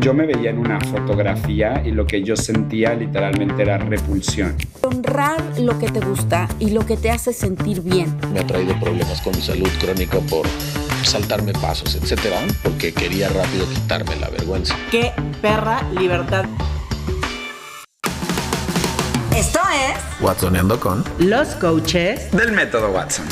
Yo 0.00 0.12
me 0.12 0.26
veía 0.26 0.50
en 0.50 0.58
una 0.58 0.80
fotografía 0.80 1.82
y 1.84 1.90
lo 1.90 2.06
que 2.06 2.22
yo 2.22 2.36
sentía 2.36 2.94
literalmente 2.94 3.62
era 3.62 3.78
repulsión. 3.78 4.56
Honrar 4.82 5.40
lo 5.58 5.78
que 5.78 5.88
te 5.88 6.00
gusta 6.00 6.48
y 6.58 6.70
lo 6.70 6.84
que 6.84 6.96
te 6.96 7.10
hace 7.10 7.32
sentir 7.32 7.82
bien. 7.82 8.16
Me 8.32 8.40
ha 8.40 8.46
traído 8.46 8.78
problemas 8.78 9.20
con 9.22 9.34
mi 9.34 9.42
salud 9.42 9.68
crónica 9.80 10.18
por 10.30 10.46
saltarme 11.02 11.52
pasos, 11.52 11.94
etcétera, 11.94 12.38
porque 12.62 12.92
quería 12.92 13.28
rápido 13.28 13.66
quitarme 13.68 14.16
la 14.16 14.28
vergüenza. 14.28 14.76
¡Qué 14.90 15.12
perra 15.40 15.82
libertad! 15.98 16.44
Esto 19.34 19.60
es 19.74 20.22
Watsoneando 20.22 20.80
con 20.80 21.04
Los 21.18 21.48
coaches 21.56 22.30
Del 22.32 22.52
método 22.52 22.90
Watson. 22.90 23.26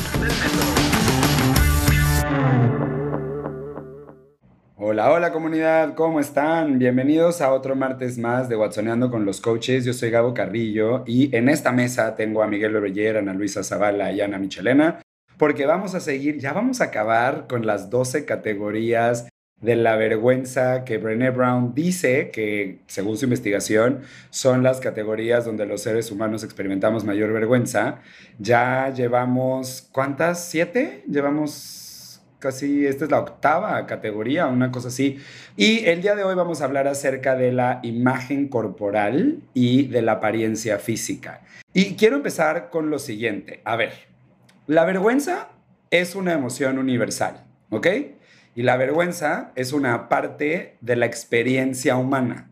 Hola, 4.87 5.11
hola 5.11 5.33
comunidad, 5.33 5.95
¿cómo 5.95 6.21
están? 6.21 6.79
Bienvenidos 6.79 7.41
a 7.41 7.55
otro 7.55 7.75
martes 7.75 8.19
más 8.19 8.51
de 8.51 8.57
Watsoneando 8.57 9.11
con 9.11 9.25
los 9.25 9.41
coaches. 9.41 9.87
Yo 9.87 9.95
soy 9.95 10.11
Gabo 10.11 10.35
Carrillo 10.35 11.05
y 11.07 11.35
en 11.35 11.49
esta 11.49 11.73
mesa 11.73 12.15
tengo 12.17 12.43
a 12.43 12.49
Miguel 12.49 12.77
Oreller, 12.77 13.17
Ana 13.17 13.33
Luisa 13.33 13.65
Zavala 13.65 14.13
y 14.13 14.21
Ana 14.21 14.37
Michelena, 14.37 15.01
porque 15.39 15.65
vamos 15.65 15.95
a 15.95 16.01
seguir, 16.01 16.39
ya 16.39 16.53
vamos 16.53 16.83
a 16.83 16.85
acabar 16.85 17.47
con 17.49 17.65
las 17.65 17.89
12 17.89 18.27
categorías 18.27 19.27
de 19.59 19.77
la 19.77 19.97
vergüenza 19.97 20.85
que 20.85 20.99
Brené 20.99 21.31
Brown 21.31 21.75
dice 21.75 22.31
que, 22.31 22.81
según 22.87 23.17
su 23.17 23.25
investigación, 23.25 24.03
son 24.29 24.63
las 24.63 24.81
categorías 24.81 25.47
donde 25.47 25.65
los 25.65 25.81
seres 25.81 26.11
humanos 26.11 26.45
experimentamos 26.45 27.05
mayor 27.05 27.33
vergüenza. 27.33 28.03
Ya 28.39 28.93
llevamos, 28.95 29.89
¿cuántas? 29.93 30.45
¿Siete? 30.45 31.05
Llevamos 31.09 31.84
casi, 32.45 32.87
esta 32.87 33.07
es 33.07 33.11
la 33.11 33.21
octava 33.21 33.87
categoría, 33.87 34.49
una 34.49 34.71
cosa 34.71 34.89
así. 34.89 35.19
Y 35.57 35.87
el 35.87 36.03
día 36.03 36.15
de 36.15 36.25
hoy 36.25 36.35
vamos 36.35 36.61
a 36.61 36.67
hablar 36.67 36.87
acerca 36.87 37.37
de 37.37 37.53
la 37.53 37.81
imagen 37.83 38.49
corporal 38.49 39.41
y 39.55 39.87
de 39.87 40.03
la 40.03 40.13
apariencia 40.13 40.79
física. 40.79 41.41
Y 41.73 41.95
quiero 41.97 42.17
empezar 42.17 42.69
con 42.69 42.91
lo 42.91 42.99
siguiente. 42.99 43.63
A 43.65 43.77
ver, 43.77 43.93
la 44.67 44.85
vergüenza 44.85 45.49
es 45.91 46.15
una 46.15 46.35
emoción 46.35 46.77
universal, 46.77 47.47
¿ok? 47.71 47.87
Y 48.55 48.63
la 48.63 48.77
vergüenza 48.77 49.53
es 49.57 49.73
una 49.73 50.11
parte 50.11 50.77
de 50.83 50.97
la 50.97 51.07
experiencia 51.07 51.97
humana. 51.97 52.51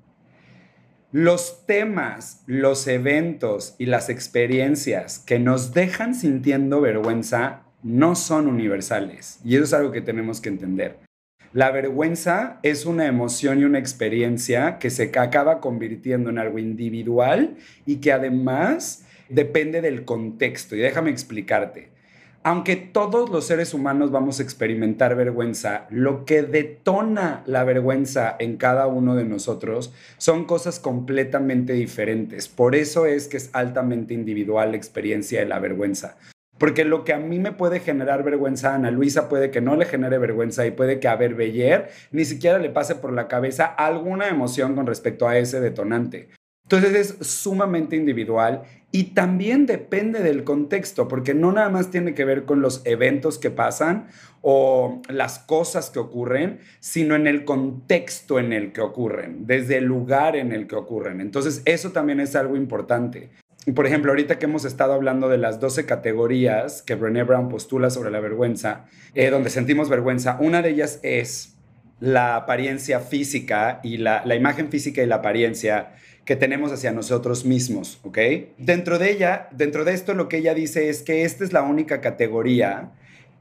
Los 1.11 1.67
temas, 1.67 2.45
los 2.47 2.87
eventos 2.87 3.75
y 3.77 3.85
las 3.85 4.09
experiencias 4.09 5.19
que 5.19 5.39
nos 5.39 5.75
dejan 5.75 6.15
sintiendo 6.15 6.81
vergüenza 6.81 7.62
no 7.83 8.15
son 8.15 8.47
universales. 8.47 9.41
Y 9.45 9.57
eso 9.57 9.65
es 9.65 9.73
algo 9.73 9.93
que 9.93 10.01
tenemos 10.01 10.41
que 10.41 10.49
entender. 10.49 10.99
La 11.53 11.71
vergüenza 11.71 12.59
es 12.63 12.87
una 12.87 13.07
emoción 13.07 13.61
y 13.61 13.65
una 13.65 13.79
experiencia 13.79 14.79
que 14.79 14.91
se 14.91 15.13
acaba 15.15 15.61
convirtiendo 15.61 16.31
en 16.31 16.39
algo 16.39 16.59
individual 16.59 17.57
y 17.85 17.97
que 17.97 18.13
además 18.13 19.05
depende 19.29 19.81
del 19.81 20.05
contexto. 20.05 20.77
Y 20.77 20.81
déjame 20.81 21.11
explicarte 21.11 21.93
aunque 22.45 22.75
todos 22.75 23.31
los 23.31 23.47
seres 23.47 23.73
humanos 23.73 24.11
vamos 24.11 24.41
a 24.41 24.43
experimentar 24.43 25.15
vergüenza, 25.15 25.87
lo 25.91 26.25
que 26.25 26.43
detona 26.43 27.45
la 27.47 27.63
vergüenza 27.63 28.35
en 28.39 28.57
cada 28.57 28.89
uno 28.89 29.15
de 29.15 29.25
nosotros 29.25 29.93
son 30.19 30.45
cosas 30.45 30.81
completamente 30.81 31.73
diferentes. 31.73 32.49
Por 32.49 32.75
eso 32.75 33.07
es 33.07 33.29
que 33.29 33.37
es 33.37 33.51
altamente 33.53 34.15
individual 34.15 34.73
la 34.73 34.77
experiencia 34.77 35.39
de 35.39 35.47
la 35.47 35.61
vergüenza. 35.61 36.17
Porque 36.63 36.85
lo 36.85 37.03
que 37.03 37.13
a 37.13 37.19
mí 37.19 37.41
me 37.41 37.51
puede 37.51 37.81
generar 37.81 38.23
vergüenza, 38.23 38.77
Ana 38.77 38.93
Luisa 38.93 39.29
puede 39.29 39.51
que 39.51 39.61
no 39.61 39.75
le 39.75 39.85
genere 39.85 40.19
vergüenza 40.19 40.65
y 40.65 40.71
puede 40.71 41.01
que 41.01 41.09
a 41.09 41.17
Berbeller 41.17 41.91
ni 42.13 42.25
siquiera 42.25 42.61
le 42.61 42.71
pase 42.71 42.95
por 42.95 43.13
la 43.13 43.27
cabeza 43.27 43.65
alguna 43.65 44.29
emoción 44.29 44.77
con 44.77 44.87
respecto 44.87 45.27
a 45.27 45.37
ese 45.37 45.59
detonante. 45.61 46.29
Entonces 46.63 46.95
es 46.95 47.27
sumamente 47.27 47.97
individual 47.97 48.63
y 48.93 49.15
también 49.15 49.67
depende 49.67 50.21
del 50.21 50.45
contexto, 50.45 51.09
porque 51.09 51.35
no 51.35 51.51
nada 51.51 51.69
más 51.69 51.91
tiene 51.91 52.15
que 52.15 52.25
ver 52.25 52.45
con 52.45 52.63
los 52.63 52.83
eventos 52.85 53.39
que 53.39 53.51
pasan 53.51 54.07
o 54.41 55.03
las 55.09 55.41
cosas 55.41 55.91
que 55.91 55.99
ocurren, 55.99 56.61
sino 56.79 57.17
en 57.17 57.27
el 57.27 57.45
contexto 57.45 58.39
en 58.39 58.53
el 58.53 58.71
que 58.71 58.83
ocurren, 58.83 59.49
desde 59.49 59.79
el 59.79 59.87
lugar 59.87 60.37
en 60.37 60.53
el 60.53 60.69
que 60.69 60.77
ocurren. 60.77 61.21
Entonces 61.21 61.61
eso 61.65 61.91
también 61.91 62.21
es 62.21 62.37
algo 62.37 62.55
importante. 62.55 63.31
Por 63.75 63.87
ejemplo, 63.87 64.11
ahorita 64.11 64.39
que 64.39 64.47
hemos 64.47 64.65
estado 64.65 64.93
hablando 64.93 65.29
de 65.29 65.39
las 65.39 65.61
12 65.61 65.87
categorías 65.87 66.83
que 66.83 66.97
Brené 66.97 67.23
Brown 67.23 67.49
postula 67.49 67.91
sobre 67.91 68.11
la 68.11 68.19
vergüenza, 68.19 68.87
eh, 69.15 69.31
donde 69.31 69.51
sentimos 69.51 69.89
vergüenza, 69.89 70.37
una 70.41 70.63
de 70.63 70.71
ellas 70.71 70.99
es 71.05 71.55
la 72.01 72.35
apariencia 72.35 72.99
física 72.99 73.79
y 73.85 73.99
la, 73.99 74.23
la 74.27 74.35
imagen 74.35 74.69
física 74.69 75.01
y 75.03 75.07
la 75.07 75.17
apariencia 75.17 75.93
que 76.25 76.35
tenemos 76.35 76.73
hacia 76.73 76.91
nosotros 76.91 77.45
mismos, 77.45 78.01
¿ok? 78.03 78.19
Dentro 78.59 78.99
de 78.99 79.13
ella, 79.13 79.49
dentro 79.53 79.85
de 79.85 79.95
esto 79.95 80.15
lo 80.15 80.29
que 80.29 80.39
ella 80.39 80.55
dice 80.55 80.89
es 80.89 81.03
que 81.03 81.23
esta 81.23 81.45
es 81.45 81.53
la 81.53 81.63
única 81.63 82.01
categoría 82.01 82.91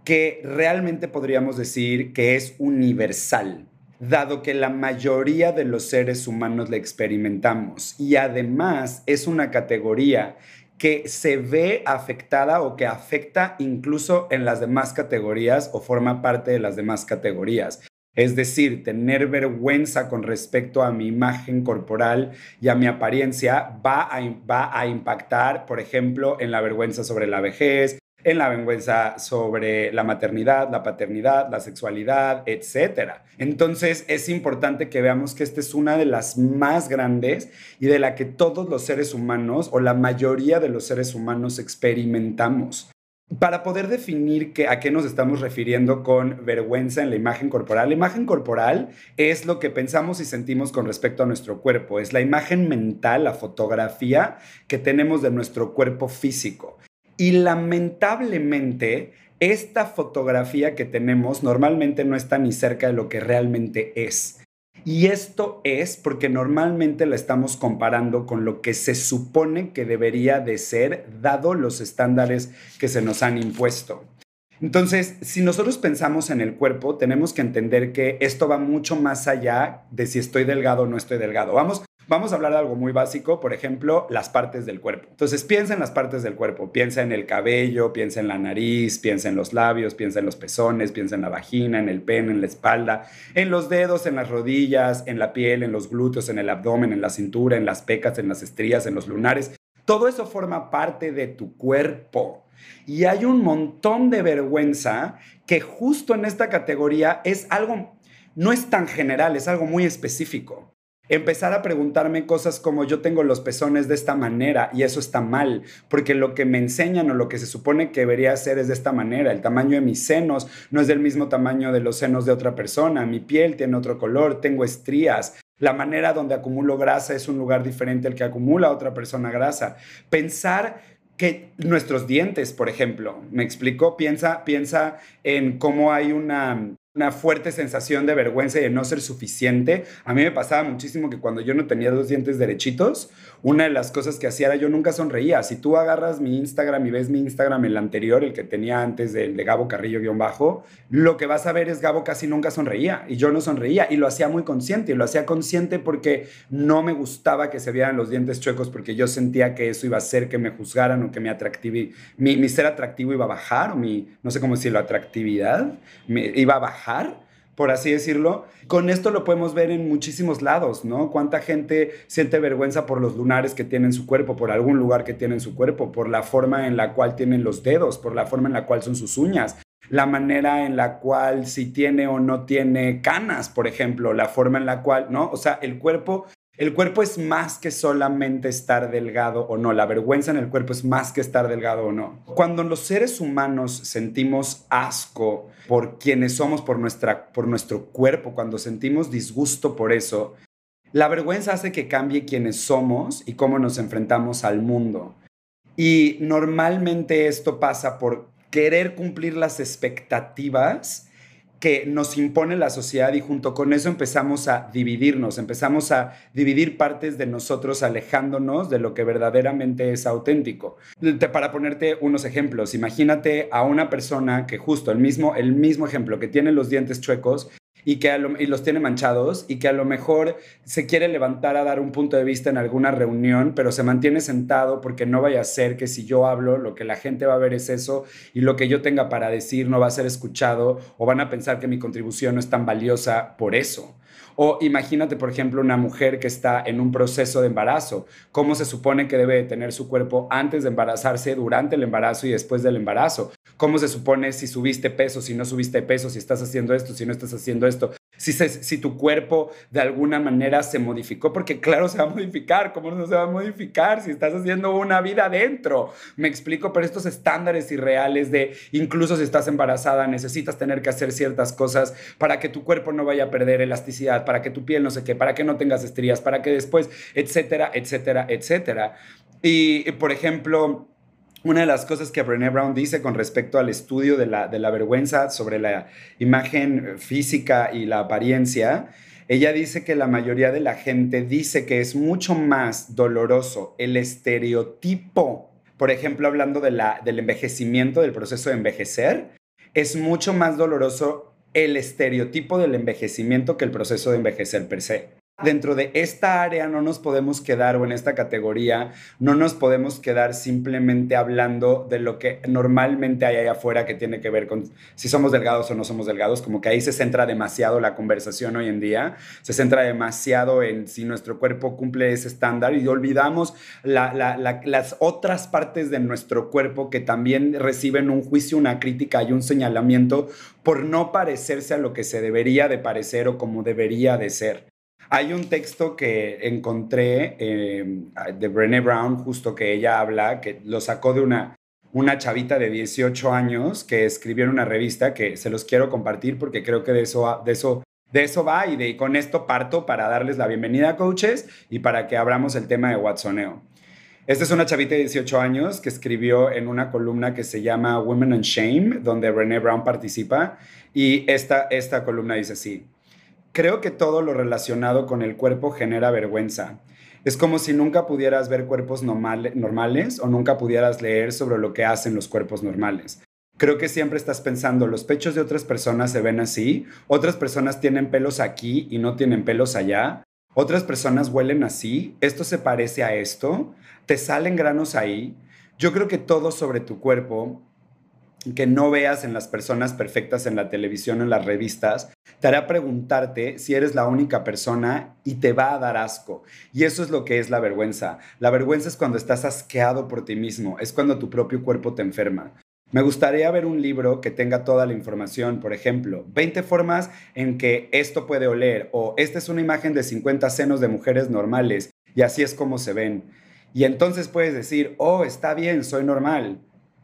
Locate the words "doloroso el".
292.95-293.97, 300.57-301.77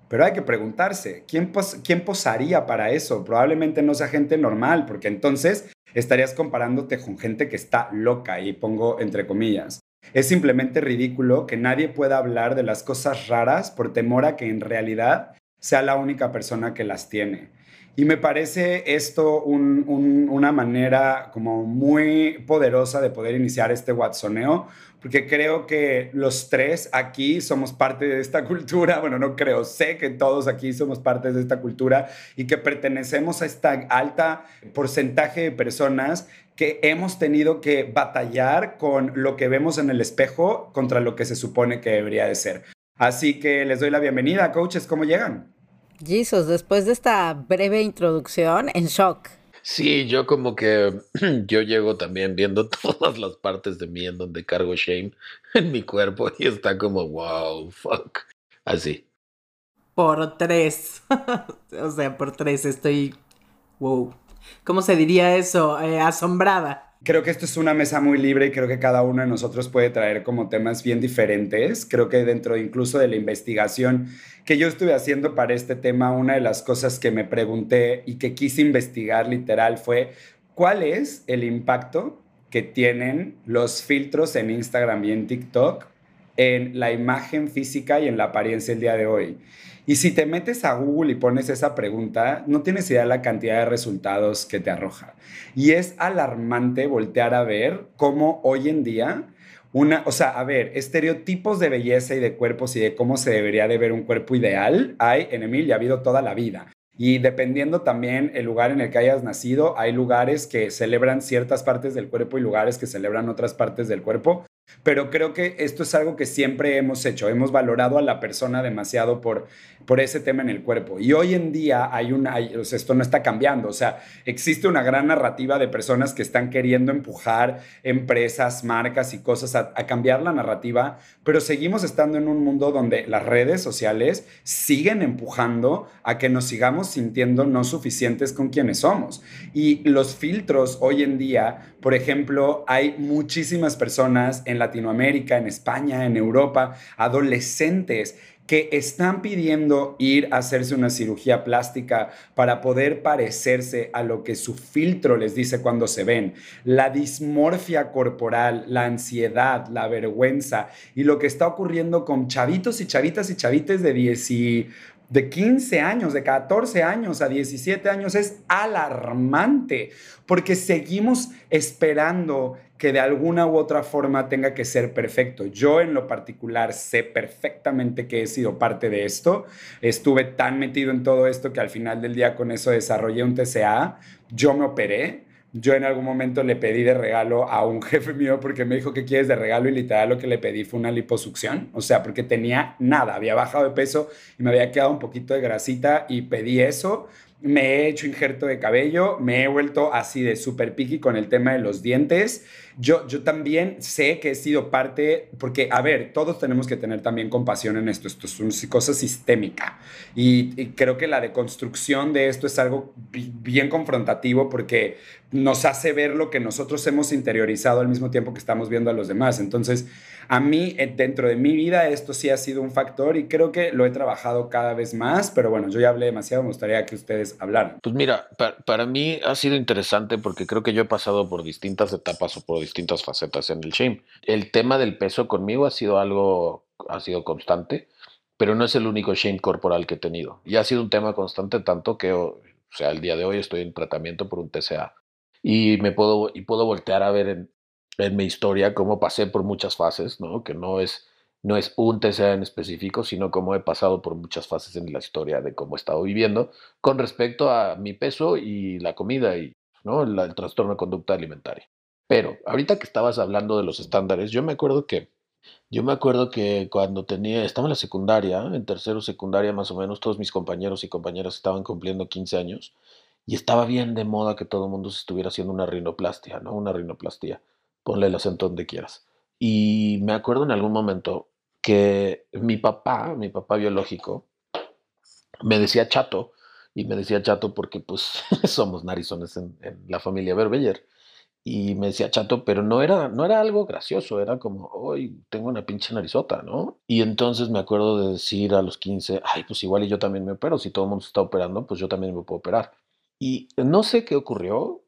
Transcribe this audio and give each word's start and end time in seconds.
Pero 0.09 0.23
hay 0.23 0.33
que 0.33 0.41
preguntarse, 0.41 1.23
¿quién, 1.27 1.51
¿quién 1.83 2.05
posaría 2.05 2.65
para 2.65 2.91
eso? 2.91 3.25
Probablemente 3.25 3.81
no 3.81 3.93
sea 3.93 4.07
gente 4.07 4.37
normal, 4.37 4.85
porque 4.85 5.07
entonces 5.07 5.69
estarías 5.93 6.33
comparándote 6.33 6.99
con 6.99 7.17
gente 7.17 7.49
que 7.49 7.55
está 7.55 7.89
loca, 7.91 8.39
y 8.39 8.53
pongo 8.53 8.99
entre 8.99 9.27
comillas. 9.27 9.81
Es 10.13 10.27
simplemente 10.27 10.79
ridículo 10.79 11.45
que 11.45 11.57
nadie 11.57 11.89
pueda 11.89 12.17
hablar 12.17 12.55
de 12.55 12.63
las 12.63 12.83
cosas 12.83 13.27
raras 13.27 13.71
por 13.71 13.91
temor 13.93 14.25
a 14.25 14.35
que 14.35 14.49
en 14.49 14.61
realidad 14.61 15.35
sea 15.59 15.81
la 15.81 15.95
única 15.95 16.31
persona 16.31 16.73
que 16.73 16.83
las 16.83 17.09
tiene. 17.09 17.49
Y 17.99 18.05
me 18.05 18.15
parece 18.15 18.83
esto 18.93 19.41
una 19.41 20.51
manera 20.51 21.31
como 21.33 21.63
muy 21.63 22.37
poderosa 22.45 23.01
de 23.01 23.09
poder 23.09 23.33
iniciar 23.33 23.71
este 23.71 23.91
Watsoneo, 23.91 24.67
porque 25.01 25.25
creo 25.25 25.65
que 25.65 26.11
los 26.13 26.51
tres 26.51 26.89
aquí 26.91 27.41
somos 27.41 27.73
parte 27.73 28.05
de 28.05 28.21
esta 28.21 28.45
cultura, 28.45 28.99
bueno, 29.01 29.17
no 29.17 29.35
creo, 29.35 29.65
sé 29.65 29.97
que 29.97 30.11
todos 30.11 30.47
aquí 30.47 30.73
somos 30.73 30.99
parte 30.99 31.33
de 31.33 31.41
esta 31.41 31.59
cultura 31.59 32.07
y 32.35 32.45
que 32.45 32.59
pertenecemos 32.59 33.41
a 33.41 33.47
esta 33.47 33.71
alta 33.89 34.45
porcentaje 34.75 35.41
de 35.41 35.51
personas 35.51 36.27
que 36.55 36.79
hemos 36.83 37.17
tenido 37.17 37.61
que 37.61 37.83
batallar 37.83 38.77
con 38.77 39.13
lo 39.15 39.35
que 39.35 39.47
vemos 39.47 39.79
en 39.79 39.89
el 39.89 40.01
espejo 40.01 40.71
contra 40.71 40.99
lo 40.99 41.15
que 41.15 41.25
se 41.25 41.35
supone 41.35 41.81
que 41.81 41.89
debería 41.89 42.27
de 42.27 42.35
ser. 42.35 42.61
Así 42.95 43.39
que 43.39 43.65
les 43.65 43.79
doy 43.79 43.89
la 43.89 43.99
bienvenida, 43.99 44.51
coaches, 44.51 44.85
¿cómo 44.85 45.03
llegan? 45.03 45.56
Jesus, 46.05 46.47
después 46.47 46.85
de 46.85 46.93
esta 46.93 47.33
breve 47.33 47.81
introducción, 47.81 48.69
en 48.73 48.85
shock. 48.87 49.29
Sí, 49.61 50.07
yo 50.07 50.25
como 50.25 50.55
que 50.55 50.93
yo 51.45 51.61
llego 51.61 51.97
también 51.97 52.35
viendo 52.35 52.69
todas 52.81 53.17
las 53.17 53.35
partes 53.35 53.77
de 53.77 53.87
mí 53.87 54.05
en 54.05 54.17
donde 54.17 54.45
cargo 54.45 54.75
shame 54.75 55.11
en 55.53 55.71
mi 55.71 55.83
cuerpo 55.83 56.31
y 56.39 56.47
está 56.47 56.77
como, 56.77 57.07
wow, 57.07 57.69
fuck. 57.71 58.19
Así. 58.63 59.05
Por 59.93 60.37
tres. 60.37 61.03
o 61.81 61.91
sea, 61.91 62.17
por 62.17 62.31
tres 62.31 62.63
estoy, 62.65 63.15
wow. 63.79 64.13
¿Cómo 64.63 64.81
se 64.81 64.95
diría 64.95 65.35
eso? 65.35 65.79
Eh, 65.81 65.99
asombrada. 65.99 66.86
Creo 67.03 67.21
que 67.21 67.29
esto 67.29 67.45
es 67.45 67.57
una 67.57 67.73
mesa 67.73 68.01
muy 68.01 68.17
libre 68.17 68.47
y 68.47 68.51
creo 68.51 68.67
que 68.67 68.79
cada 68.79 69.03
uno 69.03 69.21
de 69.21 69.27
nosotros 69.27 69.69
puede 69.69 69.91
traer 69.91 70.23
como 70.23 70.49
temas 70.49 70.83
bien 70.83 70.99
diferentes. 70.99 71.85
Creo 71.85 72.09
que 72.09 72.25
dentro 72.25 72.57
incluso 72.57 72.97
de 72.97 73.07
la 73.07 73.15
investigación 73.15 74.07
que 74.45 74.57
yo 74.57 74.67
estuve 74.67 74.93
haciendo 74.93 75.35
para 75.35 75.53
este 75.53 75.75
tema, 75.75 76.11
una 76.11 76.33
de 76.33 76.41
las 76.41 76.63
cosas 76.63 76.99
que 76.99 77.11
me 77.11 77.23
pregunté 77.23 78.01
y 78.05 78.15
que 78.15 78.33
quise 78.33 78.61
investigar 78.61 79.27
literal 79.27 79.77
fue 79.77 80.13
cuál 80.55 80.81
es 80.81 81.23
el 81.27 81.43
impacto 81.43 82.21
que 82.49 82.63
tienen 82.63 83.35
los 83.45 83.83
filtros 83.83 84.35
en 84.35 84.49
Instagram 84.49 85.03
y 85.05 85.11
en 85.11 85.27
TikTok 85.27 85.85
en 86.37 86.79
la 86.79 86.91
imagen 86.91 87.49
física 87.49 87.99
y 87.99 88.07
en 88.07 88.17
la 88.17 88.25
apariencia 88.25 88.73
el 88.73 88.79
día 88.79 88.95
de 88.95 89.07
hoy. 89.07 89.37
Y 89.89 89.95
si 89.95 90.11
te 90.11 90.25
metes 90.25 90.65
a 90.65 90.73
Google 90.73 91.13
y 91.13 91.15
pones 91.15 91.47
esa 91.47 91.73
pregunta, 91.73 92.43
no 92.45 92.61
tienes 92.61 92.91
idea 92.91 93.03
de 93.03 93.07
la 93.07 93.21
cantidad 93.21 93.59
de 93.59 93.65
resultados 93.65 94.45
que 94.45 94.59
te 94.59 94.69
arroja. 94.69 95.15
Y 95.55 95.71
es 95.71 95.95
alarmante 95.97 96.87
voltear 96.87 97.33
a 97.33 97.43
ver 97.43 97.87
cómo 97.95 98.41
hoy 98.43 98.67
en 98.67 98.83
día 98.83 99.29
una, 99.71 100.03
o 100.05 100.11
sea, 100.11 100.31
a 100.31 100.43
ver, 100.43 100.73
estereotipos 100.75 101.59
de 101.59 101.69
belleza 101.69 102.15
y 102.15 102.19
de 102.19 102.35
cuerpos 102.35 102.75
y 102.75 102.81
de 102.81 102.95
cómo 102.95 103.15
se 103.15 103.31
debería 103.31 103.69
de 103.69 103.77
ver 103.77 103.93
un 103.93 104.03
cuerpo 104.03 104.35
ideal 104.35 104.95
hay 104.99 105.29
en 105.31 105.43
Emil 105.43 105.71
ha 105.71 105.75
habido 105.75 106.01
toda 106.01 106.21
la 106.21 106.33
vida. 106.33 106.67
Y 106.97 107.19
dependiendo 107.19 107.81
también 107.83 108.31
el 108.33 108.43
lugar 108.43 108.71
en 108.71 108.81
el 108.81 108.89
que 108.89 108.97
hayas 108.97 109.23
nacido, 109.23 109.79
hay 109.79 109.93
lugares 109.93 110.47
que 110.47 110.69
celebran 110.69 111.21
ciertas 111.21 111.63
partes 111.63 111.93
del 111.93 112.09
cuerpo 112.09 112.37
y 112.37 112.41
lugares 112.41 112.77
que 112.77 112.87
celebran 112.87 113.29
otras 113.29 113.53
partes 113.53 113.87
del 113.87 114.01
cuerpo. 114.01 114.45
Pero 114.83 115.09
creo 115.09 115.33
que 115.33 115.55
esto 115.59 115.83
es 115.83 115.93
algo 115.95 116.15
que 116.15 116.25
siempre 116.25 116.77
hemos 116.77 117.05
hecho. 117.05 117.29
Hemos 117.29 117.51
valorado 117.51 117.97
a 117.97 118.01
la 118.01 118.19
persona 118.19 118.63
demasiado 118.63 119.21
por, 119.21 119.47
por 119.85 119.99
ese 119.99 120.19
tema 120.19 120.43
en 120.43 120.49
el 120.49 120.63
cuerpo. 120.63 120.99
Y 120.99 121.13
hoy 121.13 121.33
en 121.33 121.51
día 121.51 121.89
hay 121.91 122.11
una, 122.11 122.39
esto 122.39 122.93
no 122.93 123.01
está 123.01 123.23
cambiando. 123.23 123.69
O 123.69 123.73
sea, 123.73 123.99
existe 124.25 124.67
una 124.67 124.83
gran 124.83 125.07
narrativa 125.07 125.57
de 125.59 125.67
personas 125.67 126.13
que 126.13 126.21
están 126.21 126.49
queriendo 126.49 126.91
empujar 126.91 127.61
empresas, 127.83 128.63
marcas 128.63 129.13
y 129.13 129.19
cosas 129.19 129.55
a, 129.55 129.73
a 129.75 129.85
cambiar 129.85 130.21
la 130.21 130.33
narrativa, 130.33 130.99
pero 131.23 131.41
seguimos 131.41 131.83
estando 131.83 132.17
en 132.17 132.27
un 132.27 132.43
mundo 132.43 132.71
donde 132.71 133.07
las 133.07 133.25
redes 133.25 133.61
sociales 133.61 134.27
siguen 134.43 135.01
empujando 135.01 135.89
a 136.03 136.17
que 136.17 136.29
nos 136.29 136.45
sigamos 136.45 136.89
sintiendo 136.89 137.45
no 137.45 137.63
suficientes 137.63 138.33
con 138.33 138.49
quienes 138.49 138.79
somos. 138.79 139.21
Y 139.53 139.87
los 139.87 140.15
filtros 140.15 140.77
hoy 140.81 141.03
en 141.03 141.17
día, 141.17 141.75
por 141.81 141.93
ejemplo, 141.93 142.65
hay 142.67 142.95
muchísimas 142.97 143.75
personas 143.75 144.43
en 144.45 144.56
Latinoamérica, 144.59 145.37
en 145.37 145.47
España, 145.47 146.05
en 146.05 146.17
Europa, 146.17 146.75
adolescentes 146.97 148.15
que 148.47 148.69
están 148.71 149.21
pidiendo 149.21 149.97
ir 149.99 150.29
a 150.31 150.37
hacerse 150.37 150.73
una 150.73 150.89
cirugía 150.89 151.43
plástica 151.43 152.11
para 152.33 152.61
poder 152.61 153.03
parecerse 153.03 153.89
a 153.93 154.03
lo 154.03 154.23
que 154.23 154.35
su 154.35 154.55
filtro 154.55 155.17
les 155.17 155.35
dice 155.35 155.61
cuando 155.61 155.85
se 155.85 156.05
ven. 156.05 156.33
La 156.63 156.89
dismorfia 156.89 157.91
corporal, 157.91 158.63
la 158.67 158.85
ansiedad, 158.85 159.67
la 159.67 159.89
vergüenza 159.89 160.69
y 160.95 161.03
lo 161.03 161.19
que 161.19 161.27
está 161.27 161.45
ocurriendo 161.45 162.05
con 162.05 162.29
chavitos 162.29 162.79
y 162.79 162.87
chavitas 162.87 163.29
y 163.29 163.35
chavites 163.35 163.81
de 163.81 163.93
10 163.93 164.31
y 164.31 164.69
de 165.09 165.29
15 165.29 165.79
años, 165.79 166.13
de 166.13 166.23
14 166.23 166.83
años 166.83 167.21
a 167.21 167.29
17 167.29 167.89
años 167.89 168.15
es 168.15 168.39
alarmante 168.47 169.91
porque 170.25 170.55
seguimos 170.55 171.29
esperando 171.49 172.57
que 172.77 172.93
de 172.93 172.99
alguna 172.99 173.45
u 173.47 173.57
otra 173.57 173.83
forma 173.83 174.29
tenga 174.29 174.53
que 174.53 174.65
ser 174.65 174.93
perfecto. 174.93 175.45
Yo 175.45 175.81
en 175.81 175.93
lo 175.93 176.07
particular 176.07 176.73
sé 176.73 177.03
perfectamente 177.03 178.07
que 178.07 178.21
he 178.21 178.27
sido 178.27 178.59
parte 178.59 178.89
de 178.89 179.05
esto. 179.05 179.45
Estuve 179.81 180.23
tan 180.23 180.59
metido 180.59 180.91
en 180.91 181.03
todo 181.03 181.27
esto 181.27 181.53
que 181.53 181.59
al 181.59 181.69
final 181.69 182.01
del 182.01 182.15
día 182.15 182.35
con 182.35 182.51
eso 182.51 182.71
desarrollé 182.71 183.23
un 183.23 183.35
TCA. 183.35 183.99
Yo 184.29 184.53
me 184.53 184.65
operé 184.65 185.27
yo 185.53 185.73
en 185.73 185.85
algún 185.85 186.03
momento 186.03 186.43
le 186.43 186.55
pedí 186.55 186.83
de 186.83 186.93
regalo 186.93 187.49
a 187.49 187.65
un 187.65 187.81
jefe 187.83 188.13
mío 188.13 188.39
porque 188.39 188.65
me 188.65 188.75
dijo 188.75 188.93
que 188.93 189.05
quieres 189.05 189.27
de 189.27 189.35
regalo 189.35 189.69
y 189.69 189.71
literal 189.71 190.09
lo 190.09 190.17
que 190.17 190.27
le 190.27 190.37
pedí 190.37 190.63
fue 190.63 190.79
una 190.79 190.91
liposucción, 190.91 191.69
o 191.73 191.81
sea, 191.81 192.03
porque 192.03 192.23
tenía 192.23 192.75
nada, 192.79 193.15
había 193.15 193.35
bajado 193.35 193.63
de 193.63 193.71
peso 193.71 194.09
y 194.37 194.43
me 194.43 194.49
había 194.49 194.71
quedado 194.71 194.91
un 194.91 194.99
poquito 194.99 195.33
de 195.33 195.41
grasita 195.41 196.05
y 196.09 196.23
pedí 196.23 196.59
eso 196.59 197.07
me 197.39 197.61
he 197.61 197.87
hecho 197.89 198.07
injerto 198.07 198.47
de 198.47 198.57
cabello, 198.57 199.19
me 199.19 199.43
he 199.43 199.47
vuelto 199.47 199.93
así 199.93 200.23
de 200.23 200.35
super 200.35 200.73
piqui 200.73 200.99
con 200.99 201.15
el 201.15 201.29
tema 201.29 201.53
de 201.53 201.59
los 201.59 201.83
dientes. 201.83 202.45
Yo, 202.79 203.07
yo 203.07 203.21
también 203.23 203.77
sé 203.79 204.19
que 204.19 204.31
he 204.31 204.35
sido 204.35 204.71
parte, 204.71 205.29
porque, 205.37 205.69
a 205.71 205.81
ver, 205.81 206.13
todos 206.13 206.39
tenemos 206.39 206.65
que 206.65 206.77
tener 206.77 207.01
también 207.01 207.29
compasión 207.29 207.77
en 207.77 207.89
esto, 207.89 208.07
esto 208.07 208.25
es 208.25 208.39
una 208.39 208.51
cosa 208.69 208.93
sistémica. 208.93 209.77
Y, 210.15 210.59
y 210.59 210.67
creo 210.69 210.97
que 210.97 211.07
la 211.07 211.21
deconstrucción 211.21 212.11
de 212.11 212.27
esto 212.27 212.47
es 212.47 212.57
algo 212.57 212.93
bien 213.11 213.69
confrontativo 213.69 214.49
porque 214.49 214.97
nos 215.31 215.65
hace 215.65 215.93
ver 215.93 216.15
lo 216.15 216.29
que 216.29 216.39
nosotros 216.39 216.85
hemos 216.87 217.11
interiorizado 217.11 217.81
al 217.81 217.87
mismo 217.87 218.09
tiempo 218.09 218.33
que 218.33 218.39
estamos 218.39 218.69
viendo 218.69 218.89
a 218.89 218.93
los 218.93 219.07
demás. 219.07 219.39
Entonces, 219.39 219.85
a 220.29 220.39
mí, 220.39 220.75
eh, 220.77 220.93
dentro 220.95 221.27
de 221.27 221.35
mi 221.35 221.55
vida, 221.55 221.87
esto 221.87 222.13
sí 222.13 222.29
ha 222.29 222.37
sido 222.37 222.61
un 222.61 222.71
factor 222.71 223.17
y 223.17 223.27
creo 223.27 223.51
que 223.51 223.71
lo 223.71 223.85
he 223.85 223.91
trabajado 223.91 224.49
cada 224.49 224.73
vez 224.73 224.93
más, 224.93 225.31
pero 225.31 225.49
bueno, 225.49 225.69
yo 225.69 225.79
ya 225.79 225.89
hablé 225.89 226.07
demasiado, 226.07 226.43
me 226.43 226.49
gustaría 226.49 226.85
que 226.85 226.95
ustedes 226.95 227.37
hablaran. 227.39 227.79
Pues 227.81 227.95
mira, 227.95 228.27
para, 228.65 228.85
mí 228.85 229.19
ha 229.25 229.35
sido 229.35 229.55
interesante 229.55 230.17
porque 230.17 230.45
creo 230.45 230.63
que 230.63 230.73
yo 230.73 230.83
he 230.83 230.85
pasado 230.85 231.29
por 231.29 231.43
distintas 231.43 231.93
etapas 231.93 232.37
o 232.37 232.41
por 232.45 232.59
distintas 232.59 233.03
facetas 233.03 233.49
en 233.49 233.63
el 233.63 233.71
shame. 233.71 234.03
El 234.23 234.51
tema 234.51 234.77
del 234.77 234.97
peso 234.97 235.27
conmigo 235.27 235.65
ha 235.65 235.71
sido 235.71 235.99
algo, 235.99 236.65
ha 236.89 236.99
sido 236.99 237.23
constante, 237.23 237.87
pero 238.37 238.55
no 238.55 238.65
es 238.65 238.75
el 238.75 238.87
único 238.87 239.15
shame 239.15 239.39
corporal 239.39 239.87
que 239.87 239.95
he 239.95 239.99
tenido. 239.99 240.41
Y 240.45 240.57
ha 240.57 240.63
sido 240.63 240.81
un 240.81 240.89
tema 240.89 241.13
constante 241.13 241.59
tanto 241.61 241.97
que, 241.97 242.13
o 242.13 242.41
sea, 242.71 242.91
el 242.91 243.01
día 243.01 243.15
de 243.15 243.25
hoy 243.25 243.37
estoy 243.37 243.61
en 243.61 243.73
tratamiento 243.73 244.29
por 244.29 244.39
un 244.39 244.49
TCA 244.49 244.93
y 245.41 245.77
me 245.81 245.91
puedo, 245.91 246.31
y 246.33 246.41
puedo 246.41 246.65
voltear 246.65 247.03
a 247.03 247.11
ver 247.11 247.27
en, 247.29 247.51
en 247.97 248.15
mi 248.15 248.25
historia 248.25 248.73
cómo 248.73 248.99
pasé 248.99 249.27
por 249.27 249.43
muchas 249.43 249.75
fases, 249.75 250.19
¿no? 250.21 250.43
Que 250.43 250.53
no 250.53 250.79
es, 250.79 251.07
no 251.43 251.57
es 251.57 251.73
un 251.77 251.99
TCA 251.99 252.33
en 252.33 252.43
específico, 252.43 253.03
sino 253.03 253.31
cómo 253.31 253.55
he 253.55 253.59
pasado 253.59 254.01
por 254.01 254.15
muchas 254.15 254.47
fases 254.47 254.75
en 254.75 254.91
la 254.93 254.99
historia 254.99 255.41
de 255.41 255.55
cómo 255.55 255.75
he 255.75 255.77
estado 255.77 256.01
viviendo 256.03 256.51
con 256.81 256.97
respecto 256.97 257.49
a 257.49 257.75
mi 257.75 257.93
peso 257.93 258.37
y 258.37 258.79
la 258.79 258.95
comida 258.95 259.37
y 259.37 259.53
¿no? 259.83 260.03
el 260.03 260.35
trastorno 260.35 260.73
de 260.73 260.77
conducta 260.77 261.13
alimentaria. 261.13 261.67
Pero 262.07 262.37
ahorita 262.45 262.79
que 262.79 262.85
estabas 262.85 263.19
hablando 263.19 263.57
de 263.57 263.63
los 263.63 263.79
estándares, 263.79 264.31
yo 264.31 264.43
me 264.43 264.53
acuerdo 264.53 264.85
que 264.87 265.09
yo 265.69 265.83
me 265.83 265.93
acuerdo 265.93 266.29
que 266.29 266.67
cuando 266.69 267.05
tenía, 267.05 267.43
estaba 267.45 267.67
en 267.67 267.71
la 267.71 267.75
secundaria, 267.75 268.41
en 268.41 268.65
tercero 268.65 269.01
secundaria 269.01 269.53
más 269.53 269.71
o 269.71 269.77
menos, 269.77 269.99
todos 269.99 270.19
mis 270.19 270.31
compañeros 270.31 270.83
y 270.83 270.89
compañeras 270.89 271.35
estaban 271.35 271.63
cumpliendo 271.63 272.09
15 272.09 272.37
años 272.37 272.73
y 273.25 273.35
estaba 273.35 273.65
bien 273.65 273.93
de 273.95 274.03
moda 274.03 274.35
que 274.35 274.45
todo 274.45 274.65
el 274.65 274.71
mundo 274.71 274.89
se 274.89 274.99
estuviera 274.99 275.29
haciendo 275.29 275.53
una 275.53 275.65
rinoplastia, 275.65 276.39
¿no? 276.39 276.53
Una 276.53 276.73
rinoplastia 276.73 277.41
ponle 277.87 278.07
el 278.07 278.15
acento 278.15 278.49
donde 278.49 278.65
quieras. 278.65 279.07
Y 279.39 279.99
me 280.01 280.11
acuerdo 280.11 280.43
en 280.43 280.51
algún 280.51 280.73
momento 280.73 281.29
que 281.61 282.27
mi 282.33 282.57
papá, 282.57 283.15
mi 283.15 283.29
papá 283.29 283.55
biológico, 283.55 284.27
me 285.41 285.57
decía 285.57 285.87
chato, 285.87 286.33
y 286.75 286.83
me 286.83 286.97
decía 286.97 287.23
chato 287.23 287.53
porque 287.53 287.79
pues 287.79 288.23
somos 288.43 288.83
narizones 288.83 289.37
en, 289.37 289.57
la 289.87 290.01
familia 290.01 290.35
Berbeller. 290.35 290.85
Y 291.45 291.75
me 291.75 291.87
decía 291.87 292.11
chato, 292.11 292.43
pero 292.43 292.61
no 292.61 292.81
era, 292.81 293.07
no 293.07 293.23
era 293.23 293.39
algo 293.39 293.65
gracioso, 293.65 294.19
era 294.19 294.37
como, 294.37 294.67
hoy 294.67 295.23
tengo 295.29 295.47
una 295.47 295.65
pinche 295.65 295.93
narizota, 295.93 296.41
¿no? 296.41 296.79
Y 296.87 297.01
entonces 297.01 297.49
me 297.49 297.59
acuerdo 297.59 298.05
de 298.05 298.13
decir 298.13 298.53
a 298.53 298.61
los 298.61 298.77
15, 298.77 299.21
ay, 299.23 299.45
pues 299.47 299.63
igual 299.63 299.85
y 299.85 299.87
yo 299.87 299.97
también 299.97 300.25
me 300.25 300.33
opero, 300.33 300.57
si 300.57 300.71
todo 300.71 300.83
el 300.83 300.89
mundo 300.89 301.05
está 301.05 301.21
operando, 301.21 301.65
pues 301.65 301.79
yo 301.79 301.87
también 301.87 302.13
me 302.13 302.23
puedo 302.23 302.39
operar. 302.39 302.73
Y 303.17 303.47
no 303.55 303.83
sé 303.83 304.03
qué 304.03 304.17
ocurrió, 304.17 304.81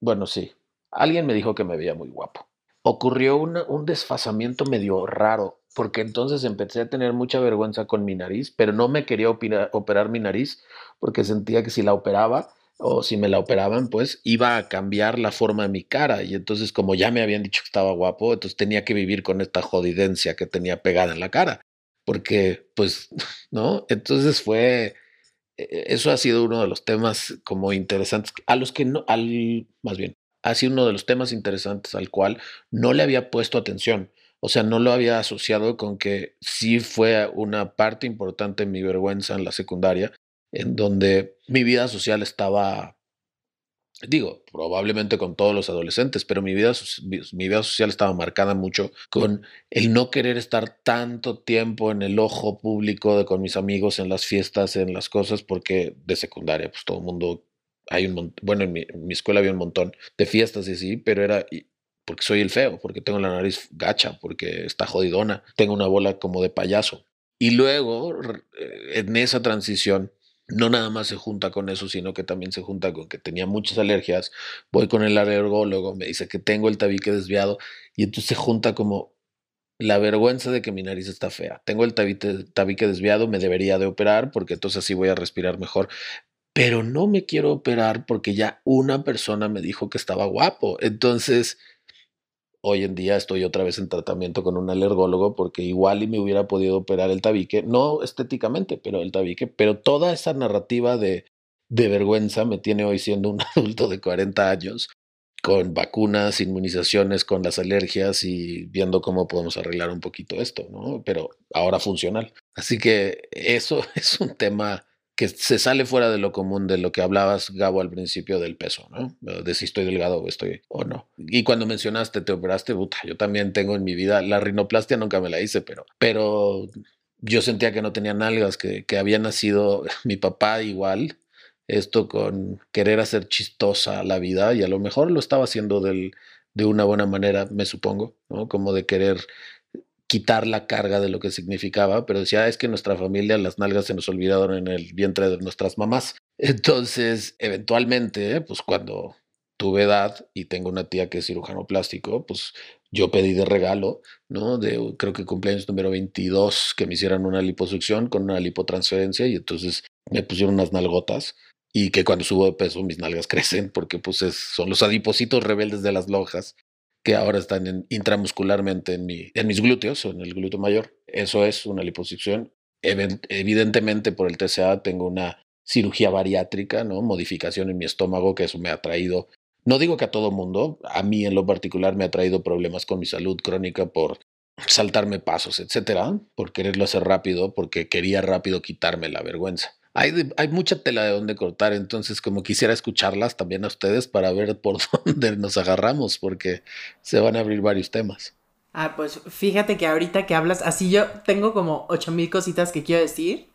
bueno, 0.00 0.26
sí, 0.26 0.52
alguien 0.90 1.26
me 1.26 1.34
dijo 1.34 1.54
que 1.54 1.64
me 1.64 1.76
veía 1.76 1.94
muy 1.94 2.08
guapo. 2.08 2.48
ocurrió 2.82 3.36
un 3.36 3.84
desfasamiento 3.84 4.64
medio 4.64 5.06
raro, 5.06 5.60
porque 5.74 6.00
entonces 6.00 6.44
empecé 6.44 6.80
a 6.82 6.88
tener 6.88 7.12
mucha 7.12 7.40
vergüenza 7.40 7.86
con 7.86 8.04
mi 8.04 8.14
nariz, 8.14 8.50
pero 8.50 8.72
no 8.72 8.88
me 8.88 9.04
quería 9.04 9.28
operar 9.28 10.08
mi 10.08 10.20
nariz 10.20 10.62
porque 10.98 11.24
sentía 11.24 11.62
que 11.62 11.70
si 11.70 11.82
la 11.82 11.92
operaba 11.94 12.48
o 12.78 13.02
si 13.02 13.16
me 13.16 13.28
la 13.28 13.38
operaban, 13.38 13.88
pues 13.88 14.20
iba 14.24 14.56
a 14.56 14.68
cambiar 14.68 15.18
la 15.18 15.32
forma 15.32 15.64
de 15.64 15.68
mi 15.70 15.84
cara. 15.84 16.22
Y 16.22 16.34
entonces, 16.34 16.72
como 16.72 16.94
ya 16.94 17.10
me 17.10 17.22
habían 17.22 17.42
dicho 17.42 17.62
que 17.62 17.68
estaba 17.68 17.92
guapo, 17.92 18.34
entonces 18.34 18.56
tenía 18.56 18.84
que 18.84 18.94
vivir 18.94 19.22
con 19.22 19.40
esta 19.40 19.62
jodidencia 19.62 20.36
que 20.36 20.46
tenía 20.46 20.82
pegada 20.82 21.12
en 21.12 21.20
la 21.20 21.30
cara. 21.30 21.60
Porque, 22.04 22.68
pues, 22.74 23.08
¿no? 23.50 23.86
Entonces 23.88 24.42
fue, 24.42 24.94
e-, 25.56 25.84
eso 25.88 26.10
ha 26.10 26.16
sido 26.16 26.44
uno 26.44 26.60
de 26.62 26.68
los 26.68 26.84
temas 26.84 27.38
como 27.44 27.72
interesantes, 27.72 28.32
a 28.46 28.56
los 28.56 28.72
que 28.72 28.84
no, 28.84 29.04
al, 29.08 29.66
más 29.82 29.96
bien, 29.98 30.16
ha 30.42 30.54
sido 30.54 30.72
uno 30.72 30.86
de 30.86 30.92
los 30.92 31.06
temas 31.06 31.32
interesantes 31.32 31.94
al 31.94 32.10
cual 32.10 32.40
no 32.70 32.92
le 32.92 33.02
había 33.02 33.30
puesto 33.30 33.58
atención. 33.58 34.10
O 34.40 34.48
sea, 34.48 34.62
no 34.62 34.78
lo 34.78 34.92
había 34.92 35.18
asociado 35.18 35.76
con 35.76 35.98
que 35.98 36.36
sí 36.40 36.80
fue 36.80 37.28
una 37.34 37.74
parte 37.74 38.06
importante 38.06 38.64
de 38.64 38.70
mi 38.70 38.82
vergüenza 38.82 39.34
en 39.34 39.44
la 39.44 39.52
secundaria, 39.52 40.12
en 40.52 40.76
donde 40.76 41.36
mi 41.48 41.64
vida 41.64 41.88
social 41.88 42.22
estaba, 42.22 42.96
digo, 44.06 44.44
probablemente 44.52 45.18
con 45.18 45.36
todos 45.36 45.54
los 45.54 45.70
adolescentes, 45.70 46.24
pero 46.24 46.42
mi 46.42 46.54
vida, 46.54 46.72
mi 47.32 47.48
vida 47.48 47.62
social 47.62 47.88
estaba 47.88 48.12
marcada 48.12 48.54
mucho 48.54 48.92
con 49.10 49.44
el 49.70 49.92
no 49.92 50.10
querer 50.10 50.36
estar 50.36 50.78
tanto 50.82 51.38
tiempo 51.38 51.90
en 51.90 52.02
el 52.02 52.18
ojo 52.18 52.58
público 52.58 53.18
de 53.18 53.24
con 53.24 53.40
mis 53.40 53.56
amigos 53.56 53.98
en 53.98 54.08
las 54.08 54.26
fiestas, 54.26 54.76
en 54.76 54.92
las 54.92 55.08
cosas, 55.08 55.42
porque 55.42 55.96
de 56.04 56.16
secundaria, 56.16 56.70
pues 56.70 56.84
todo 56.84 56.98
el 56.98 57.04
mundo, 57.04 57.44
hay 57.88 58.06
un 58.06 58.34
bueno, 58.42 58.64
en 58.64 58.72
mi, 58.72 59.12
escuela 59.12 59.40
había 59.40 59.52
un 59.52 59.58
montón 59.58 59.92
de 60.18 60.26
fiestas 60.26 60.68
y 60.68 60.72
así, 60.72 60.96
pero 60.96 61.22
era 61.22 61.46
porque 62.04 62.22
soy 62.22 62.40
el 62.40 62.50
feo, 62.50 62.78
porque 62.78 63.00
tengo 63.00 63.18
la 63.18 63.30
nariz 63.30 63.68
gacha, 63.72 64.18
porque 64.20 64.64
está 64.64 64.86
jodidona, 64.86 65.42
tengo 65.56 65.74
una 65.74 65.86
bola 65.86 66.18
como 66.18 66.42
de 66.42 66.50
payaso. 66.50 67.04
Y 67.38 67.50
luego, 67.50 68.18
en 68.94 69.16
esa 69.16 69.42
transición, 69.42 70.12
no 70.48 70.70
nada 70.70 70.90
más 70.90 71.08
se 71.08 71.16
junta 71.16 71.50
con 71.50 71.68
eso, 71.68 71.88
sino 71.88 72.14
que 72.14 72.22
también 72.22 72.52
se 72.52 72.62
junta 72.62 72.92
con 72.92 73.08
que 73.08 73.18
tenía 73.18 73.46
muchas 73.46 73.78
alergias. 73.78 74.32
Voy 74.72 74.88
con 74.88 75.02
el 75.02 75.18
alergólogo, 75.18 75.96
me 75.96 76.06
dice 76.06 76.28
que 76.28 76.38
tengo 76.38 76.68
el 76.68 76.78
tabique 76.78 77.10
desviado 77.12 77.58
y 77.96 78.04
entonces 78.04 78.28
se 78.28 78.34
junta 78.36 78.74
como 78.74 79.12
la 79.78 79.98
vergüenza 79.98 80.50
de 80.50 80.62
que 80.62 80.72
mi 80.72 80.82
nariz 80.82 81.08
está 81.08 81.30
fea. 81.30 81.62
Tengo 81.64 81.84
el 81.84 81.94
tabique, 81.94 82.44
tabique 82.54 82.86
desviado, 82.86 83.28
me 83.28 83.38
debería 83.38 83.78
de 83.78 83.86
operar 83.86 84.30
porque 84.30 84.54
entonces 84.54 84.78
así 84.78 84.94
voy 84.94 85.08
a 85.08 85.14
respirar 85.14 85.58
mejor. 85.58 85.88
Pero 86.56 86.82
no 86.82 87.06
me 87.06 87.26
quiero 87.26 87.52
operar 87.52 88.06
porque 88.06 88.34
ya 88.34 88.62
una 88.64 89.04
persona 89.04 89.46
me 89.46 89.60
dijo 89.60 89.90
que 89.90 89.98
estaba 89.98 90.24
guapo. 90.24 90.78
Entonces, 90.80 91.58
Hoy 92.68 92.82
en 92.82 92.96
día 92.96 93.16
estoy 93.16 93.44
otra 93.44 93.62
vez 93.62 93.78
en 93.78 93.88
tratamiento 93.88 94.42
con 94.42 94.56
un 94.56 94.70
alergólogo 94.70 95.36
porque 95.36 95.62
igual 95.62 96.02
y 96.02 96.08
me 96.08 96.18
hubiera 96.18 96.48
podido 96.48 96.78
operar 96.78 97.10
el 97.10 97.22
tabique, 97.22 97.62
no 97.62 98.02
estéticamente, 98.02 98.76
pero 98.76 99.02
el 99.02 99.12
tabique, 99.12 99.46
pero 99.46 99.78
toda 99.78 100.12
esa 100.12 100.32
narrativa 100.32 100.96
de, 100.96 101.26
de 101.68 101.88
vergüenza 101.88 102.44
me 102.44 102.58
tiene 102.58 102.84
hoy 102.84 102.98
siendo 102.98 103.30
un 103.30 103.38
adulto 103.54 103.86
de 103.86 104.00
40 104.00 104.50
años 104.50 104.88
con 105.44 105.74
vacunas, 105.74 106.40
inmunizaciones, 106.40 107.24
con 107.24 107.44
las 107.44 107.60
alergias 107.60 108.24
y 108.24 108.64
viendo 108.64 109.00
cómo 109.00 109.28
podemos 109.28 109.56
arreglar 109.56 109.90
un 109.90 110.00
poquito 110.00 110.42
esto, 110.42 110.66
¿no? 110.72 111.04
Pero 111.04 111.30
ahora 111.54 111.78
funcional. 111.78 112.34
Así 112.56 112.78
que 112.78 113.28
eso 113.30 113.84
es 113.94 114.20
un 114.20 114.34
tema 114.34 114.84
que 115.16 115.28
se 115.28 115.58
sale 115.58 115.86
fuera 115.86 116.10
de 116.10 116.18
lo 116.18 116.30
común 116.30 116.66
de 116.66 116.76
lo 116.76 116.92
que 116.92 117.00
hablabas, 117.00 117.50
Gabo, 117.50 117.80
al 117.80 117.90
principio 117.90 118.38
del 118.38 118.56
peso, 118.56 118.86
¿no? 118.90 119.16
De 119.20 119.54
si 119.54 119.64
estoy 119.64 119.86
delgado 119.86 120.18
o 120.18 120.28
estoy 120.28 120.60
o 120.68 120.84
no. 120.84 121.08
Y 121.16 121.42
cuando 121.42 121.66
mencionaste, 121.66 122.20
te 122.20 122.32
operaste, 122.32 122.74
puta, 122.74 122.98
yo 123.04 123.16
también 123.16 123.54
tengo 123.54 123.74
en 123.74 123.82
mi 123.82 123.94
vida, 123.94 124.20
la 124.20 124.40
rinoplastia 124.40 124.98
nunca 124.98 125.20
me 125.20 125.30
la 125.30 125.40
hice, 125.40 125.62
pero, 125.62 125.86
pero 125.98 126.68
yo 127.20 127.40
sentía 127.40 127.72
que 127.72 127.80
no 127.80 127.94
tenía 127.94 128.12
nalgas, 128.12 128.58
que, 128.58 128.84
que 128.84 128.98
había 128.98 129.18
nacido 129.18 129.84
mi 130.04 130.16
papá 130.16 130.62
igual, 130.62 131.16
esto 131.66 132.08
con 132.08 132.60
querer 132.70 133.00
hacer 133.00 133.26
chistosa 133.26 134.04
la 134.04 134.18
vida 134.18 134.54
y 134.54 134.62
a 134.62 134.68
lo 134.68 134.78
mejor 134.78 135.10
lo 135.10 135.18
estaba 135.18 135.44
haciendo 135.44 135.80
del, 135.80 136.12
de 136.52 136.64
una 136.66 136.84
buena 136.84 137.06
manera, 137.06 137.46
me 137.50 137.64
supongo, 137.64 138.14
¿no? 138.28 138.48
Como 138.48 138.72
de 138.72 138.86
querer 138.86 139.18
quitar 140.08 140.46
la 140.46 140.66
carga 140.66 141.00
de 141.00 141.08
lo 141.08 141.18
que 141.18 141.30
significaba, 141.30 142.06
pero 142.06 142.20
decía, 142.20 142.44
ah, 142.44 142.48
es 142.48 142.58
que 142.58 142.68
nuestra 142.68 142.96
familia, 142.96 143.38
las 143.38 143.58
nalgas 143.58 143.86
se 143.86 143.94
nos 143.94 144.08
olvidaron 144.08 144.56
en 144.56 144.68
el 144.68 144.92
vientre 144.94 145.28
de 145.28 145.38
nuestras 145.38 145.78
mamás. 145.78 146.16
Entonces, 146.38 147.34
eventualmente, 147.38 148.40
pues 148.40 148.62
cuando 148.62 149.16
tuve 149.58 149.84
edad 149.84 150.26
y 150.34 150.46
tengo 150.46 150.68
una 150.68 150.84
tía 150.84 151.08
que 151.08 151.18
es 151.18 151.26
cirujano 151.26 151.66
plástico, 151.66 152.26
pues 152.26 152.52
yo 152.92 153.10
pedí 153.10 153.32
de 153.32 153.44
regalo, 153.44 154.02
¿no? 154.28 154.58
De 154.58 154.94
creo 154.98 155.12
que 155.12 155.24
cumpleaños 155.24 155.68
número 155.68 155.90
22 155.90 156.74
que 156.76 156.86
me 156.86 156.94
hicieran 156.94 157.26
una 157.26 157.42
liposucción 157.42 158.08
con 158.08 158.24
una 158.24 158.38
lipotransferencia 158.38 159.26
y 159.26 159.36
entonces 159.36 159.84
me 160.10 160.22
pusieron 160.22 160.54
unas 160.54 160.72
nalgotas 160.72 161.36
y 161.72 161.90
que 161.90 162.04
cuando 162.04 162.24
subo 162.24 162.46
de 162.46 162.52
peso 162.52 162.82
mis 162.82 162.98
nalgas 162.98 163.26
crecen 163.28 163.70
porque 163.70 163.98
pues 163.98 164.18
son 164.18 164.68
los 164.68 164.82
adipositos 164.82 165.42
rebeldes 165.42 165.82
de 165.82 165.92
las 165.92 166.08
lonjas 166.08 166.54
que 167.06 167.14
ahora 167.14 167.38
están 167.38 167.86
intramuscularmente 167.88 168.94
en, 168.94 169.06
mi, 169.06 169.30
en 169.32 169.46
mis 169.46 169.60
glúteos 169.60 170.04
o 170.04 170.10
en 170.10 170.22
el 170.22 170.34
glúteo 170.34 170.58
mayor. 170.58 170.92
Eso 171.06 171.46
es 171.46 171.64
una 171.64 171.84
liposucción. 171.84 172.52
Evidentemente 172.82 174.10
por 174.10 174.28
el 174.28 174.36
TCA 174.36 174.82
tengo 174.82 175.06
una 175.06 175.46
cirugía 175.64 176.10
bariátrica, 176.10 176.82
¿no? 176.82 177.02
Modificación 177.02 177.70
en 177.70 177.78
mi 177.78 177.84
estómago, 177.84 178.34
que 178.34 178.42
eso 178.42 178.58
me 178.58 178.70
ha 178.70 178.82
traído, 178.82 179.28
no 179.64 179.78
digo 179.78 179.96
que 179.96 180.06
a 180.06 180.10
todo 180.10 180.32
mundo, 180.32 180.80
a 180.82 181.04
mí 181.04 181.24
en 181.24 181.36
lo 181.36 181.46
particular 181.46 181.94
me 181.94 182.02
ha 182.02 182.10
traído 182.10 182.42
problemas 182.42 182.86
con 182.86 182.98
mi 182.98 183.06
salud 183.06 183.36
crónica 183.40 183.86
por 183.86 184.18
saltarme 184.66 185.20
pasos, 185.20 185.60
etcétera, 185.60 186.18
por 186.34 186.50
quererlo 186.50 186.82
hacer 186.82 187.04
rápido, 187.04 187.54
porque 187.54 187.88
quería 187.88 188.20
rápido 188.20 188.62
quitarme 188.62 189.08
la 189.08 189.22
vergüenza 189.22 189.75
hay, 189.96 190.48
mucha 190.48 190.82
tela 190.82 191.04
de 191.04 191.12
donde 191.12 191.36
cortar, 191.36 191.72
entonces 191.72 192.20
como 192.20 192.42
quisiera 192.42 192.74
escucharlas 192.74 193.36
también 193.36 193.64
a 193.64 193.68
ustedes 193.68 194.06
para 194.06 194.30
ver 194.32 194.60
por 194.60 194.76
dónde 195.04 195.36
nos 195.36 195.56
agarramos, 195.56 196.18
porque 196.18 196.62
se 197.00 197.18
van 197.18 197.36
a 197.36 197.40
abrir 197.40 197.62
varios 197.62 197.90
temas. 197.90 198.34
Ah, 198.74 198.92
pues 198.94 199.20
fíjate 199.26 199.78
que 199.78 199.86
ahorita 199.86 200.26
que 200.26 200.34
hablas, 200.34 200.60
así 200.60 200.90
yo 200.90 201.06
tengo 201.24 201.54
como 201.54 201.86
ocho 201.88 202.12
mil 202.12 202.28
cositas 202.28 202.72
que 202.72 202.84
quiero 202.84 203.00
decir, 203.00 203.48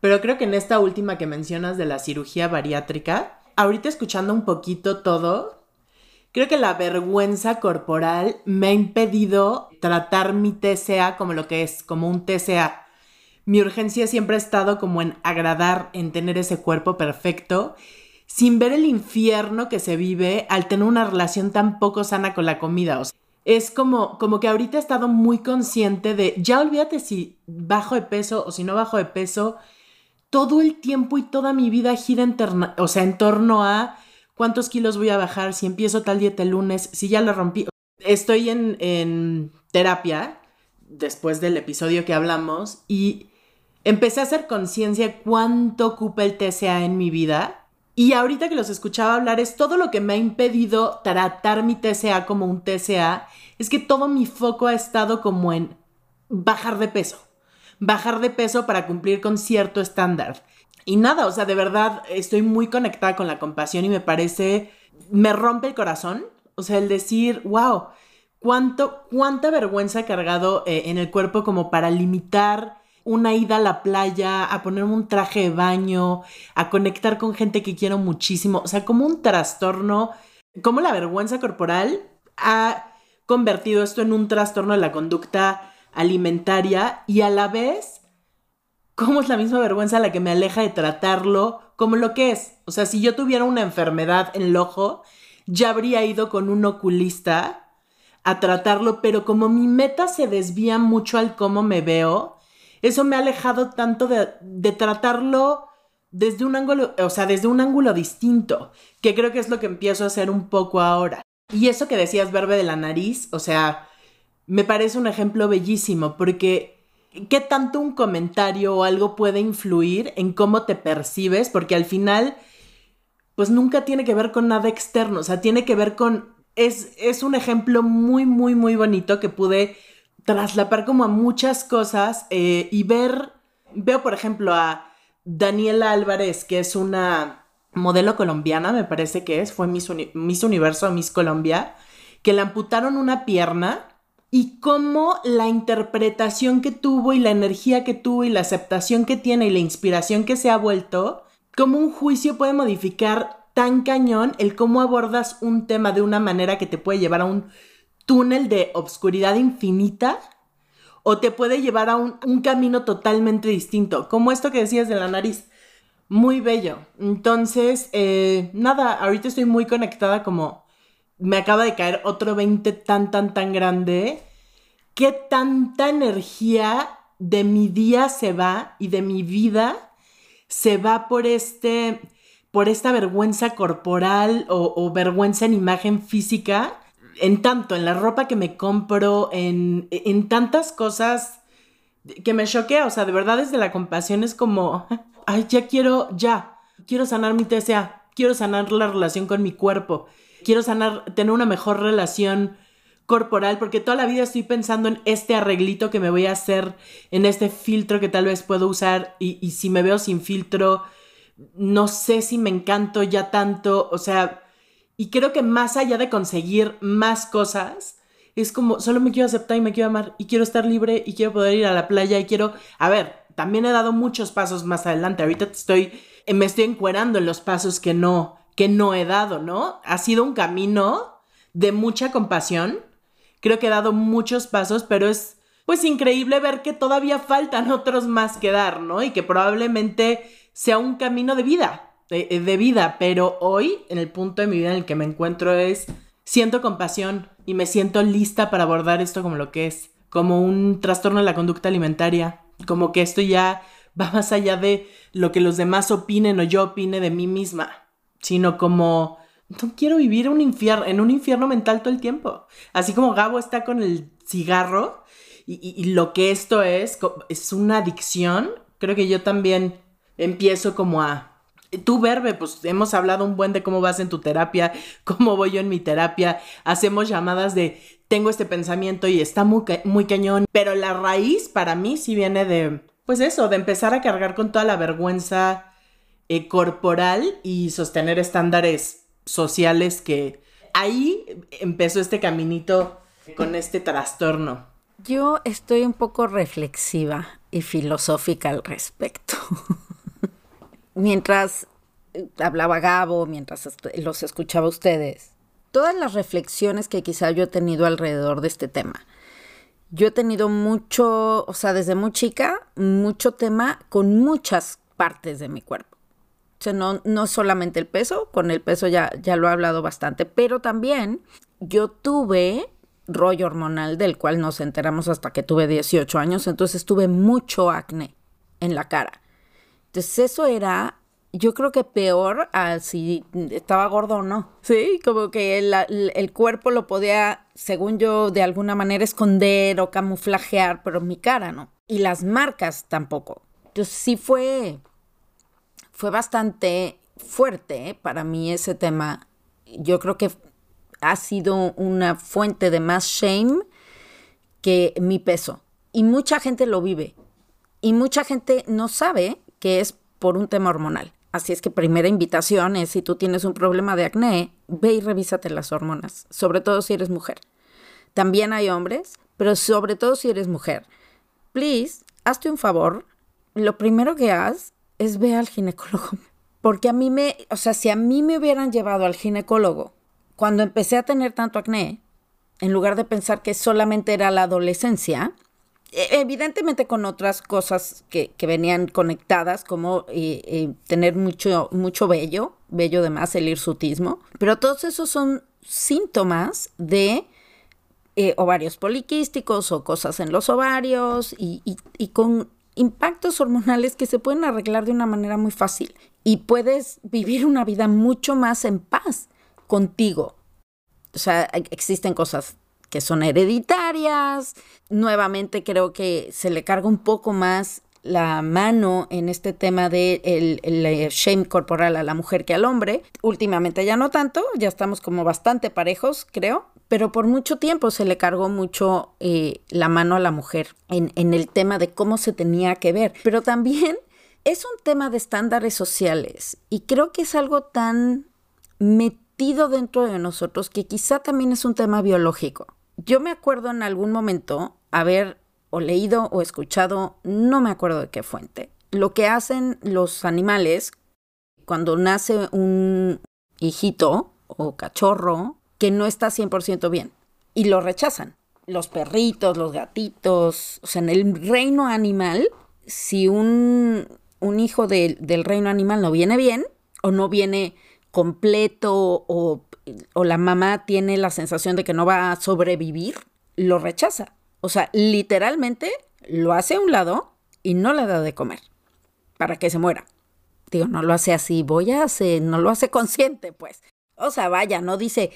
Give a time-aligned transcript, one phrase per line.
[0.00, 4.44] pero creo que en esta última que mencionas de la cirugía bariátrica, ahorita escuchando un
[4.44, 5.64] poquito todo,
[6.30, 11.82] creo que la vergüenza corporal me ha impedido tratar mi TCA como lo que es,
[11.82, 12.85] como un TCA
[13.46, 17.76] mi urgencia siempre ha estado como en agradar, en tener ese cuerpo perfecto,
[18.26, 22.44] sin ver el infierno que se vive al tener una relación tan poco sana con
[22.44, 23.00] la comida.
[23.44, 28.02] Es como, como que ahorita he estado muy consciente de, ya olvídate si bajo de
[28.02, 29.56] peso o si no bajo de peso,
[30.28, 33.96] todo el tiempo y toda mi vida gira en torno a
[34.34, 37.68] cuántos kilos voy a bajar, si empiezo tal dieta el lunes, si ya lo rompí.
[38.00, 40.40] Estoy en, en terapia
[40.80, 43.28] después del episodio que hablamos y
[43.86, 47.66] empecé a hacer conciencia cuánto ocupa el TCA en mi vida.
[47.94, 51.76] Y ahorita que los escuchaba hablar es todo lo que me ha impedido tratar mi
[51.76, 55.76] TCA como un TCA, es que todo mi foco ha estado como en
[56.28, 57.16] bajar de peso.
[57.78, 60.42] Bajar de peso para cumplir con cierto estándar.
[60.84, 64.72] Y nada, o sea, de verdad estoy muy conectada con la compasión y me parece,
[65.12, 66.26] me rompe el corazón.
[66.56, 67.84] O sea, el decir, wow,
[68.40, 73.60] cuánto, cuánta vergüenza he cargado eh, en el cuerpo como para limitar una ida a
[73.60, 76.22] la playa, a ponerme un traje de baño,
[76.54, 78.60] a conectar con gente que quiero muchísimo.
[78.64, 80.10] O sea, como un trastorno,
[80.62, 82.00] como la vergüenza corporal
[82.36, 82.92] ha
[83.24, 88.02] convertido esto en un trastorno de la conducta alimentaria y a la vez,
[88.96, 92.58] como es la misma vergüenza la que me aleja de tratarlo como lo que es.
[92.64, 95.02] O sea, si yo tuviera una enfermedad en el ojo,
[95.46, 97.70] ya habría ido con un oculista
[98.24, 102.35] a tratarlo, pero como mi meta se desvía mucho al cómo me veo,
[102.86, 105.66] eso me ha alejado tanto de, tratarlo
[106.10, 109.66] desde un ángulo, o sea, desde un ángulo distinto, que creo que es lo que
[109.66, 111.22] empiezo a hacer un poco ahora.
[111.52, 113.88] Y eso que decías, verbe de la nariz, o sea,
[114.46, 116.86] me parece un ejemplo bellísimo, porque
[117.28, 121.50] ¿qué tanto un comentario o algo puede influir en cómo te percibes?
[121.50, 122.36] Porque al final,
[123.34, 126.34] pues nunca tiene que ver con nada externo, o sea, tiene que ver con...
[126.54, 129.76] Es, es un ejemplo muy, muy, muy bonito que pude
[130.26, 133.32] traslapar como a muchas cosas eh, y ver,
[133.74, 134.92] veo por ejemplo a
[135.24, 140.90] Daniela Álvarez, que es una modelo colombiana, me parece que es, fue Miss, Miss Universo,
[140.90, 141.74] Miss Colombia,
[142.22, 143.88] que le amputaron una pierna
[144.30, 149.16] y cómo la interpretación que tuvo y la energía que tuvo y la aceptación que
[149.16, 151.22] tiene y la inspiración que se ha vuelto,
[151.56, 156.58] cómo un juicio puede modificar tan cañón el cómo abordas un tema de una manera
[156.58, 157.46] que te puede llevar a un
[158.06, 160.18] túnel de obscuridad infinita
[161.02, 165.08] o te puede llevar a un, camino totalmente distinto, como esto que decías de la
[165.08, 165.48] nariz.
[166.08, 166.78] Muy bello.
[166.98, 170.64] Entonces, eh, nada, ahorita estoy muy conectada como
[171.18, 174.22] me acaba de caer otro 20 tan, tan, tan grande.
[174.94, 176.88] ¿Qué tanta energía
[177.18, 179.76] de mi día se va y de mi vida
[180.48, 182.00] se va por este,
[182.50, 186.80] por esta vergüenza corporal o, vergüenza en imagen física?
[187.20, 191.40] En tanto, en la ropa que me compro, en, en tantas cosas
[192.24, 192.86] que me choquea.
[192.86, 194.86] O sea, de verdad desde la compasión es como,
[195.26, 200.06] ay, ya quiero, ya, quiero sanar mi TSA, quiero sanar la relación con mi cuerpo
[200.46, 202.56] quiero sanar, tener una mejor relación
[203.04, 206.76] corporal, porque toda la vida estoy pensando en este arreglito que me voy a hacer,
[207.10, 210.84] en este filtro que tal vez puedo usar, y, si me veo sin filtro,
[211.56, 214.44] no sé si me encanto ya tanto, o sea,
[214.96, 217.98] y creo que más allá de conseguir más cosas,
[218.34, 221.14] es como, solo me quiero aceptar y me quiero amar, y quiero estar libre, y
[221.14, 224.64] quiero poder ir a la playa, y quiero, a ver, también he dado muchos pasos
[224.64, 225.92] más adelante, ahorita estoy,
[226.32, 229.80] me estoy encuerando en los pasos que no, que no he dado, ¿no?
[229.84, 231.20] Ha sido un camino
[231.52, 232.80] de mucha compasión.
[233.40, 238.06] Creo que he dado muchos pasos, pero es pues increíble ver que todavía faltan otros
[238.06, 239.02] más que dar, ¿no?
[239.02, 244.08] Y que probablemente sea un camino de vida, de, de, vida, pero hoy, en el
[244.08, 245.86] punto de mi vida en el que me encuentro es,
[246.24, 250.80] siento compasión y me siento lista para abordar esto como lo que es, como un
[250.80, 253.62] trastorno de la conducta alimentaria, como que esto ya
[254.00, 257.86] va más allá de lo que los demás opinen o yo opine de mí misma
[258.26, 262.46] sino como no quiero vivir un infierno, en un infierno mental todo el tiempo.
[262.72, 265.04] Así como Gabo está con el cigarro
[265.46, 269.80] y, lo que esto es, es una adicción, creo que yo también
[270.16, 271.35] empiezo como a...
[271.84, 274.72] Tú, Verbe, pues hemos hablado un buen de cómo vas en tu terapia,
[275.04, 279.64] cómo voy yo en mi terapia, hacemos llamadas de tengo este pensamiento y está muy,
[279.84, 284.00] muy cañón, pero la raíz para mí sí viene de, pues eso, de empezar a
[284.00, 285.72] cargar con toda la vergüenza,
[286.28, 290.42] eh, corporal y sostener estándares sociales que
[290.74, 291.24] ahí
[291.60, 293.00] empezó este caminito
[293.36, 294.66] con este trastorno.
[294.98, 299.36] Yo estoy un poco reflexiva y filosófica al respecto.
[300.96, 301.68] mientras
[302.14, 305.30] eh, hablaba Gabo, mientras los escuchaba a ustedes,
[305.70, 309.06] todas las reflexiones que quizá yo he tenido alrededor de este tema.
[309.90, 315.48] Yo he tenido mucho, o sea, desde muy chica, mucho tema con muchas partes de
[315.48, 315.96] mi cuerpo.
[316.58, 319.82] O sea, no, no solamente el peso, con el peso ya, ya lo he hablado
[319.82, 321.20] bastante, pero también
[321.60, 322.68] yo tuve
[323.06, 328.16] rollo hormonal del cual nos enteramos hasta que tuve 18 años, entonces tuve mucho acné
[328.60, 329.20] en la cara.
[329.96, 330.98] Entonces eso era,
[331.32, 334.50] yo creo que peor a si estaba gordo o no.
[334.60, 340.82] Sí, como que el, cuerpo lo podía, según yo, de alguna manera esconder o camuflajear,
[340.82, 341.72] pero mi cara no.
[341.88, 343.40] Y las marcas tampoco.
[343.68, 344.80] Entonces sí fue
[345.92, 347.94] fue bastante fuerte ¿eh?
[347.94, 349.28] para mí ese tema.
[349.64, 350.30] Yo creo que
[351.00, 353.60] ha sido una fuente de más shame
[354.60, 355.62] que mi peso.
[355.90, 357.14] Y mucha gente lo vive.
[357.80, 361.12] Y mucha gente no sabe es por un tema hormonal.
[361.32, 365.00] Así es que primera invitación es si tú tienes un problema de acné, ve y
[365.00, 367.38] revísate las hormonas, sobre todo si eres mujer.
[368.14, 370.86] También hay hombres, pero sobre todo si eres mujer.
[371.52, 373.04] Please, hazte un favor.
[373.54, 376.10] Lo primero que haz es ve al ginecólogo.
[376.62, 379.92] Porque a mí me, o sea, si a mí me hubieran llevado al ginecólogo
[380.34, 382.00] cuando empecé a tener tanto acné,
[382.60, 385.32] en lugar de pensar que solamente era la adolescencia,
[385.96, 393.02] evidentemente con otras cosas que, venían conectadas, como eh, eh, tener mucho, mucho vello, vello
[393.02, 397.26] de más, el hirsutismo, pero todos esos son síntomas de
[398.14, 404.18] eh, ovarios poliquísticos o cosas en los ovarios y, y con impactos hormonales que se
[404.18, 408.80] pueden arreglar de una manera muy fácil y puedes vivir una vida mucho más en
[408.80, 409.28] paz
[409.66, 410.36] contigo.
[411.14, 412.56] O sea, existen cosas
[412.90, 414.54] que son hereditarias.
[414.88, 420.20] Nuevamente creo que se le carga un poco más la mano en este tema de
[420.24, 423.02] el, shame corporal a la mujer que al hombre.
[423.22, 428.04] Últimamente ya no tanto, ya estamos como bastante parejos, creo, pero por mucho tiempo se
[428.04, 432.16] le cargó mucho eh, la mano a la mujer en, en el tema de cómo
[432.16, 433.12] se tenía que ver.
[433.22, 433.96] Pero también
[434.44, 438.26] es un tema de estándares sociales y creo que es algo tan
[438.78, 442.75] metido dentro de nosotros que quizá también es un tema biológico.
[442.96, 445.38] Yo me acuerdo en algún momento haber
[445.70, 450.92] o leído o escuchado, no me acuerdo de qué fuente, lo que hacen los animales
[451.64, 453.20] cuando nace un
[453.60, 457.12] hijito o cachorro que no está 100% bien
[457.54, 458.36] y lo rechazan.
[458.66, 462.48] Los perritos, los gatitos, o sea, en el reino animal,
[462.86, 464.08] si un,
[464.40, 466.64] un hijo del reino animal no viene bien
[467.02, 467.74] o no viene
[468.10, 469.62] completo o,
[470.14, 473.16] o la mamá tiene la sensación de que no va a sobrevivir,
[473.56, 474.34] lo rechaza.
[474.60, 475.90] O sea, literalmente
[476.28, 478.60] lo hace a un lado y no le da de comer
[479.36, 480.06] para que se muera.
[480.70, 483.82] Digo, no lo hace así, voy a hacer, no lo hace consciente, pues.
[484.16, 485.30] O sea, vaya, no dice,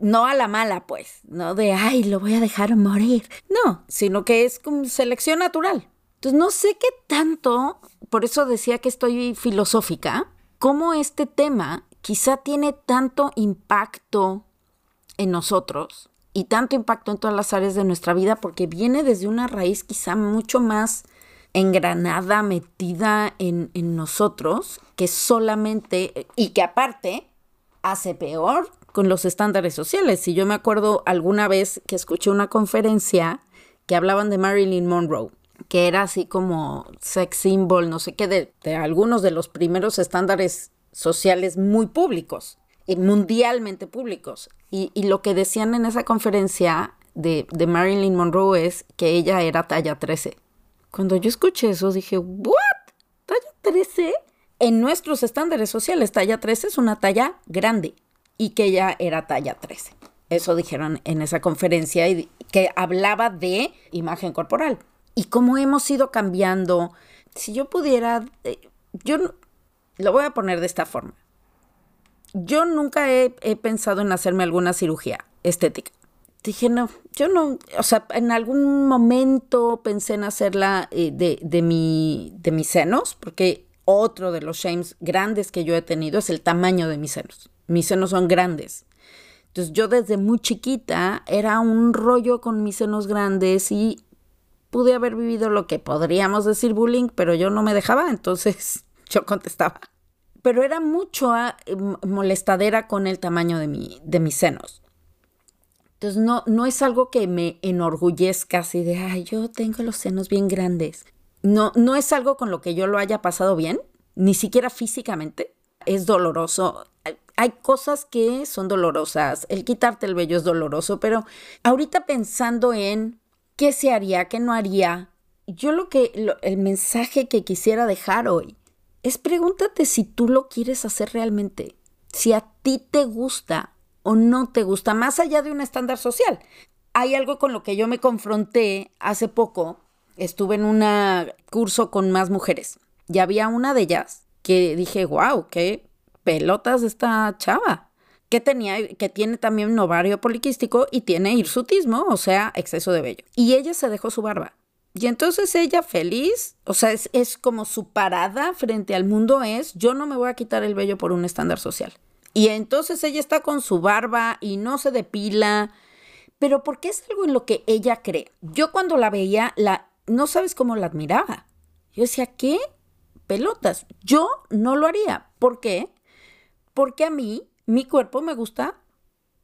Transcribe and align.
no 0.00 0.26
a 0.26 0.34
la 0.34 0.48
mala, 0.48 0.86
pues, 0.86 1.20
no 1.24 1.54
de, 1.54 1.72
ay, 1.72 2.04
lo 2.04 2.20
voy 2.20 2.34
a 2.34 2.40
dejar 2.40 2.74
morir. 2.76 3.28
No, 3.48 3.84
sino 3.88 4.24
que 4.24 4.44
es 4.44 4.58
como 4.58 4.84
selección 4.86 5.38
natural. 5.38 5.88
Entonces, 6.16 6.38
no 6.38 6.50
sé 6.50 6.76
qué 6.80 6.88
tanto, 7.06 7.80
por 8.08 8.24
eso 8.24 8.46
decía 8.46 8.78
que 8.78 8.88
estoy 8.88 9.34
filosófica, 9.34 10.32
cómo 10.58 10.94
este 10.94 11.26
tema 11.26 11.86
quizá 12.04 12.36
tiene 12.36 12.74
tanto 12.74 13.32
impacto 13.34 14.44
en 15.16 15.30
nosotros 15.30 16.10
y 16.34 16.44
tanto 16.44 16.76
impacto 16.76 17.12
en 17.12 17.16
todas 17.16 17.34
las 17.34 17.54
áreas 17.54 17.74
de 17.74 17.82
nuestra 17.82 18.12
vida 18.12 18.36
porque 18.36 18.66
viene 18.66 19.02
desde 19.02 19.26
una 19.26 19.46
raíz 19.46 19.84
quizá 19.84 20.14
mucho 20.14 20.60
más 20.60 21.04
engranada, 21.54 22.42
metida 22.42 23.32
en, 23.38 23.70
en 23.72 23.96
nosotros, 23.96 24.82
que 24.96 25.08
solamente, 25.08 26.26
y 26.36 26.50
que 26.50 26.60
aparte 26.60 27.30
hace 27.80 28.14
peor 28.14 28.70
con 28.92 29.08
los 29.08 29.24
estándares 29.24 29.72
sociales. 29.72 30.20
Si 30.20 30.34
yo 30.34 30.44
me 30.44 30.52
acuerdo 30.52 31.02
alguna 31.06 31.48
vez 31.48 31.80
que 31.86 31.96
escuché 31.96 32.28
una 32.28 32.48
conferencia 32.48 33.40
que 33.86 33.96
hablaban 33.96 34.28
de 34.28 34.36
Marilyn 34.36 34.86
Monroe, 34.86 35.30
que 35.68 35.88
era 35.88 36.02
así 36.02 36.26
como 36.26 36.86
sex 37.00 37.34
symbol, 37.38 37.88
no 37.88 37.98
sé 37.98 38.14
qué, 38.14 38.28
de, 38.28 38.52
de 38.62 38.74
algunos 38.74 39.22
de 39.22 39.30
los 39.30 39.48
primeros 39.48 39.98
estándares 39.98 40.70
sociales 40.94 41.58
muy 41.58 41.86
públicos 41.88 42.58
mundialmente 42.96 43.86
públicos. 43.86 44.50
Y, 44.70 44.90
lo 45.04 45.22
que 45.22 45.34
decían 45.34 45.74
en 45.74 45.86
esa 45.86 46.04
conferencia 46.04 46.94
de, 47.14 47.46
de, 47.52 47.66
Marilyn 47.66 48.16
Monroe 48.16 48.66
es 48.66 48.84
que 48.96 49.10
ella 49.10 49.40
era 49.42 49.68
talla 49.68 49.98
13. 49.98 50.36
Cuando 50.90 51.16
yo 51.16 51.28
escuché 51.28 51.70
eso 51.70 51.92
dije, 51.92 52.18
¿what? 52.18 52.56
¿Talla 53.24 53.38
13? 53.62 54.12
En 54.58 54.80
nuestros 54.80 55.22
estándares 55.22 55.70
sociales, 55.70 56.12
talla 56.12 56.40
13 56.40 56.68
es 56.68 56.78
una 56.78 56.98
talla 56.98 57.38
grande 57.46 57.94
y 58.36 58.50
que 58.50 58.64
ella 58.64 58.96
era 58.98 59.26
talla 59.26 59.54
13. 59.54 59.92
Eso 60.28 60.56
dijeron 60.56 61.00
en 61.04 61.22
esa 61.22 61.40
conferencia 61.40 62.08
y 62.08 62.28
que 62.50 62.70
hablaba 62.74 63.30
de 63.30 63.72
imagen 63.92 64.32
corporal 64.32 64.78
y 65.14 65.24
cómo 65.24 65.56
hemos 65.56 65.88
ido 65.90 66.10
cambiando. 66.10 66.92
Si 67.36 67.52
yo 67.52 67.70
pudiera, 67.70 68.24
eh, 68.42 68.58
yo 69.04 69.34
lo 69.98 70.12
voy 70.12 70.24
a 70.24 70.30
poner 70.30 70.60
de 70.60 70.66
esta 70.66 70.86
forma 70.86 71.14
yo 72.34 72.64
nunca 72.66 73.10
he, 73.12 73.30
pensado 73.56 74.02
en 74.02 74.12
hacerme 74.12 74.42
alguna 74.42 74.72
cirugía 74.72 75.24
estética. 75.44 75.92
Dije, 76.42 76.68
no, 76.68 76.90
yo 77.14 77.28
no, 77.28 77.58
o 77.78 77.82
sea, 77.82 78.06
en 78.10 78.30
algún 78.30 78.86
momento 78.86 79.80
pensé 79.82 80.14
en 80.14 80.24
hacerla 80.24 80.88
eh, 80.90 81.10
de, 81.10 81.38
de, 81.40 81.62
mi, 81.62 82.34
de 82.38 82.50
mis 82.50 82.68
senos, 82.68 83.16
porque 83.18 83.66
otro 83.86 84.30
de 84.30 84.42
los 84.42 84.58
shames 84.58 84.96
grandes 85.00 85.50
que 85.50 85.64
yo 85.64 85.74
he 85.74 85.80
tenido 85.80 86.18
es 86.18 86.28
el 86.28 86.42
tamaño 86.42 86.88
de 86.88 86.98
mis 86.98 87.12
senos. 87.12 87.50
Mis 87.66 87.86
senos 87.86 88.10
son 88.10 88.28
grandes. 88.28 88.84
Entonces 89.46 89.72
yo 89.72 89.88
desde 89.88 90.18
muy 90.18 90.38
chiquita 90.38 91.22
era 91.26 91.60
un 91.60 91.94
rollo 91.94 92.40
con 92.40 92.62
mis 92.62 92.76
senos 92.76 93.06
grandes 93.06 93.70
y 93.72 94.04
pude 94.68 94.92
haber 94.92 95.14
vivido 95.14 95.48
lo 95.48 95.66
que 95.66 95.78
podríamos 95.78 96.44
decir 96.44 96.74
bullying, 96.74 97.08
pero 97.14 97.34
yo 97.34 97.48
no 97.48 97.62
me 97.62 97.72
dejaba, 97.72 98.10
entonces 98.10 98.84
yo 99.10 99.24
contestaba 99.24 99.80
pero 100.44 100.62
era 100.62 100.78
mucho 100.78 101.32
ah, 101.32 101.56
molestadera 102.06 102.86
con 102.86 103.06
el 103.06 103.18
tamaño 103.18 103.58
de, 103.58 103.66
mi, 103.66 103.98
de 104.04 104.20
mis 104.20 104.34
senos. 104.36 104.82
Entonces 105.94 106.22
no, 106.22 106.42
no 106.46 106.66
es 106.66 106.82
algo 106.82 107.10
que 107.10 107.26
me 107.26 107.58
enorgullezca 107.62 108.58
así 108.58 108.84
de, 108.84 108.98
ay, 108.98 109.24
yo 109.24 109.50
tengo 109.50 109.82
los 109.82 109.96
senos 109.96 110.28
bien 110.28 110.46
grandes. 110.46 111.06
No, 111.40 111.72
no 111.76 111.96
es 111.96 112.12
algo 112.12 112.36
con 112.36 112.50
lo 112.50 112.60
que 112.60 112.74
yo 112.74 112.86
lo 112.86 112.98
haya 112.98 113.22
pasado 113.22 113.56
bien, 113.56 113.80
ni 114.16 114.34
siquiera 114.34 114.68
físicamente. 114.68 115.54
Es 115.86 116.04
doloroso. 116.04 116.88
Hay 117.36 117.52
cosas 117.62 118.04
que 118.04 118.44
son 118.44 118.68
dolorosas. 118.68 119.46
El 119.48 119.64
quitarte 119.64 120.04
el 120.04 120.14
vello 120.14 120.36
es 120.36 120.44
doloroso, 120.44 121.00
pero 121.00 121.24
ahorita 121.62 122.04
pensando 122.04 122.74
en 122.74 123.18
qué 123.56 123.72
se 123.72 123.94
haría, 123.94 124.26
qué 124.26 124.40
no 124.40 124.52
haría, 124.52 125.08
yo 125.46 125.72
lo 125.72 125.88
que, 125.88 126.36
el 126.42 126.56
mensaje 126.58 127.28
que 127.28 127.44
quisiera 127.44 127.86
dejar 127.86 128.28
hoy 128.28 128.58
es 129.04 129.18
pregúntate 129.18 129.84
si 129.84 130.02
tú 130.02 130.28
lo 130.28 130.48
quieres 130.48 130.84
hacer 130.84 131.10
realmente, 131.12 131.76
si 132.12 132.32
a 132.32 132.40
ti 132.62 132.84
te 132.90 133.04
gusta 133.04 133.74
o 134.02 134.16
no 134.16 134.50
te 134.50 134.62
gusta, 134.62 134.94
más 134.94 135.20
allá 135.20 135.42
de 135.42 135.52
un 135.52 135.60
estándar 135.60 135.98
social. 135.98 136.40
Hay 136.94 137.14
algo 137.14 137.38
con 137.38 137.52
lo 137.52 137.62
que 137.62 137.76
yo 137.76 137.86
me 137.86 137.98
confronté 137.98 138.92
hace 138.98 139.28
poco. 139.28 139.80
Estuve 140.16 140.54
en 140.54 140.64
un 140.64 140.82
curso 141.50 141.90
con 141.90 142.10
más 142.10 142.30
mujeres 142.30 142.78
y 143.06 143.18
había 143.18 143.48
una 143.48 143.74
de 143.74 143.82
ellas 143.82 144.24
que 144.42 144.74
dije, 144.74 145.04
wow, 145.04 145.48
qué 145.50 145.86
pelotas 146.22 146.82
esta 146.82 147.34
chava. 147.38 147.90
Que 148.30 148.40
tenía, 148.40 148.88
que 148.88 149.08
tiene 149.10 149.36
también 149.36 149.70
un 149.70 149.78
ovario 149.78 150.20
poliquístico 150.20 150.86
y 150.90 151.02
tiene 151.02 151.34
hirsutismo, 151.34 152.06
o 152.08 152.16
sea, 152.16 152.52
exceso 152.56 152.90
de 152.90 153.02
vello. 153.02 153.24
Y 153.36 153.54
ella 153.54 153.74
se 153.74 153.90
dejó 153.90 154.10
su 154.10 154.22
barba. 154.22 154.54
Y 154.96 155.08
entonces 155.08 155.52
ella 155.56 155.82
feliz, 155.82 156.56
o 156.64 156.72
sea, 156.72 156.92
es, 156.92 157.36
como 157.36 157.64
su 157.64 157.88
parada 157.88 158.54
frente 158.54 158.94
al 158.94 159.04
mundo 159.04 159.42
es, 159.42 159.74
yo 159.74 159.92
no 159.92 160.06
me 160.06 160.16
voy 160.16 160.28
a 160.28 160.34
quitar 160.34 160.62
el 160.62 160.76
vello 160.76 160.96
por 160.96 161.10
un 161.10 161.24
estándar 161.24 161.58
social. 161.58 161.92
Y 162.32 162.48
entonces 162.48 163.02
ella 163.02 163.18
está 163.18 163.40
con 163.40 163.60
su 163.60 163.80
barba 163.80 164.38
y 164.40 164.56
no 164.56 164.78
se 164.78 164.92
depila, 164.92 165.72
pero 166.38 166.62
porque 166.62 166.90
es 166.90 167.02
algo 167.10 167.24
en 167.24 167.32
lo 167.32 167.44
que 167.44 167.64
ella 167.66 168.02
cree. 168.02 168.30
Yo 168.40 168.70
cuando 168.70 168.96
la 168.96 169.10
veía, 169.10 169.52
la, 169.56 169.90
no 170.06 170.28
sabes 170.28 170.54
cómo 170.54 170.76
la 170.76 170.86
admiraba. 170.86 171.46
Yo 171.92 172.02
decía, 172.02 172.26
¿qué? 172.26 172.60
Pelotas. 173.26 173.86
Yo 174.00 174.28
no 174.50 174.76
lo 174.76 174.86
haría. 174.86 175.30
¿Por 175.40 175.58
qué? 175.58 175.92
Porque 176.72 177.04
a 177.04 177.10
mí, 177.10 177.48
mi 177.66 177.84
cuerpo 177.84 178.22
me 178.22 178.34
gusta 178.34 178.80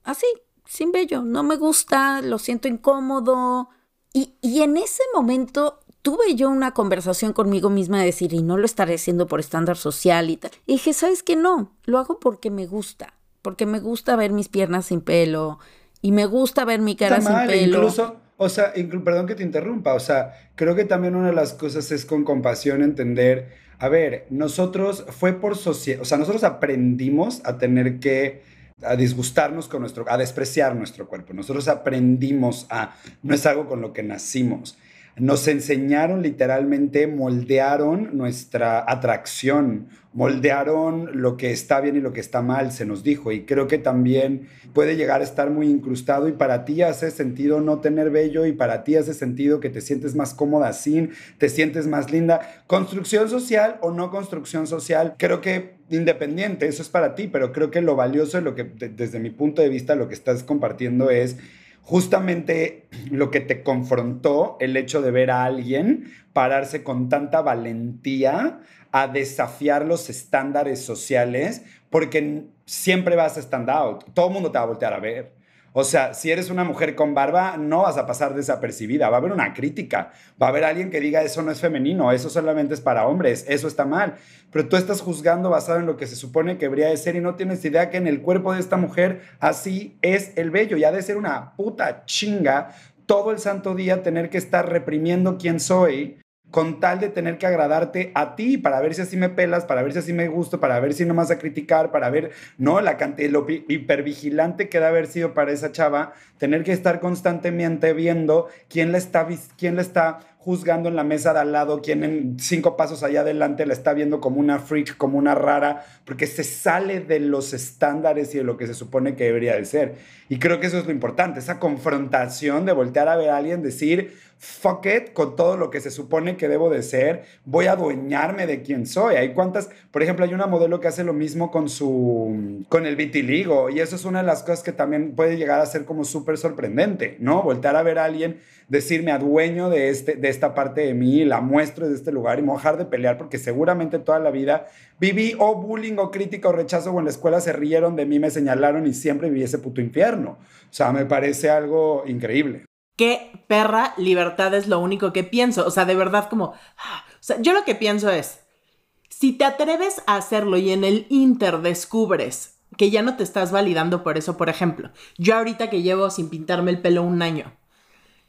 así, 0.04 0.26
sin 0.64 0.92
vello. 0.92 1.22
No 1.22 1.42
me 1.42 1.56
gusta, 1.56 2.22
lo 2.22 2.38
siento 2.38 2.68
incómodo 2.68 3.68
y, 4.12 4.62
en 4.62 4.76
ese 4.76 5.02
momento 5.14 5.80
tuve 6.02 6.34
yo 6.34 6.48
una 6.50 6.72
conversación 6.72 7.32
conmigo 7.32 7.70
misma 7.70 8.00
de 8.00 8.06
decir, 8.06 8.32
y 8.32 8.42
no 8.42 8.56
lo 8.56 8.64
estaré 8.64 8.94
haciendo 8.94 9.26
por 9.26 9.40
estándar 9.40 9.76
social 9.76 10.30
y 10.30 10.36
tal. 10.36 10.50
Y 10.66 10.72
dije, 10.72 10.92
¿sabes 10.92 11.22
qué? 11.22 11.36
No, 11.36 11.72
lo 11.84 11.98
hago 11.98 12.18
porque 12.18 12.50
me 12.50 12.66
gusta, 12.66 13.14
porque 13.42 13.66
me 13.66 13.80
gusta 13.80 14.16
ver 14.16 14.32
mis 14.32 14.48
piernas 14.48 14.86
sin 14.86 15.00
pelo 15.00 15.58
y 16.02 16.12
me 16.12 16.26
gusta 16.26 16.64
ver 16.64 16.80
mi 16.80 16.96
cara 16.96 17.20
sin 17.20 17.36
pelo. 17.46 17.76
Incluso, 17.78 18.16
o 18.36 18.48
sea, 18.48 18.72
perdón 19.04 19.26
que 19.26 19.34
te 19.34 19.42
interrumpa, 19.42 19.94
o 19.94 20.00
sea, 20.00 20.32
creo 20.56 20.74
que 20.74 20.84
también 20.84 21.14
una 21.14 21.28
de 21.28 21.34
las 21.34 21.52
cosas 21.52 21.92
es 21.92 22.04
con 22.04 22.24
compasión 22.24 22.82
entender, 22.82 23.50
a 23.78 23.88
ver, 23.88 24.26
nosotros 24.30 25.04
fue 25.10 25.34
por 25.34 25.56
sociedad, 25.56 26.00
o 26.02 26.04
sea, 26.04 26.18
nosotros 26.18 26.42
aprendimos 26.44 27.42
a 27.44 27.58
tener 27.58 28.00
que 28.00 28.42
a 28.82 28.96
disgustarnos 28.96 29.68
con 29.68 29.80
nuestro, 29.80 30.04
a 30.08 30.16
despreciar 30.16 30.74
nuestro 30.74 31.06
cuerpo. 31.08 31.32
Nosotros 31.32 31.68
aprendimos 31.68 32.66
a, 32.70 32.96
no 33.22 33.34
es 33.34 33.46
algo 33.46 33.66
con 33.66 33.80
lo 33.80 33.92
que 33.92 34.02
nacimos. 34.02 34.76
Nos 35.20 35.46
enseñaron 35.48 36.22
literalmente, 36.22 37.06
moldearon 37.06 38.16
nuestra 38.16 38.90
atracción, 38.90 39.88
moldearon 40.14 41.20
lo 41.20 41.36
que 41.36 41.50
está 41.50 41.82
bien 41.82 41.96
y 41.96 42.00
lo 42.00 42.14
que 42.14 42.20
está 42.20 42.40
mal, 42.40 42.72
se 42.72 42.86
nos 42.86 43.04
dijo. 43.04 43.30
Y 43.30 43.44
creo 43.44 43.66
que 43.66 43.76
también 43.76 44.48
puede 44.72 44.96
llegar 44.96 45.20
a 45.20 45.24
estar 45.24 45.50
muy 45.50 45.68
incrustado 45.68 46.26
y 46.26 46.32
para 46.32 46.64
ti 46.64 46.80
hace 46.80 47.10
sentido 47.10 47.60
no 47.60 47.80
tener 47.80 48.08
vello 48.08 48.46
y 48.46 48.52
para 48.52 48.82
ti 48.82 48.96
hace 48.96 49.12
sentido 49.12 49.60
que 49.60 49.68
te 49.68 49.82
sientes 49.82 50.14
más 50.14 50.32
cómoda 50.32 50.72
sin, 50.72 51.10
te 51.36 51.50
sientes 51.50 51.86
más 51.86 52.10
linda. 52.10 52.64
Construcción 52.66 53.28
social 53.28 53.76
o 53.82 53.90
no 53.90 54.10
construcción 54.10 54.66
social, 54.66 55.16
creo 55.18 55.42
que 55.42 55.80
independiente, 55.90 56.66
eso 56.66 56.80
es 56.80 56.88
para 56.88 57.14
ti, 57.14 57.26
pero 57.26 57.52
creo 57.52 57.70
que 57.70 57.82
lo 57.82 57.94
valioso 57.94 58.40
lo 58.40 58.54
que 58.54 58.64
desde 58.64 59.20
mi 59.20 59.28
punto 59.28 59.60
de 59.60 59.68
vista 59.68 59.96
lo 59.96 60.08
que 60.08 60.14
estás 60.14 60.44
compartiendo 60.44 61.10
es 61.10 61.36
justamente 61.82 62.88
lo 63.10 63.30
que 63.30 63.40
te 63.40 63.62
confrontó 63.62 64.56
el 64.60 64.76
hecho 64.76 65.02
de 65.02 65.10
ver 65.10 65.30
a 65.30 65.44
alguien 65.44 66.12
pararse 66.32 66.84
con 66.84 67.08
tanta 67.08 67.42
valentía 67.42 68.60
a 68.92 69.08
desafiar 69.08 69.84
los 69.86 70.10
estándares 70.10 70.80
sociales, 70.84 71.64
porque 71.90 72.44
siempre 72.66 73.16
vas 73.16 73.36
a 73.36 73.40
stand 73.40 73.70
out, 73.70 74.04
todo 74.14 74.28
el 74.28 74.32
mundo 74.34 74.50
te 74.50 74.58
va 74.58 74.64
a 74.64 74.68
voltear 74.68 74.92
a 74.92 75.00
ver. 75.00 75.39
O 75.72 75.84
sea, 75.84 76.14
si 76.14 76.32
eres 76.32 76.50
una 76.50 76.64
mujer 76.64 76.96
con 76.96 77.14
barba, 77.14 77.56
no 77.56 77.82
vas 77.82 77.96
a 77.96 78.06
pasar 78.06 78.34
desapercibida, 78.34 79.08
va 79.08 79.16
a 79.16 79.20
haber 79.20 79.30
una 79.30 79.54
crítica, 79.54 80.10
va 80.40 80.46
a 80.46 80.50
haber 80.50 80.64
alguien 80.64 80.90
que 80.90 81.00
diga 81.00 81.22
eso 81.22 81.42
no 81.42 81.52
es 81.52 81.60
femenino, 81.60 82.10
eso 82.10 82.28
solamente 82.28 82.74
es 82.74 82.80
para 82.80 83.06
hombres, 83.06 83.44
eso 83.48 83.68
está 83.68 83.84
mal, 83.84 84.16
pero 84.50 84.68
tú 84.68 84.76
estás 84.76 85.00
juzgando 85.00 85.48
basado 85.48 85.78
en 85.78 85.86
lo 85.86 85.96
que 85.96 86.08
se 86.08 86.16
supone 86.16 86.58
que 86.58 86.66
debería 86.66 86.88
de 86.88 86.96
ser 86.96 87.14
y 87.14 87.20
no 87.20 87.36
tienes 87.36 87.64
idea 87.64 87.88
que 87.88 87.98
en 87.98 88.08
el 88.08 88.20
cuerpo 88.20 88.52
de 88.52 88.58
esta 88.58 88.76
mujer 88.76 89.22
así 89.38 89.96
es 90.02 90.32
el 90.36 90.50
vello, 90.50 90.76
ya 90.76 90.90
de 90.90 91.02
ser 91.02 91.16
una 91.16 91.54
puta 91.54 92.04
chinga 92.04 92.74
todo 93.06 93.30
el 93.30 93.38
santo 93.38 93.74
día 93.74 94.02
tener 94.02 94.28
que 94.28 94.38
estar 94.38 94.68
reprimiendo 94.68 95.38
quién 95.38 95.60
soy 95.60 96.20
con 96.50 96.80
tal 96.80 97.00
de 97.00 97.08
tener 97.08 97.38
que 97.38 97.46
agradarte 97.46 98.10
a 98.14 98.34
ti 98.36 98.58
para 98.58 98.80
ver 98.80 98.94
si 98.94 99.02
así 99.02 99.16
me 99.16 99.28
pelas, 99.28 99.64
para 99.64 99.82
ver 99.82 99.92
si 99.92 100.00
así 100.00 100.12
me 100.12 100.28
gusto, 100.28 100.60
para 100.60 100.78
ver 100.80 100.94
si 100.94 101.04
no 101.04 101.14
más 101.14 101.30
a 101.30 101.38
criticar, 101.38 101.90
para 101.90 102.10
ver, 102.10 102.32
¿no? 102.58 102.80
La 102.80 102.96
cantidad, 102.96 103.30
lo 103.30 103.46
hipervigilante 103.48 104.68
que 104.68 104.78
debe 104.78 104.88
haber 104.88 105.06
sido 105.06 105.34
para 105.34 105.52
esa 105.52 105.72
chava, 105.72 106.12
tener 106.38 106.64
que 106.64 106.72
estar 106.72 107.00
constantemente 107.00 107.92
viendo 107.92 108.48
quién 108.68 108.92
le 108.92 108.98
está, 108.98 109.26
quién 109.56 109.76
le 109.76 109.82
está 109.82 110.20
juzgando 110.40 110.88
en 110.88 110.96
la 110.96 111.04
mesa 111.04 111.34
de 111.34 111.40
al 111.40 111.52
lado, 111.52 111.82
quién 111.82 112.02
en 112.02 112.40
cinco 112.40 112.74
pasos 112.74 113.02
allá 113.02 113.20
adelante 113.20 113.66
la 113.66 113.74
está 113.74 113.92
viendo 113.92 114.22
como 114.22 114.40
una 114.40 114.58
freak, 114.58 114.96
como 114.96 115.18
una 115.18 115.34
rara, 115.34 115.84
porque 116.06 116.26
se 116.26 116.44
sale 116.44 117.00
de 117.00 117.20
los 117.20 117.52
estándares 117.52 118.34
y 118.34 118.38
de 118.38 118.44
lo 118.44 118.56
que 118.56 118.66
se 118.66 118.72
supone 118.72 119.14
que 119.16 119.24
debería 119.24 119.54
de 119.54 119.66
ser. 119.66 119.96
Y 120.30 120.38
creo 120.38 120.58
que 120.58 120.68
eso 120.68 120.78
es 120.78 120.86
lo 120.86 120.92
importante, 120.92 121.40
esa 121.40 121.58
confrontación 121.58 122.64
de 122.64 122.72
voltear 122.72 123.08
a 123.08 123.16
ver 123.16 123.28
a 123.28 123.36
alguien, 123.36 123.62
decir, 123.62 124.16
fuck 124.40 124.86
it 124.86 125.12
con 125.12 125.36
todo 125.36 125.58
lo 125.58 125.70
que 125.70 125.82
se 125.82 125.90
supone 125.90 126.38
que 126.38 126.48
debo 126.48 126.70
de 126.70 126.82
ser, 126.82 127.24
voy 127.44 127.66
a 127.66 127.72
adueñarme 127.72 128.46
de 128.46 128.62
quién 128.62 128.86
soy. 128.86 129.16
Hay 129.16 129.34
cuántas, 129.34 129.68
por 129.90 130.02
ejemplo, 130.02 130.24
hay 130.24 130.32
una 130.32 130.46
modelo 130.46 130.80
que 130.80 130.88
hace 130.88 131.04
lo 131.04 131.12
mismo 131.12 131.50
con 131.50 131.68
su, 131.68 132.64
con 132.70 132.86
el 132.86 132.96
vitiligo 132.96 133.68
y 133.68 133.80
eso 133.80 133.96
es 133.96 134.06
una 134.06 134.20
de 134.20 134.26
las 134.26 134.42
cosas 134.42 134.62
que 134.62 134.72
también 134.72 135.14
puede 135.14 135.36
llegar 135.36 135.60
a 135.60 135.66
ser 135.66 135.84
como 135.84 136.04
súper 136.04 136.38
sorprendente, 136.38 137.18
¿no? 137.20 137.42
Voltar 137.42 137.76
a 137.76 137.82
ver 137.82 137.98
a 137.98 138.04
alguien, 138.04 138.40
decirme 138.68 139.12
adueño 139.12 139.68
de, 139.68 139.90
este, 139.90 140.14
de 140.14 140.30
esta 140.30 140.54
parte 140.54 140.86
de 140.86 140.94
mí, 140.94 141.22
la 141.26 141.42
muestro 141.42 141.86
de 141.86 141.94
este 141.94 142.10
lugar 142.10 142.38
y 142.38 142.42
mojar 142.42 142.78
de 142.78 142.86
pelear 142.86 143.18
porque 143.18 143.36
seguramente 143.36 143.98
toda 143.98 144.20
la 144.20 144.30
vida 144.30 144.68
viví 144.98 145.34
o 145.38 145.54
bullying 145.54 145.98
o 145.98 146.10
crítica 146.10 146.48
o 146.48 146.52
rechazo 146.52 146.92
o 146.92 146.98
en 146.98 147.04
la 147.04 147.10
escuela 147.10 147.42
se 147.42 147.52
rieron 147.52 147.94
de 147.94 148.06
mí, 148.06 148.18
me 148.18 148.30
señalaron 148.30 148.86
y 148.86 148.94
siempre 148.94 149.28
viví 149.28 149.42
ese 149.42 149.58
puto 149.58 149.82
infierno. 149.82 150.38
O 150.40 150.72
sea, 150.72 150.92
me 150.92 151.04
parece 151.04 151.50
algo 151.50 152.04
increíble 152.06 152.69
qué 153.00 153.42
perra 153.46 153.94
libertad 153.96 154.52
es 154.52 154.68
lo 154.68 154.78
único 154.78 155.10
que 155.14 155.24
pienso. 155.24 155.66
O 155.66 155.70
sea, 155.70 155.86
de 155.86 155.94
verdad 155.94 156.28
como... 156.28 156.52
Ah, 156.76 157.02
o 157.08 157.22
sea, 157.22 157.40
yo 157.40 157.54
lo 157.54 157.64
que 157.64 157.74
pienso 157.74 158.10
es, 158.10 158.40
si 159.08 159.32
te 159.32 159.46
atreves 159.46 160.02
a 160.06 160.16
hacerlo 160.16 160.58
y 160.58 160.70
en 160.70 160.84
el 160.84 161.06
Inter 161.08 161.62
descubres 161.62 162.58
que 162.76 162.90
ya 162.90 163.00
no 163.00 163.16
te 163.16 163.22
estás 163.22 163.52
validando 163.52 164.02
por 164.02 164.18
eso, 164.18 164.36
por 164.36 164.50
ejemplo, 164.50 164.90
yo 165.16 165.34
ahorita 165.34 165.70
que 165.70 165.80
llevo 165.80 166.10
sin 166.10 166.28
pintarme 166.28 166.72
el 166.72 166.82
pelo 166.82 167.02
un 167.02 167.22
año, 167.22 167.56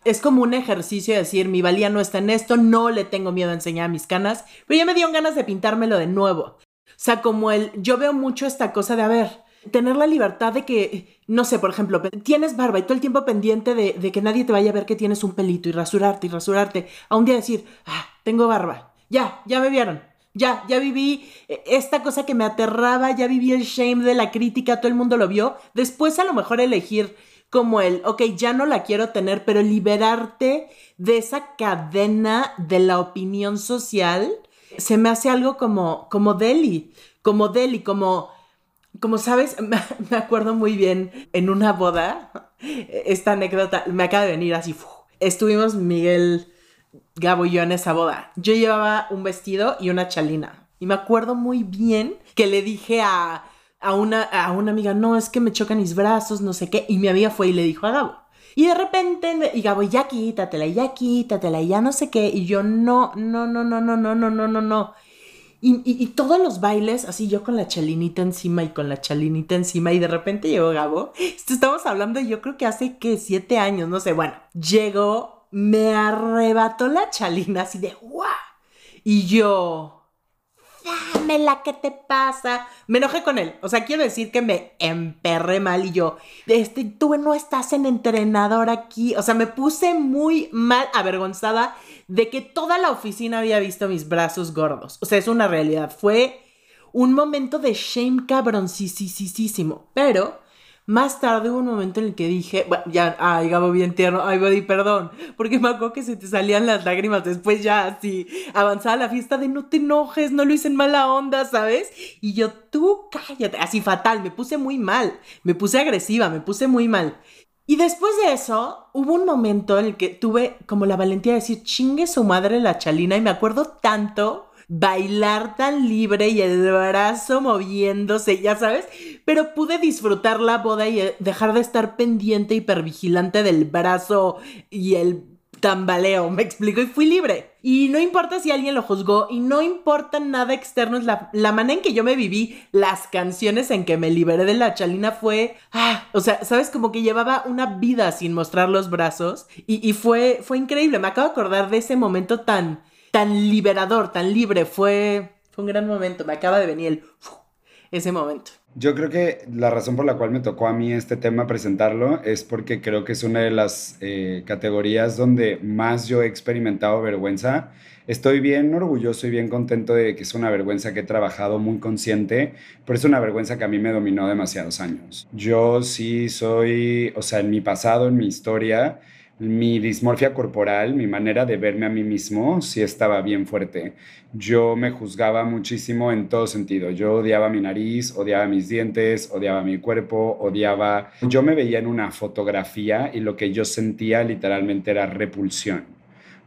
es 0.05 0.21
como 0.21 0.41
un 0.41 0.53
ejercicio 0.53 1.15
de 1.15 1.19
decir, 1.19 1.49
mi 1.49 1.62
valía 1.62 1.89
no 1.89 1.99
está 1.99 2.19
en 2.19 2.29
esto, 2.29 2.55
no 2.55 2.91
le 2.91 3.03
tengo 3.03 3.34
miedo 3.34 3.51
a 3.51 3.55
enseñar 3.55 3.89
mis 3.89 4.07
canas, 4.07 4.45
pero 4.67 4.77
ya 4.77 4.86
me 4.86 4.93
dio 4.93 5.12
ganas 5.12 5.36
de 5.36 5.43
pintármelo 5.43 5.97
de 5.97 6.07
nuevo. 6.07 6.43
O 6.43 6.60
sea, 6.95 7.21
como 7.21 7.51
el, 7.51 7.73
yo 7.75 7.97
veo 7.97 8.13
mucho 8.13 8.45
esta 8.45 8.71
cosa 8.71 8.95
de, 8.95 9.01
a 9.01 9.10
ver, 9.10 9.43
tener 9.69 9.95
la 9.95 10.08
libertad 10.08 10.54
de 10.54 10.65
que, 10.65 11.19
no 11.28 11.45
sé, 11.45 11.60
por 11.60 11.69
ejemplo, 11.69 12.02
tienes 12.24 12.58
barba 12.58 12.80
y 12.80 12.84
todo 12.84 12.93
el 12.95 13.02
tiempo 13.02 13.26
pendiente 13.26 13.76
de, 13.76 14.12
que 14.12 14.21
nadie 14.21 14.43
te 14.43 14.52
vaya 14.52 14.71
a 14.71 14.74
ver 14.74 14.86
que 14.86 14.95
tienes 14.95 15.24
un 15.24 15.34
pelito 15.34 15.69
y 15.69 15.71
rasurarte 15.71 16.28
y 16.28 16.30
rasurarte, 16.30 16.88
a 17.10 17.15
un 17.15 17.26
día 17.26 17.36
decir, 17.36 17.65
ah, 17.86 18.06
tengo 18.24 18.47
barba, 18.47 18.93
ya, 19.10 19.41
ya 19.45 19.60
me 19.60 19.69
vieron, 19.69 20.02
ya, 20.34 20.63
ya 20.67 20.80
viví 20.80 21.30
eh, 21.47 21.63
esta 21.67 22.02
cosa 22.02 22.26
que 22.26 22.34
me 22.34 22.45
aterraba, 22.45 23.15
ya 23.15 23.28
viví 23.28 23.52
el 23.52 23.63
shame 23.63 24.04
de 24.04 24.15
la 24.15 24.32
crítica, 24.32 24.82
todo 24.82 24.88
el 24.88 24.95
mundo 24.95 25.17
lo 25.17 25.28
vio, 25.28 25.58
después 25.74 26.17
a 26.17 26.24
lo 26.24 26.34
mejor 26.34 26.60
elegir 26.60 27.15
como 27.52 27.82
el, 27.82 28.02
ok, 28.06 28.24
ya 28.36 28.54
no 28.54 28.65
la 28.65 28.84
quiero 28.84 29.10
tener, 29.10 29.43
pero 29.45 29.62
liberarte 29.62 30.69
de 30.97 31.17
esa 31.17 31.56
cadena 31.58 32.54
de 32.58 32.80
la 32.80 33.00
opinión 33.00 33.58
social, 33.58 34.32
se 34.78 34.97
me 34.97 35.10
hace 35.10 35.30
algo 35.30 35.58
como, 35.58 36.08
como 36.10 36.34
Deli, 36.34 36.93
como 37.21 37.50
Deli, 37.50 37.82
como 37.82 38.30
como 38.99 39.17
sabes, 39.17 39.58
me 39.62 40.17
acuerdo 40.17 40.54
muy 40.54 40.75
bien 40.75 41.30
en 41.34 41.49
una 41.49 41.73
boda, 41.73 42.51
esta 43.06 43.34
anécdota 43.34 43.84
me 43.88 44.04
acaba 44.04 44.25
de 44.25 44.32
venir 44.32 44.54
así. 44.56 44.75
Estuvimos 45.19 45.75
Miguel, 45.75 46.47
Gabo 47.15 47.45
y 47.45 47.51
yo 47.51 47.62
en 47.62 47.71
esa 47.71 47.93
boda. 47.93 48.32
Yo 48.36 48.54
llevaba 48.54 49.08
un 49.12 49.23
vestido 49.23 49.77
y 49.80 49.89
una 49.89 50.08
chalina. 50.08 50.67
Y 50.80 50.88
me 50.88 50.95
acuerdo 50.95 51.36
muy 51.36 51.63
bien 51.63 52.17
que 52.36 52.47
le 52.47 52.62
dije 52.62 53.01
a, 53.01 53.43
una, 53.95 54.23
a 54.23 54.51
una 54.51 54.71
amiga, 54.71 54.93
no, 54.93 55.15
es 55.15 55.30
que 55.30 55.39
me 55.39 55.51
chocan 55.51 55.77
mis 55.77 55.95
brazos, 55.95 56.41
no 56.41 56.54
sé 56.54 56.69
qué. 56.69 56.86
Y 56.89 56.97
mi 56.97 57.08
amiga 57.08 57.30
fue 57.30 57.49
y 57.49 57.54
le 57.54 57.63
dijo 57.63 57.86
a 57.86 57.91
Gabo. 57.91 58.15
Y 58.56 58.65
de 58.65 58.73
repente, 58.73 59.51
y 59.54 59.62
Gabo, 59.62 59.84
ya 59.84 60.08
quítatela, 60.08 60.65
ya 60.67 60.93
quítatela, 60.93 61.62
ya 61.62 61.82
no 61.82 61.91
sé 61.93 62.10
qué. 62.10 62.27
Y 62.27 62.45
yo, 62.45 62.63
no, 62.63 63.13
no, 63.15 63.47
no, 63.47 63.63
no, 63.63 63.80
no, 63.80 63.95
no, 63.95 64.15
no, 64.15 64.30
no, 64.30 64.47
no, 64.47 64.62
no. 64.62 64.93
Y, 65.63 66.08
todos 66.15 66.39
los 66.39 66.60
bailes, 66.60 67.06
así 67.06 67.28
yo 67.28 67.43
con 67.43 67.56
la 67.56 67.67
chalinita 67.67 68.24
encima 68.24 68.63
y 68.63 68.69
con 68.69 68.89
la 68.89 69.00
chalinita 69.00 69.54
encima, 69.54 69.93
y 69.93 70.00
de 70.00 70.08
repente 70.08 70.50
llegó 70.50 70.71
Gabo. 70.71 71.13
estamos 71.17 71.86
hablando, 71.86 72.19
yo 72.19 72.41
creo 72.41 72.58
que 72.58 72.65
hace 72.65 72.97
que 72.97 73.17
siete 73.17 73.60
años, 73.60 73.88
no 73.88 74.00
sé. 74.00 74.13
Bueno, 74.13 74.34
llegó, 74.54 75.47
me 75.52 75.93
arrebató 75.93 76.88
la 76.88 77.12
chalina 77.12 77.62
así 77.62 77.78
de 77.78 77.95
¡guau! 78.02 78.28
Y 79.04 79.28
yo, 79.28 80.00
dame 80.83 81.39
la 81.39 81.63
que 81.63 81.73
te 81.73 81.91
pasa. 81.91 82.67
Me 82.87 82.97
enojé 82.97 83.23
con 83.23 83.37
él. 83.37 83.55
O 83.61 83.69
sea, 83.69 83.85
quiero 83.85 84.03
decir 84.03 84.31
que 84.31 84.41
me 84.41 84.73
emperré 84.79 85.59
mal 85.59 85.85
y 85.85 85.91
yo, 85.91 86.17
este, 86.47 86.83
tú 86.83 87.15
no 87.17 87.33
estás 87.33 87.73
en 87.73 87.85
entrenador 87.85 88.69
aquí. 88.69 89.15
O 89.15 89.21
sea, 89.21 89.33
me 89.33 89.47
puse 89.47 89.93
muy 89.93 90.49
mal, 90.51 90.87
avergonzada 90.93 91.75
de 92.07 92.29
que 92.29 92.41
toda 92.41 92.77
la 92.77 92.91
oficina 92.91 93.39
había 93.39 93.59
visto 93.59 93.87
mis 93.87 94.09
brazos 94.09 94.53
gordos. 94.53 94.97
O 95.01 95.05
sea, 95.05 95.17
es 95.17 95.27
una 95.27 95.47
realidad. 95.47 95.95
Fue 95.95 96.41
un 96.91 97.13
momento 97.13 97.59
de 97.59 97.73
shame 97.73 98.25
cabroncísimo. 98.27 99.87
Pero 99.93 100.40
más 100.85 101.21
tarde 101.21 101.49
hubo 101.49 101.59
un 101.59 101.65
momento 101.65 101.99
en 101.99 102.07
el 102.07 102.15
que 102.15 102.27
dije, 102.27 102.65
bueno, 102.67 102.83
ya, 102.87 103.15
ay, 103.19 103.49
Gabo, 103.49 103.71
bien 103.71 103.95
tierno, 103.95 104.23
ay, 104.25 104.39
Buddy, 104.39 104.61
perdón, 104.61 105.11
porque 105.37 105.59
me 105.59 105.69
acuerdo 105.69 105.93
que 105.93 106.03
se 106.03 106.15
te 106.15 106.27
salían 106.27 106.65
las 106.65 106.85
lágrimas 106.85 107.23
después 107.23 107.63
ya 107.63 107.85
así, 107.85 108.27
avanzaba 108.53 108.95
la 108.95 109.09
fiesta 109.09 109.37
de 109.37 109.47
no 109.47 109.65
te 109.67 109.77
enojes, 109.77 110.31
no 110.31 110.45
lo 110.45 110.53
hice 110.53 110.67
en 110.67 110.75
mala 110.75 111.11
onda, 111.11 111.45
¿sabes? 111.45 111.91
Y 112.19 112.33
yo, 112.33 112.51
tú 112.51 113.09
cállate, 113.11 113.57
así 113.57 113.81
fatal, 113.81 114.21
me 114.21 114.31
puse 114.31 114.57
muy 114.57 114.77
mal, 114.77 115.19
me 115.43 115.55
puse 115.55 115.79
agresiva, 115.79 116.29
me 116.29 116.41
puse 116.41 116.67
muy 116.67 116.87
mal. 116.87 117.17
Y 117.67 117.77
después 117.77 118.11
de 118.25 118.33
eso, 118.33 118.89
hubo 118.91 119.13
un 119.13 119.25
momento 119.25 119.79
en 119.79 119.85
el 119.85 119.95
que 119.95 120.09
tuve 120.09 120.57
como 120.65 120.85
la 120.85 120.97
valentía 120.97 121.33
de 121.33 121.39
decir, 121.39 121.63
chingue 121.63 122.05
su 122.05 122.23
madre 122.25 122.59
la 122.59 122.77
chalina, 122.77 123.15
y 123.15 123.21
me 123.21 123.29
acuerdo 123.29 123.65
tanto 123.65 124.50
bailar 124.73 125.57
tan 125.57 125.89
libre 125.89 126.29
y 126.29 126.41
el 126.41 126.62
brazo 126.62 127.41
moviéndose, 127.41 128.39
ya 128.39 128.55
sabes, 128.55 128.88
pero 129.26 129.53
pude 129.53 129.80
disfrutar 129.80 130.39
la 130.39 130.59
boda 130.59 130.88
y 130.88 131.01
eh, 131.01 131.15
dejar 131.19 131.51
de 131.53 131.59
estar 131.59 131.97
pendiente 131.97 132.55
hipervigilante 132.55 133.43
del 133.43 133.65
brazo 133.65 134.38
y 134.69 134.95
el 134.95 135.26
tambaleo, 135.59 136.30
me 136.30 136.41
explico, 136.41 136.80
y 136.80 136.86
fui 136.86 137.05
libre. 137.05 137.51
Y 137.61 137.89
no 137.89 137.99
importa 137.99 138.39
si 138.39 138.49
alguien 138.49 138.74
lo 138.74 138.82
juzgó 138.82 139.28
y 139.30 139.41
no 139.41 139.61
importa 139.61 140.22
nada 140.22 140.53
externo, 140.53 140.97
es 140.97 141.03
la, 141.03 141.30
la 141.34 141.51
manera 141.51 141.74
en 141.78 141.84
que 141.84 141.93
yo 141.93 142.05
me 142.05 142.15
viví, 142.15 142.57
las 142.72 143.09
canciones 143.09 143.72
en 143.72 143.84
que 143.84 143.97
me 143.97 144.09
liberé 144.09 144.45
de 144.45 144.53
la 144.53 144.74
chalina 144.74 145.11
fue, 145.11 145.57
ah, 145.74 146.05
o 146.13 146.22
sea, 146.22 146.45
sabes, 146.45 146.69
como 146.69 146.93
que 146.93 147.01
llevaba 147.01 147.43
una 147.45 147.65
vida 147.65 148.09
sin 148.13 148.34
mostrar 148.34 148.69
los 148.69 148.89
brazos 148.89 149.47
y, 149.67 149.86
y 149.88 149.91
fue, 149.91 150.39
fue 150.41 150.57
increíble, 150.57 150.97
me 150.97 151.09
acabo 151.09 151.28
de 151.28 151.34
acordar 151.34 151.69
de 151.69 151.78
ese 151.78 151.97
momento 151.97 152.39
tan 152.39 152.89
tan 153.12 153.49
liberador, 153.49 154.12
tan 154.12 154.34
libre. 154.34 154.66
Fue, 154.66 155.30
fue 155.51 155.64
un 155.64 155.68
gran 155.68 155.88
momento. 155.88 156.26
Me 156.26 156.34
acaba 156.34 156.59
de 156.59 156.66
venir 156.66 156.88
el, 156.88 157.03
ese 157.91 158.12
momento. 158.12 158.51
Yo 158.74 158.95
creo 158.95 159.09
que 159.09 159.39
la 159.53 159.70
razón 159.70 159.97
por 159.97 160.05
la 160.05 160.16
cual 160.16 160.32
me 160.32 160.39
tocó 160.39 160.68
a 160.68 160.74
mí 160.74 160.93
este 160.93 161.18
tema 161.18 161.45
presentarlo 161.45 162.22
es 162.24 162.45
porque 162.45 162.80
creo 162.80 163.03
que 163.03 163.12
es 163.12 163.24
una 163.24 163.41
de 163.41 163.51
las 163.51 163.97
eh, 163.99 164.43
categorías 164.45 165.18
donde 165.18 165.59
más 165.62 166.07
yo 166.07 166.24
he 166.24 166.28
experimentado 166.28 167.01
vergüenza. 167.01 167.72
Estoy 168.07 168.39
bien 168.39 168.74
orgulloso 168.74 169.28
y 169.28 169.30
bien 169.30 169.49
contento 169.49 169.93
de 169.93 170.16
que 170.16 170.24
es 170.24 170.34
una 170.34 170.49
vergüenza 170.49 170.93
que 170.93 171.01
he 171.01 171.03
trabajado 171.03 171.59
muy 171.59 171.80
consciente, 171.80 172.53
pero 172.86 172.97
es 172.97 173.03
una 173.03 173.20
vergüenza 173.20 173.57
que 173.57 173.66
a 173.66 173.68
mí 173.68 173.78
me 173.78 173.91
dominó 173.91 174.28
demasiados 174.28 174.80
años. 174.80 175.28
Yo 175.34 175.84
sí 175.84 176.30
soy, 176.30 177.14
o 177.18 177.22
sea, 177.22 177.39
en 177.39 177.49
mi 177.49 177.59
pasado, 177.59 178.07
en 178.07 178.16
mi 178.16 178.26
historia, 178.26 179.01
mi 179.41 179.79
dismorfia 179.79 180.35
corporal, 180.35 180.93
mi 180.93 181.07
manera 181.07 181.47
de 181.47 181.57
verme 181.57 181.87
a 181.87 181.89
mí 181.89 182.03
mismo, 182.03 182.61
sí 182.61 182.83
estaba 182.83 183.23
bien 183.23 183.47
fuerte. 183.47 183.93
Yo 184.33 184.75
me 184.75 184.91
juzgaba 184.91 185.43
muchísimo 185.45 186.11
en 186.11 186.29
todo 186.29 186.45
sentido. 186.45 186.91
Yo 186.91 187.15
odiaba 187.15 187.49
mi 187.49 187.59
nariz, 187.59 188.15
odiaba 188.15 188.45
mis 188.45 188.69
dientes, 188.69 189.31
odiaba 189.33 189.63
mi 189.63 189.79
cuerpo, 189.79 190.37
odiaba... 190.39 191.11
Yo 191.23 191.41
me 191.41 191.55
veía 191.55 191.79
en 191.79 191.87
una 191.87 192.11
fotografía 192.11 193.09
y 193.11 193.19
lo 193.19 193.35
que 193.35 193.51
yo 193.51 193.65
sentía 193.65 194.23
literalmente 194.23 194.91
era 194.91 195.07
repulsión 195.07 196.01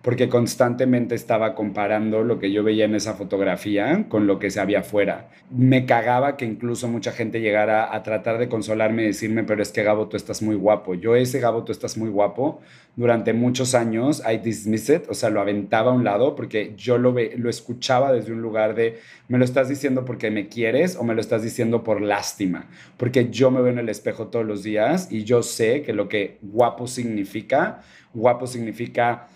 porque 0.05 0.29
constantemente 0.29 1.15
estaba 1.15 1.55
comparando 1.55 2.25
lo 2.25 2.39
que 2.39 2.53
yo 2.53 2.63
veía 2.63 2.85
en 2.85 2.95
esa 2.95 3.15
fotografía 3.15 4.05
con 4.11 4.27
lo 4.27 4.39
que 4.39 4.51
se 4.51 4.61
había 4.61 4.81
afuera. 4.81 5.31
Me 5.51 5.87
cagaba 5.87 6.37
que 6.37 6.45
incluso 6.45 6.89
mucha 6.89 7.11
gente 7.11 7.41
llegara 7.41 7.95
a 7.95 8.03
tratar 8.03 8.37
de 8.37 8.51
consolarme 8.51 9.03
y 9.03 9.07
decirme, 9.07 9.45
pero 9.45 9.63
es 9.63 9.73
que 9.73 9.83
Gabo, 9.83 10.07
tú 10.07 10.19
estás 10.19 10.43
muy 10.43 10.57
guapo. 10.57 10.93
Yo 10.93 11.17
ese 11.17 11.41
Gabo, 11.41 11.65
tú 11.65 11.73
estás 11.73 11.97
muy 11.97 12.11
guapo, 12.11 12.61
durante 12.97 13.33
muchos 13.33 13.75
años, 13.75 14.23
I 14.31 14.37
dismiss 14.37 14.91
it, 14.91 15.05
o 15.09 15.15
sea, 15.15 15.31
lo 15.31 15.41
aventaba 15.41 15.91
a 15.91 15.95
un 15.95 16.05
lado 16.05 16.37
porque 16.37 16.75
yo 16.77 16.99
lo, 16.99 17.15
ve, 17.15 17.33
lo 17.39 17.49
escuchaba 17.49 18.13
desde 18.13 18.31
un 18.31 18.43
lugar 18.43 18.75
de, 18.75 18.99
me 19.29 19.39
lo 19.39 19.45
estás 19.47 19.71
diciendo 19.71 20.05
porque 20.05 20.31
me 20.31 20.49
quieres 20.49 20.97
o 20.97 21.05
me 21.05 21.15
lo 21.15 21.23
estás 21.23 21.43
diciendo 21.43 21.83
por 21.83 22.03
lástima, 22.03 22.69
porque 22.99 23.31
yo 23.31 23.51
me 23.51 23.63
veo 23.63 23.73
en 23.73 23.79
el 23.79 23.89
espejo 23.89 24.27
todos 24.27 24.45
los 24.45 24.63
días 24.63 25.11
y 25.11 25.25
yo 25.25 25.43
sé 25.43 25.81
que 25.81 25.95
lo 25.95 26.11
que 26.11 26.37
guapo 26.43 26.87
significa, 26.87 27.81
guapo 28.13 28.47
significa 28.47 29.29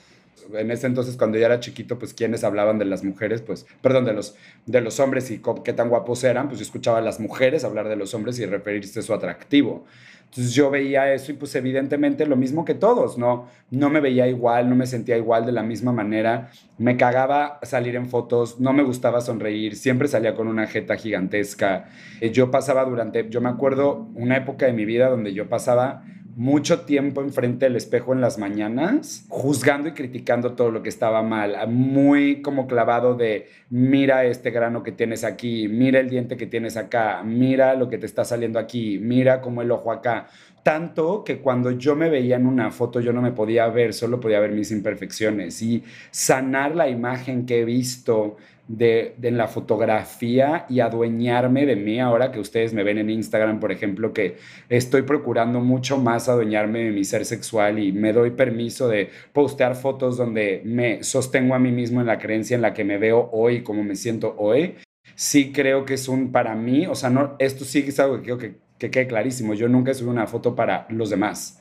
en 0.54 0.70
ese 0.70 0.86
entonces 0.86 1.16
cuando 1.16 1.38
yo 1.38 1.46
era 1.46 1.60
chiquito, 1.60 1.98
pues 1.98 2.14
quienes 2.14 2.44
hablaban 2.44 2.78
de 2.78 2.84
las 2.84 3.04
mujeres, 3.04 3.42
pues, 3.42 3.66
perdón, 3.80 4.04
de 4.04 4.12
los, 4.12 4.36
de 4.66 4.80
los 4.80 5.00
hombres 5.00 5.30
y 5.30 5.40
qué 5.64 5.72
tan 5.72 5.88
guapos 5.88 6.24
eran, 6.24 6.48
pues 6.48 6.58
yo 6.58 6.64
escuchaba 6.64 6.98
a 6.98 7.02
las 7.02 7.20
mujeres 7.20 7.64
hablar 7.64 7.88
de 7.88 7.96
los 7.96 8.14
hombres 8.14 8.38
y 8.38 8.46
referirse 8.46 9.00
a 9.00 9.02
su 9.02 9.14
atractivo. 9.14 9.84
Entonces 10.30 10.52
yo 10.52 10.70
veía 10.70 11.12
eso 11.14 11.32
y 11.32 11.36
pues 11.36 11.54
evidentemente 11.54 12.26
lo 12.26 12.36
mismo 12.36 12.66
que 12.66 12.74
todos, 12.74 13.16
¿no? 13.16 13.46
No 13.70 13.88
me 13.88 14.00
veía 14.00 14.28
igual, 14.28 14.68
no 14.68 14.76
me 14.76 14.86
sentía 14.86 15.16
igual 15.16 15.46
de 15.46 15.52
la 15.52 15.62
misma 15.62 15.90
manera, 15.90 16.50
me 16.76 16.98
cagaba 16.98 17.58
salir 17.62 17.96
en 17.96 18.10
fotos, 18.10 18.60
no 18.60 18.74
me 18.74 18.82
gustaba 18.82 19.22
sonreír, 19.22 19.74
siempre 19.74 20.06
salía 20.06 20.34
con 20.34 20.46
una 20.46 20.66
jeta 20.66 20.96
gigantesca. 20.96 21.88
Eh, 22.20 22.30
yo 22.30 22.50
pasaba 22.50 22.84
durante, 22.84 23.26
yo 23.30 23.40
me 23.40 23.48
acuerdo 23.48 24.06
una 24.14 24.36
época 24.36 24.66
de 24.66 24.74
mi 24.74 24.84
vida 24.84 25.08
donde 25.08 25.32
yo 25.32 25.48
pasaba 25.48 26.04
mucho 26.38 26.82
tiempo 26.82 27.20
enfrente 27.20 27.66
del 27.66 27.74
espejo 27.74 28.12
en 28.12 28.20
las 28.20 28.38
mañanas, 28.38 29.24
juzgando 29.28 29.88
y 29.88 29.92
criticando 29.92 30.52
todo 30.52 30.70
lo 30.70 30.84
que 30.84 30.88
estaba 30.88 31.20
mal, 31.20 31.56
muy 31.66 32.42
como 32.42 32.68
clavado 32.68 33.16
de 33.16 33.48
mira 33.70 34.24
este 34.24 34.52
grano 34.52 34.84
que 34.84 34.92
tienes 34.92 35.24
aquí, 35.24 35.66
mira 35.66 35.98
el 35.98 36.08
diente 36.08 36.36
que 36.36 36.46
tienes 36.46 36.76
acá, 36.76 37.24
mira 37.24 37.74
lo 37.74 37.88
que 37.88 37.98
te 37.98 38.06
está 38.06 38.24
saliendo 38.24 38.60
aquí, 38.60 39.00
mira 39.00 39.40
como 39.40 39.62
el 39.62 39.72
ojo 39.72 39.90
acá. 39.90 40.28
Tanto 40.62 41.24
que 41.24 41.38
cuando 41.38 41.72
yo 41.72 41.96
me 41.96 42.08
veía 42.08 42.36
en 42.36 42.46
una 42.46 42.70
foto 42.70 43.00
yo 43.00 43.12
no 43.12 43.20
me 43.20 43.32
podía 43.32 43.66
ver, 43.66 43.92
solo 43.92 44.20
podía 44.20 44.38
ver 44.38 44.52
mis 44.52 44.70
imperfecciones 44.70 45.60
y 45.60 45.82
sanar 46.12 46.76
la 46.76 46.88
imagen 46.88 47.46
que 47.46 47.62
he 47.62 47.64
visto 47.64 48.36
de, 48.68 49.16
en 49.22 49.38
la 49.38 49.48
fotografía 49.48 50.66
y 50.68 50.80
adueñarme 50.80 51.66
de 51.66 51.74
mí 51.74 51.98
ahora 51.98 52.30
que 52.30 52.38
ustedes 52.38 52.74
me 52.74 52.84
ven 52.84 52.98
en 52.98 53.10
Instagram, 53.10 53.60
por 53.60 53.72
ejemplo, 53.72 54.12
que 54.12 54.36
estoy 54.68 55.02
procurando 55.02 55.60
mucho 55.60 55.96
más 55.96 56.28
adueñarme 56.28 56.84
de 56.84 56.90
mi 56.90 57.04
ser 57.04 57.24
sexual 57.24 57.78
y 57.78 57.92
me 57.92 58.12
doy 58.12 58.30
permiso 58.30 58.88
de 58.88 59.08
postear 59.32 59.74
fotos 59.74 60.18
donde 60.18 60.62
me 60.64 61.02
sostengo 61.02 61.54
a 61.54 61.58
mí 61.58 61.72
mismo 61.72 62.00
en 62.00 62.06
la 62.06 62.18
creencia 62.18 62.54
en 62.54 62.62
la 62.62 62.74
que 62.74 62.84
me 62.84 62.98
veo 62.98 63.30
hoy, 63.32 63.62
como 63.62 63.82
me 63.82 63.96
siento 63.96 64.34
hoy. 64.38 64.76
Sí 65.14 65.50
creo 65.52 65.84
que 65.84 65.94
es 65.94 66.06
un 66.06 66.30
para 66.30 66.54
mí, 66.54 66.86
o 66.86 66.94
sea, 66.94 67.10
no, 67.10 67.34
esto 67.38 67.64
sí 67.64 67.84
es 67.88 67.98
algo 67.98 68.18
que 68.18 68.22
quiero 68.22 68.38
que, 68.38 68.54
que 68.78 68.90
quede 68.90 69.06
clarísimo. 69.06 69.54
Yo 69.54 69.68
nunca 69.68 69.94
subo 69.94 70.10
una 70.10 70.26
foto 70.26 70.54
para 70.54 70.86
los 70.90 71.10
demás 71.10 71.58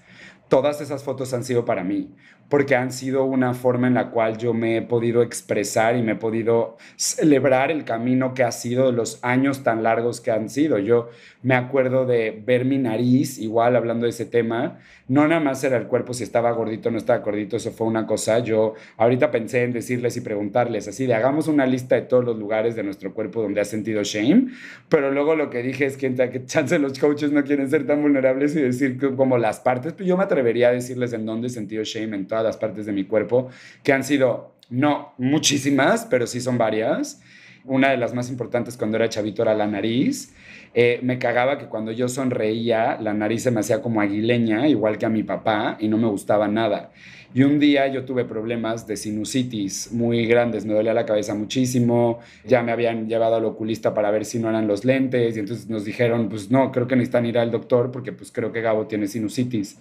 todas 0.47 0.81
esas 0.81 1.03
fotos 1.03 1.33
han 1.33 1.43
sido 1.43 1.65
para 1.65 1.83
mí, 1.83 2.09
porque 2.49 2.75
han 2.75 2.91
sido 2.91 3.25
una 3.25 3.53
forma 3.53 3.87
en 3.87 3.95
la 3.95 4.09
cual 4.11 4.37
yo 4.37 4.53
me 4.53 4.77
he 4.77 4.81
podido 4.81 5.21
expresar 5.21 5.97
y 5.97 6.01
me 6.01 6.13
he 6.13 6.15
podido 6.15 6.77
celebrar 6.95 7.71
el 7.71 7.83
camino 7.83 8.33
que 8.33 8.43
ha 8.43 8.51
sido 8.51 8.87
de 8.87 8.93
los 8.93 9.19
años 9.23 9.63
tan 9.63 9.83
largos 9.83 10.21
que 10.21 10.31
han 10.31 10.49
sido. 10.49 10.79
Yo 10.79 11.09
me 11.43 11.55
acuerdo 11.55 12.05
de 12.05 12.41
ver 12.45 12.65
mi 12.65 12.77
nariz, 12.77 13.37
igual 13.37 13.75
hablando 13.75 14.05
de 14.05 14.11
ese 14.11 14.25
tema, 14.25 14.79
no 15.07 15.27
nada 15.27 15.41
más 15.41 15.63
era 15.63 15.77
el 15.77 15.87
cuerpo 15.87 16.13
si 16.13 16.23
estaba 16.23 16.51
gordito 16.51 16.89
o 16.89 16.91
no 16.91 16.97
estaba 16.97 17.19
gordito, 17.19 17.57
eso 17.57 17.71
fue 17.71 17.87
una 17.87 18.05
cosa. 18.05 18.39
Yo 18.39 18.73
ahorita 18.97 19.31
pensé 19.31 19.63
en 19.63 19.73
decirles 19.73 20.15
y 20.17 20.21
preguntarles 20.21 20.87
así 20.87 21.05
de 21.05 21.13
hagamos 21.13 21.47
una 21.47 21.65
lista 21.65 21.95
de 21.95 22.01
todos 22.03 22.23
los 22.23 22.37
lugares 22.37 22.75
de 22.75 22.83
nuestro 22.83 23.13
cuerpo 23.13 23.41
donde 23.41 23.61
has 23.61 23.67
sentido 23.67 24.03
shame, 24.03 24.47
pero 24.89 25.11
luego 25.11 25.35
lo 25.35 25.49
que 25.49 25.61
dije 25.61 25.85
es 25.85 25.97
que, 25.97 26.13
que 26.13 26.45
chance 26.45 26.79
los 26.79 26.97
coaches 26.97 27.31
no 27.31 27.43
quieren 27.43 27.69
ser 27.69 27.85
tan 27.85 28.01
vulnerables 28.01 28.55
y 28.55 28.61
decir 28.61 28.97
como 29.15 29.37
las 29.37 29.59
partes, 29.59 29.93
pues 29.93 30.07
yo 30.07 30.17
me 30.17 30.23
atrevería 30.37 30.69
a 30.69 30.71
decirles 30.71 31.13
en 31.13 31.25
dónde 31.25 31.47
he 31.47 31.49
sentido 31.49 31.83
shame 31.83 32.15
en 32.15 32.27
todas 32.27 32.43
las 32.43 32.57
partes 32.57 32.85
de 32.85 32.91
mi 32.91 33.05
cuerpo, 33.05 33.49
que 33.83 33.91
han 33.91 34.03
sido, 34.03 34.55
no 34.69 35.13
muchísimas, 35.17 36.05
pero 36.05 36.27
sí 36.27 36.39
son 36.39 36.57
varias. 36.57 37.21
Una 37.65 37.89
de 37.89 37.97
las 37.97 38.13
más 38.13 38.29
importantes 38.29 38.77
cuando 38.77 38.97
era 38.97 39.09
chavito 39.09 39.41
era 39.41 39.55
la 39.55 39.67
nariz 39.67 40.31
eh, 40.73 40.99
me 41.01 41.17
cagaba 41.17 41.57
que 41.57 41.65
cuando 41.65 41.91
yo 41.91 42.07
sonreía, 42.07 42.97
la 43.01 43.13
nariz 43.13 43.41
se 43.41 43.49
me 43.51 43.61
hacía 43.61 43.81
como 43.81 43.99
aguileña, 43.99 44.67
igual 44.67 44.97
que 44.99 45.07
a 45.07 45.09
mi 45.09 45.23
papá, 45.23 45.75
y 45.79 45.87
no 45.87 45.97
me 45.97 46.07
gustaba 46.07 46.47
nada. 46.47 46.91
Y 47.33 47.43
un 47.43 47.59
día 47.59 47.87
yo 47.87 48.05
tuve 48.05 48.25
problemas 48.25 48.87
de 48.87 48.95
sinusitis 48.95 49.91
muy 49.91 50.27
grandes, 50.27 50.65
me 50.65 50.73
dolía 50.73 50.93
la 50.93 51.05
cabeza 51.05 51.33
muchísimo, 51.33 52.19
ya 52.45 52.63
me 52.63 52.71
habían 52.71 53.07
llevado 53.07 53.35
al 53.35 53.45
oculista 53.45 53.93
para 53.93 54.11
ver 54.11 54.23
si 54.23 54.37
no 54.39 54.49
eran 54.49 54.67
los 54.67 54.85
lentes, 54.85 55.35
y 55.35 55.39
entonces 55.39 55.67
nos 55.67 55.83
dijeron, 55.83 56.29
pues 56.29 56.51
no, 56.51 56.71
creo 56.71 56.87
que 56.87 56.95
necesitan 56.95 57.25
ir 57.25 57.37
al 57.37 57.49
doctor 57.49 57.91
porque 57.91 58.11
pues 58.11 58.31
creo 58.31 58.51
que 58.51 58.61
Gabo 58.61 58.87
tiene 58.87 59.07
sinusitis 59.07 59.77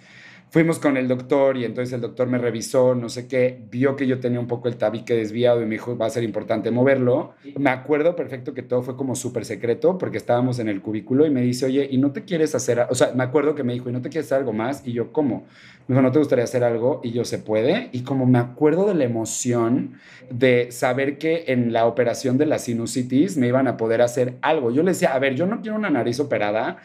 fuimos 0.50 0.78
con 0.78 0.96
el 0.96 1.08
doctor 1.08 1.56
y 1.56 1.64
entonces 1.64 1.92
el 1.92 2.00
doctor 2.00 2.28
me 2.28 2.38
revisó, 2.38 2.94
no 2.94 3.08
sé 3.08 3.26
qué, 3.26 3.62
vio 3.70 3.96
que 3.96 4.06
yo 4.06 4.20
tenía 4.20 4.40
un 4.40 4.46
poco 4.46 4.68
el 4.68 4.76
tabique 4.76 5.14
desviado 5.14 5.60
y 5.60 5.64
me 5.64 5.72
dijo, 5.72 5.96
va 5.96 6.06
a 6.06 6.10
ser 6.10 6.22
importante 6.24 6.70
moverlo. 6.70 7.34
Me 7.58 7.70
acuerdo 7.70 8.16
perfecto 8.16 8.54
que 8.54 8.62
todo 8.62 8.82
fue 8.82 8.96
como 8.96 9.14
súper 9.16 9.44
secreto 9.44 9.98
porque 9.98 10.18
estábamos 10.18 10.58
en 10.58 10.68
el 10.68 10.80
cubículo 10.80 11.26
y 11.26 11.30
me 11.30 11.42
dice, 11.42 11.66
oye, 11.66 11.88
¿y 11.90 11.98
no 11.98 12.12
te 12.12 12.24
quieres 12.24 12.54
hacer, 12.54 12.86
o 12.88 12.94
sea, 12.94 13.12
me 13.14 13.24
acuerdo 13.24 13.54
que 13.54 13.64
me 13.64 13.72
dijo, 13.72 13.90
¿y 13.90 13.92
no 13.92 14.02
te 14.02 14.08
quieres 14.08 14.26
hacer 14.26 14.38
algo 14.38 14.52
más? 14.52 14.86
Y 14.86 14.92
yo, 14.92 15.12
¿cómo? 15.12 15.46
Me 15.88 15.94
dijo, 15.94 16.02
¿no 16.02 16.10
te 16.10 16.18
gustaría 16.18 16.44
hacer 16.44 16.64
algo? 16.64 17.00
Y 17.04 17.12
yo, 17.12 17.24
¿se 17.24 17.38
puede? 17.38 17.90
Y 17.92 18.02
como 18.02 18.26
me 18.26 18.38
acuerdo 18.38 18.86
de 18.86 18.94
la 18.94 19.04
emoción 19.04 19.94
de 20.30 20.72
saber 20.72 21.18
que 21.18 21.44
en 21.48 21.72
la 21.72 21.86
operación 21.86 22.38
de 22.38 22.46
la 22.46 22.58
sinusitis 22.58 23.36
me 23.36 23.46
iban 23.46 23.68
a 23.68 23.76
poder 23.76 24.02
hacer 24.02 24.34
algo. 24.42 24.72
Yo 24.72 24.82
le 24.82 24.90
decía, 24.92 25.14
a 25.14 25.18
ver, 25.20 25.36
yo 25.36 25.46
no 25.46 25.60
quiero 25.60 25.76
una 25.76 25.90
nariz 25.90 26.18
operada, 26.18 26.78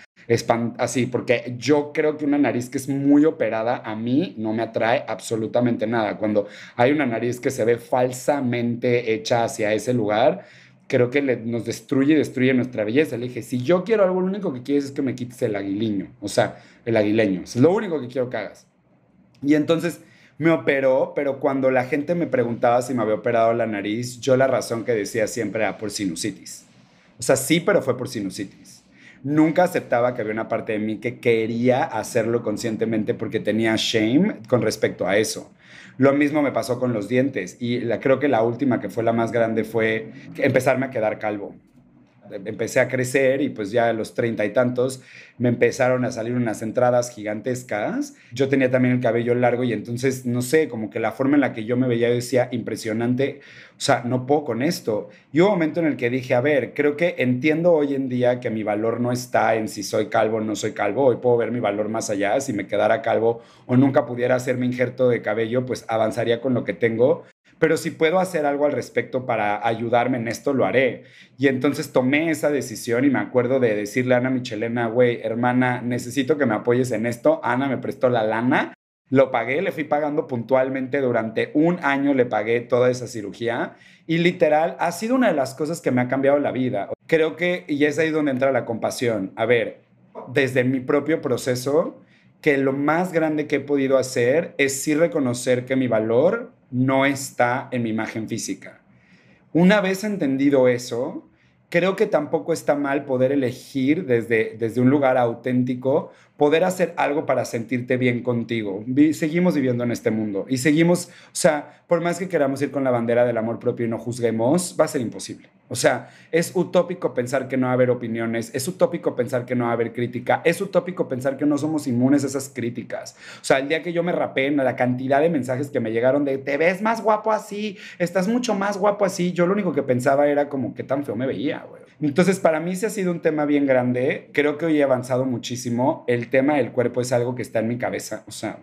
así, 0.77 1.07
porque 1.07 1.55
yo 1.57 1.91
creo 1.93 2.17
que 2.17 2.25
una 2.25 2.37
nariz 2.37 2.69
que 2.69 2.77
es 2.77 2.87
muy 2.87 3.25
operada 3.25 3.81
a 3.83 3.95
mí 3.95 4.33
no 4.37 4.53
me 4.53 4.63
atrae 4.63 5.03
absolutamente 5.07 5.87
nada. 5.87 6.17
Cuando 6.17 6.47
hay 6.75 6.91
una 6.91 7.05
nariz 7.05 7.39
que 7.39 7.51
se 7.51 7.65
ve 7.65 7.77
falsamente 7.77 9.13
hecha 9.13 9.43
hacia 9.43 9.73
ese 9.73 9.93
lugar, 9.93 10.45
creo 10.87 11.09
que 11.09 11.21
nos 11.21 11.65
destruye 11.65 12.15
destruye 12.15 12.53
nuestra 12.53 12.83
belleza. 12.83 13.17
Le 13.17 13.27
dije, 13.27 13.41
si 13.41 13.61
yo 13.61 13.83
quiero 13.83 14.03
algo, 14.03 14.21
lo 14.21 14.27
único 14.27 14.53
que 14.53 14.63
quieres 14.63 14.85
es 14.85 14.91
que 14.91 15.01
me 15.01 15.15
quites 15.15 15.41
el 15.41 15.55
aguileño, 15.55 16.07
o 16.21 16.29
sea, 16.29 16.61
el 16.85 16.95
aguileño. 16.95 17.41
Es 17.43 17.55
lo 17.57 17.73
único 17.73 17.99
que 17.99 18.07
quiero 18.07 18.29
que 18.29 18.37
hagas. 18.37 18.67
Y 19.41 19.55
entonces 19.55 20.01
me 20.37 20.51
operó, 20.51 21.13
pero 21.15 21.39
cuando 21.39 21.71
la 21.71 21.85
gente 21.85 22.15
me 22.15 22.27
preguntaba 22.27 22.81
si 22.81 22.93
me 22.93 23.01
había 23.01 23.15
operado 23.15 23.53
la 23.53 23.67
nariz, 23.67 24.19
yo 24.21 24.37
la 24.37 24.47
razón 24.47 24.85
que 24.85 24.93
decía 24.93 25.27
siempre 25.27 25.63
era 25.63 25.77
por 25.77 25.91
sinusitis. 25.91 26.65
O 27.19 27.23
sea, 27.23 27.35
sí, 27.35 27.59
pero 27.59 27.81
fue 27.81 27.97
por 27.97 28.07
sinusitis 28.07 28.80
nunca 29.23 29.63
aceptaba 29.63 30.13
que 30.13 30.21
había 30.21 30.33
una 30.33 30.47
parte 30.47 30.73
de 30.73 30.79
mí 30.79 30.97
que 30.97 31.19
quería 31.19 31.83
hacerlo 31.83 32.43
conscientemente 32.43 33.13
porque 33.13 33.39
tenía 33.39 33.75
shame 33.77 34.37
con 34.47 34.61
respecto 34.61 35.07
a 35.07 35.17
eso. 35.17 35.51
Lo 35.97 36.13
mismo 36.13 36.41
me 36.41 36.51
pasó 36.51 36.79
con 36.79 36.93
los 36.93 37.07
dientes 37.07 37.57
y 37.59 37.81
creo 37.99 38.19
que 38.19 38.27
la 38.27 38.41
última 38.43 38.79
que 38.79 38.89
fue 38.89 39.03
la 39.03 39.13
más 39.13 39.31
grande 39.31 39.63
fue 39.63 40.11
empezarme 40.37 40.87
a 40.87 40.89
quedar 40.89 41.19
calvo 41.19 41.55
empecé 42.33 42.79
a 42.79 42.87
crecer 42.87 43.41
y 43.41 43.49
pues 43.49 43.71
ya 43.71 43.89
a 43.89 43.93
los 43.93 44.13
treinta 44.13 44.45
y 44.45 44.53
tantos 44.53 45.01
me 45.37 45.49
empezaron 45.49 46.05
a 46.05 46.11
salir 46.11 46.33
unas 46.33 46.61
entradas 46.61 47.09
gigantescas. 47.09 48.15
Yo 48.31 48.47
tenía 48.47 48.69
también 48.69 48.95
el 48.95 49.01
cabello 49.01 49.33
largo 49.35 49.63
y 49.63 49.73
entonces, 49.73 50.25
no 50.25 50.41
sé, 50.41 50.67
como 50.67 50.89
que 50.89 50.99
la 50.99 51.11
forma 51.11 51.35
en 51.35 51.41
la 51.41 51.53
que 51.53 51.65
yo 51.65 51.77
me 51.77 51.87
veía 51.87 52.09
decía, 52.09 52.47
impresionante, 52.51 53.41
o 53.71 53.79
sea, 53.79 54.03
no 54.05 54.27
puedo 54.27 54.43
con 54.43 54.61
esto. 54.61 55.09
Y 55.33 55.41
hubo 55.41 55.47
un 55.47 55.53
momento 55.53 55.79
en 55.79 55.87
el 55.87 55.97
que 55.97 56.09
dije, 56.09 56.35
a 56.35 56.41
ver, 56.41 56.73
creo 56.75 56.95
que 56.95 57.15
entiendo 57.17 57.73
hoy 57.73 57.95
en 57.95 58.09
día 58.09 58.39
que 58.39 58.51
mi 58.51 58.61
valor 58.61 58.99
no 58.99 59.11
está 59.11 59.55
en 59.55 59.67
si 59.67 59.81
soy 59.81 60.07
calvo 60.07 60.37
o 60.37 60.41
no 60.41 60.55
soy 60.55 60.73
calvo, 60.73 61.05
hoy 61.05 61.17
puedo 61.17 61.37
ver 61.37 61.51
mi 61.51 61.59
valor 61.59 61.89
más 61.89 62.09
allá, 62.09 62.39
si 62.39 62.53
me 62.53 62.67
quedara 62.67 63.01
calvo 63.01 63.41
o 63.65 63.75
nunca 63.75 64.05
pudiera 64.05 64.35
hacerme 64.35 64.65
injerto 64.67 65.09
de 65.09 65.21
cabello, 65.21 65.65
pues 65.65 65.85
avanzaría 65.87 66.41
con 66.41 66.53
lo 66.53 66.63
que 66.63 66.73
tengo, 66.73 67.23
pero 67.61 67.77
si 67.77 67.91
puedo 67.91 68.19
hacer 68.19 68.47
algo 68.47 68.65
al 68.65 68.71
respecto 68.71 69.27
para 69.27 69.65
ayudarme 69.67 70.17
en 70.17 70.27
esto, 70.27 70.51
lo 70.51 70.65
haré. 70.65 71.03
Y 71.37 71.47
entonces 71.47 71.93
tomé 71.93 72.31
esa 72.31 72.49
decisión 72.49 73.05
y 73.05 73.11
me 73.11 73.19
acuerdo 73.19 73.59
de 73.59 73.75
decirle 73.75 74.15
a 74.15 74.17
Ana 74.17 74.31
Michelena, 74.31 74.87
güey, 74.87 75.21
hermana, 75.21 75.79
necesito 75.79 76.39
que 76.39 76.47
me 76.47 76.55
apoyes 76.55 76.89
en 76.89 77.05
esto. 77.05 77.39
Ana 77.43 77.67
me 77.67 77.77
prestó 77.77 78.09
la 78.09 78.23
lana 78.23 78.73
lo 79.11 79.29
pagué, 79.29 79.61
le 79.61 79.73
fui 79.73 79.83
pagando 79.83 80.25
puntualmente 80.25 81.01
durante 81.01 81.51
un 81.53 81.79
año, 81.83 82.13
le 82.13 82.25
pagué 82.25 82.61
toda 82.61 82.89
esa 82.89 83.07
cirugía 83.07 83.75
y 84.07 84.19
literal 84.19 84.77
ha 84.79 84.91
sido 84.93 85.15
una 85.15 85.27
de 85.27 85.33
las 85.33 85.53
cosas 85.53 85.81
que 85.81 85.91
me 85.91 85.99
ha 85.99 86.07
cambiado 86.07 86.39
la 86.39 86.51
vida. 86.51 86.89
Creo 87.07 87.35
que, 87.35 87.65
y 87.67 87.83
es 87.83 87.99
ahí 87.99 88.09
donde 88.09 88.31
entra 88.31 88.53
la 88.53 88.63
compasión. 88.65 89.33
A 89.35 89.45
ver, 89.45 89.81
desde 90.29 90.63
mi 90.63 90.79
propio 90.79 91.21
proceso, 91.21 92.01
que 92.41 92.57
lo 92.57 92.73
más 92.73 93.13
grande 93.13 93.47
que 93.47 93.57
he 93.57 93.59
podido 93.59 93.97
hacer 93.97 94.55
es 94.57 94.81
sí 94.81 94.95
reconocer 94.95 95.65
que 95.65 95.75
mi 95.75 95.87
valor 95.87 96.51
no 96.71 97.05
está 97.05 97.67
en 97.71 97.83
mi 97.83 97.89
imagen 97.89 98.27
física. 98.27 98.81
Una 99.53 99.81
vez 99.81 100.03
entendido 100.03 100.67
eso, 100.67 101.27
creo 101.69 101.95
que 101.95 102.07
tampoco 102.07 102.53
está 102.53 102.75
mal 102.75 103.05
poder 103.05 103.31
elegir 103.31 104.05
desde, 104.05 104.55
desde 104.57 104.81
un 104.81 104.89
lugar 104.89 105.17
auténtico 105.17 106.11
poder 106.37 106.63
hacer 106.63 106.93
algo 106.97 107.25
para 107.25 107.45
sentirte 107.45 107.97
bien 107.97 108.23
contigo. 108.23 108.83
seguimos 109.13 109.53
viviendo 109.55 109.83
en 109.83 109.91
este 109.91 110.09
mundo 110.09 110.45
y 110.49 110.57
seguimos, 110.57 111.07
o 111.07 111.33
sea, 111.33 111.83
por 111.87 112.01
más 112.01 112.17
que 112.17 112.27
queramos 112.27 112.61
ir 112.61 112.71
con 112.71 112.83
la 112.83 112.91
bandera 112.91 113.25
del 113.25 113.37
amor 113.37 113.59
propio 113.59 113.85
y 113.85 113.89
no 113.89 113.99
juzguemos, 113.99 114.75
va 114.79 114.85
a 114.85 114.87
ser 114.87 115.01
imposible. 115.01 115.49
O 115.71 115.75
sea, 115.75 116.09
es 116.33 116.51
utópico 116.53 117.13
pensar 117.13 117.47
que 117.47 117.55
no 117.55 117.67
va 117.67 117.71
a 117.71 117.75
haber 117.75 117.91
opiniones, 117.91 118.53
es 118.53 118.67
utópico 118.67 119.15
pensar 119.15 119.45
que 119.45 119.55
no 119.55 119.63
va 119.63 119.69
a 119.69 119.73
haber 119.73 119.93
crítica, 119.93 120.41
es 120.43 120.59
utópico 120.59 121.07
pensar 121.07 121.37
que 121.37 121.45
no 121.45 121.57
somos 121.57 121.87
inmunes 121.87 122.25
a 122.25 122.27
esas 122.27 122.49
críticas. 122.49 123.15
O 123.41 123.45
sea, 123.45 123.59
el 123.59 123.69
día 123.69 123.81
que 123.81 123.93
yo 123.93 124.03
me 124.03 124.11
rapé, 124.11 124.51
la 124.51 124.75
cantidad 124.75 125.21
de 125.21 125.29
mensajes 125.29 125.69
que 125.69 125.79
me 125.79 125.93
llegaron 125.93 126.25
de 126.25 126.37
te 126.39 126.57
ves 126.57 126.81
más 126.81 127.01
guapo 127.01 127.31
así, 127.31 127.77
estás 127.99 128.27
mucho 128.27 128.53
más 128.53 128.77
guapo 128.77 129.05
así, 129.05 129.31
yo 129.31 129.47
lo 129.47 129.53
único 129.53 129.71
que 129.71 129.81
pensaba 129.81 130.27
era 130.27 130.49
como 130.49 130.73
qué 130.73 130.83
tan 130.83 131.05
feo 131.05 131.15
me 131.15 131.25
veía, 131.25 131.65
güey. 131.69 131.81
Entonces, 132.01 132.39
para 132.39 132.59
mí 132.59 132.75
sí 132.75 132.85
ha 132.85 132.89
sido 132.89 133.11
un 133.11 133.21
tema 133.21 133.45
bien 133.45 133.65
grande. 133.65 134.29
Creo 134.33 134.57
que 134.57 134.65
hoy 134.65 134.77
he 134.77 134.83
avanzado 134.83 135.23
muchísimo. 135.23 136.03
El 136.07 136.29
tema 136.29 136.57
del 136.57 136.71
cuerpo 136.71 136.99
es 136.99 137.13
algo 137.13 137.35
que 137.35 137.43
está 137.43 137.59
en 137.59 137.67
mi 137.67 137.77
cabeza. 137.77 138.23
O 138.27 138.31
sea, 138.31 138.57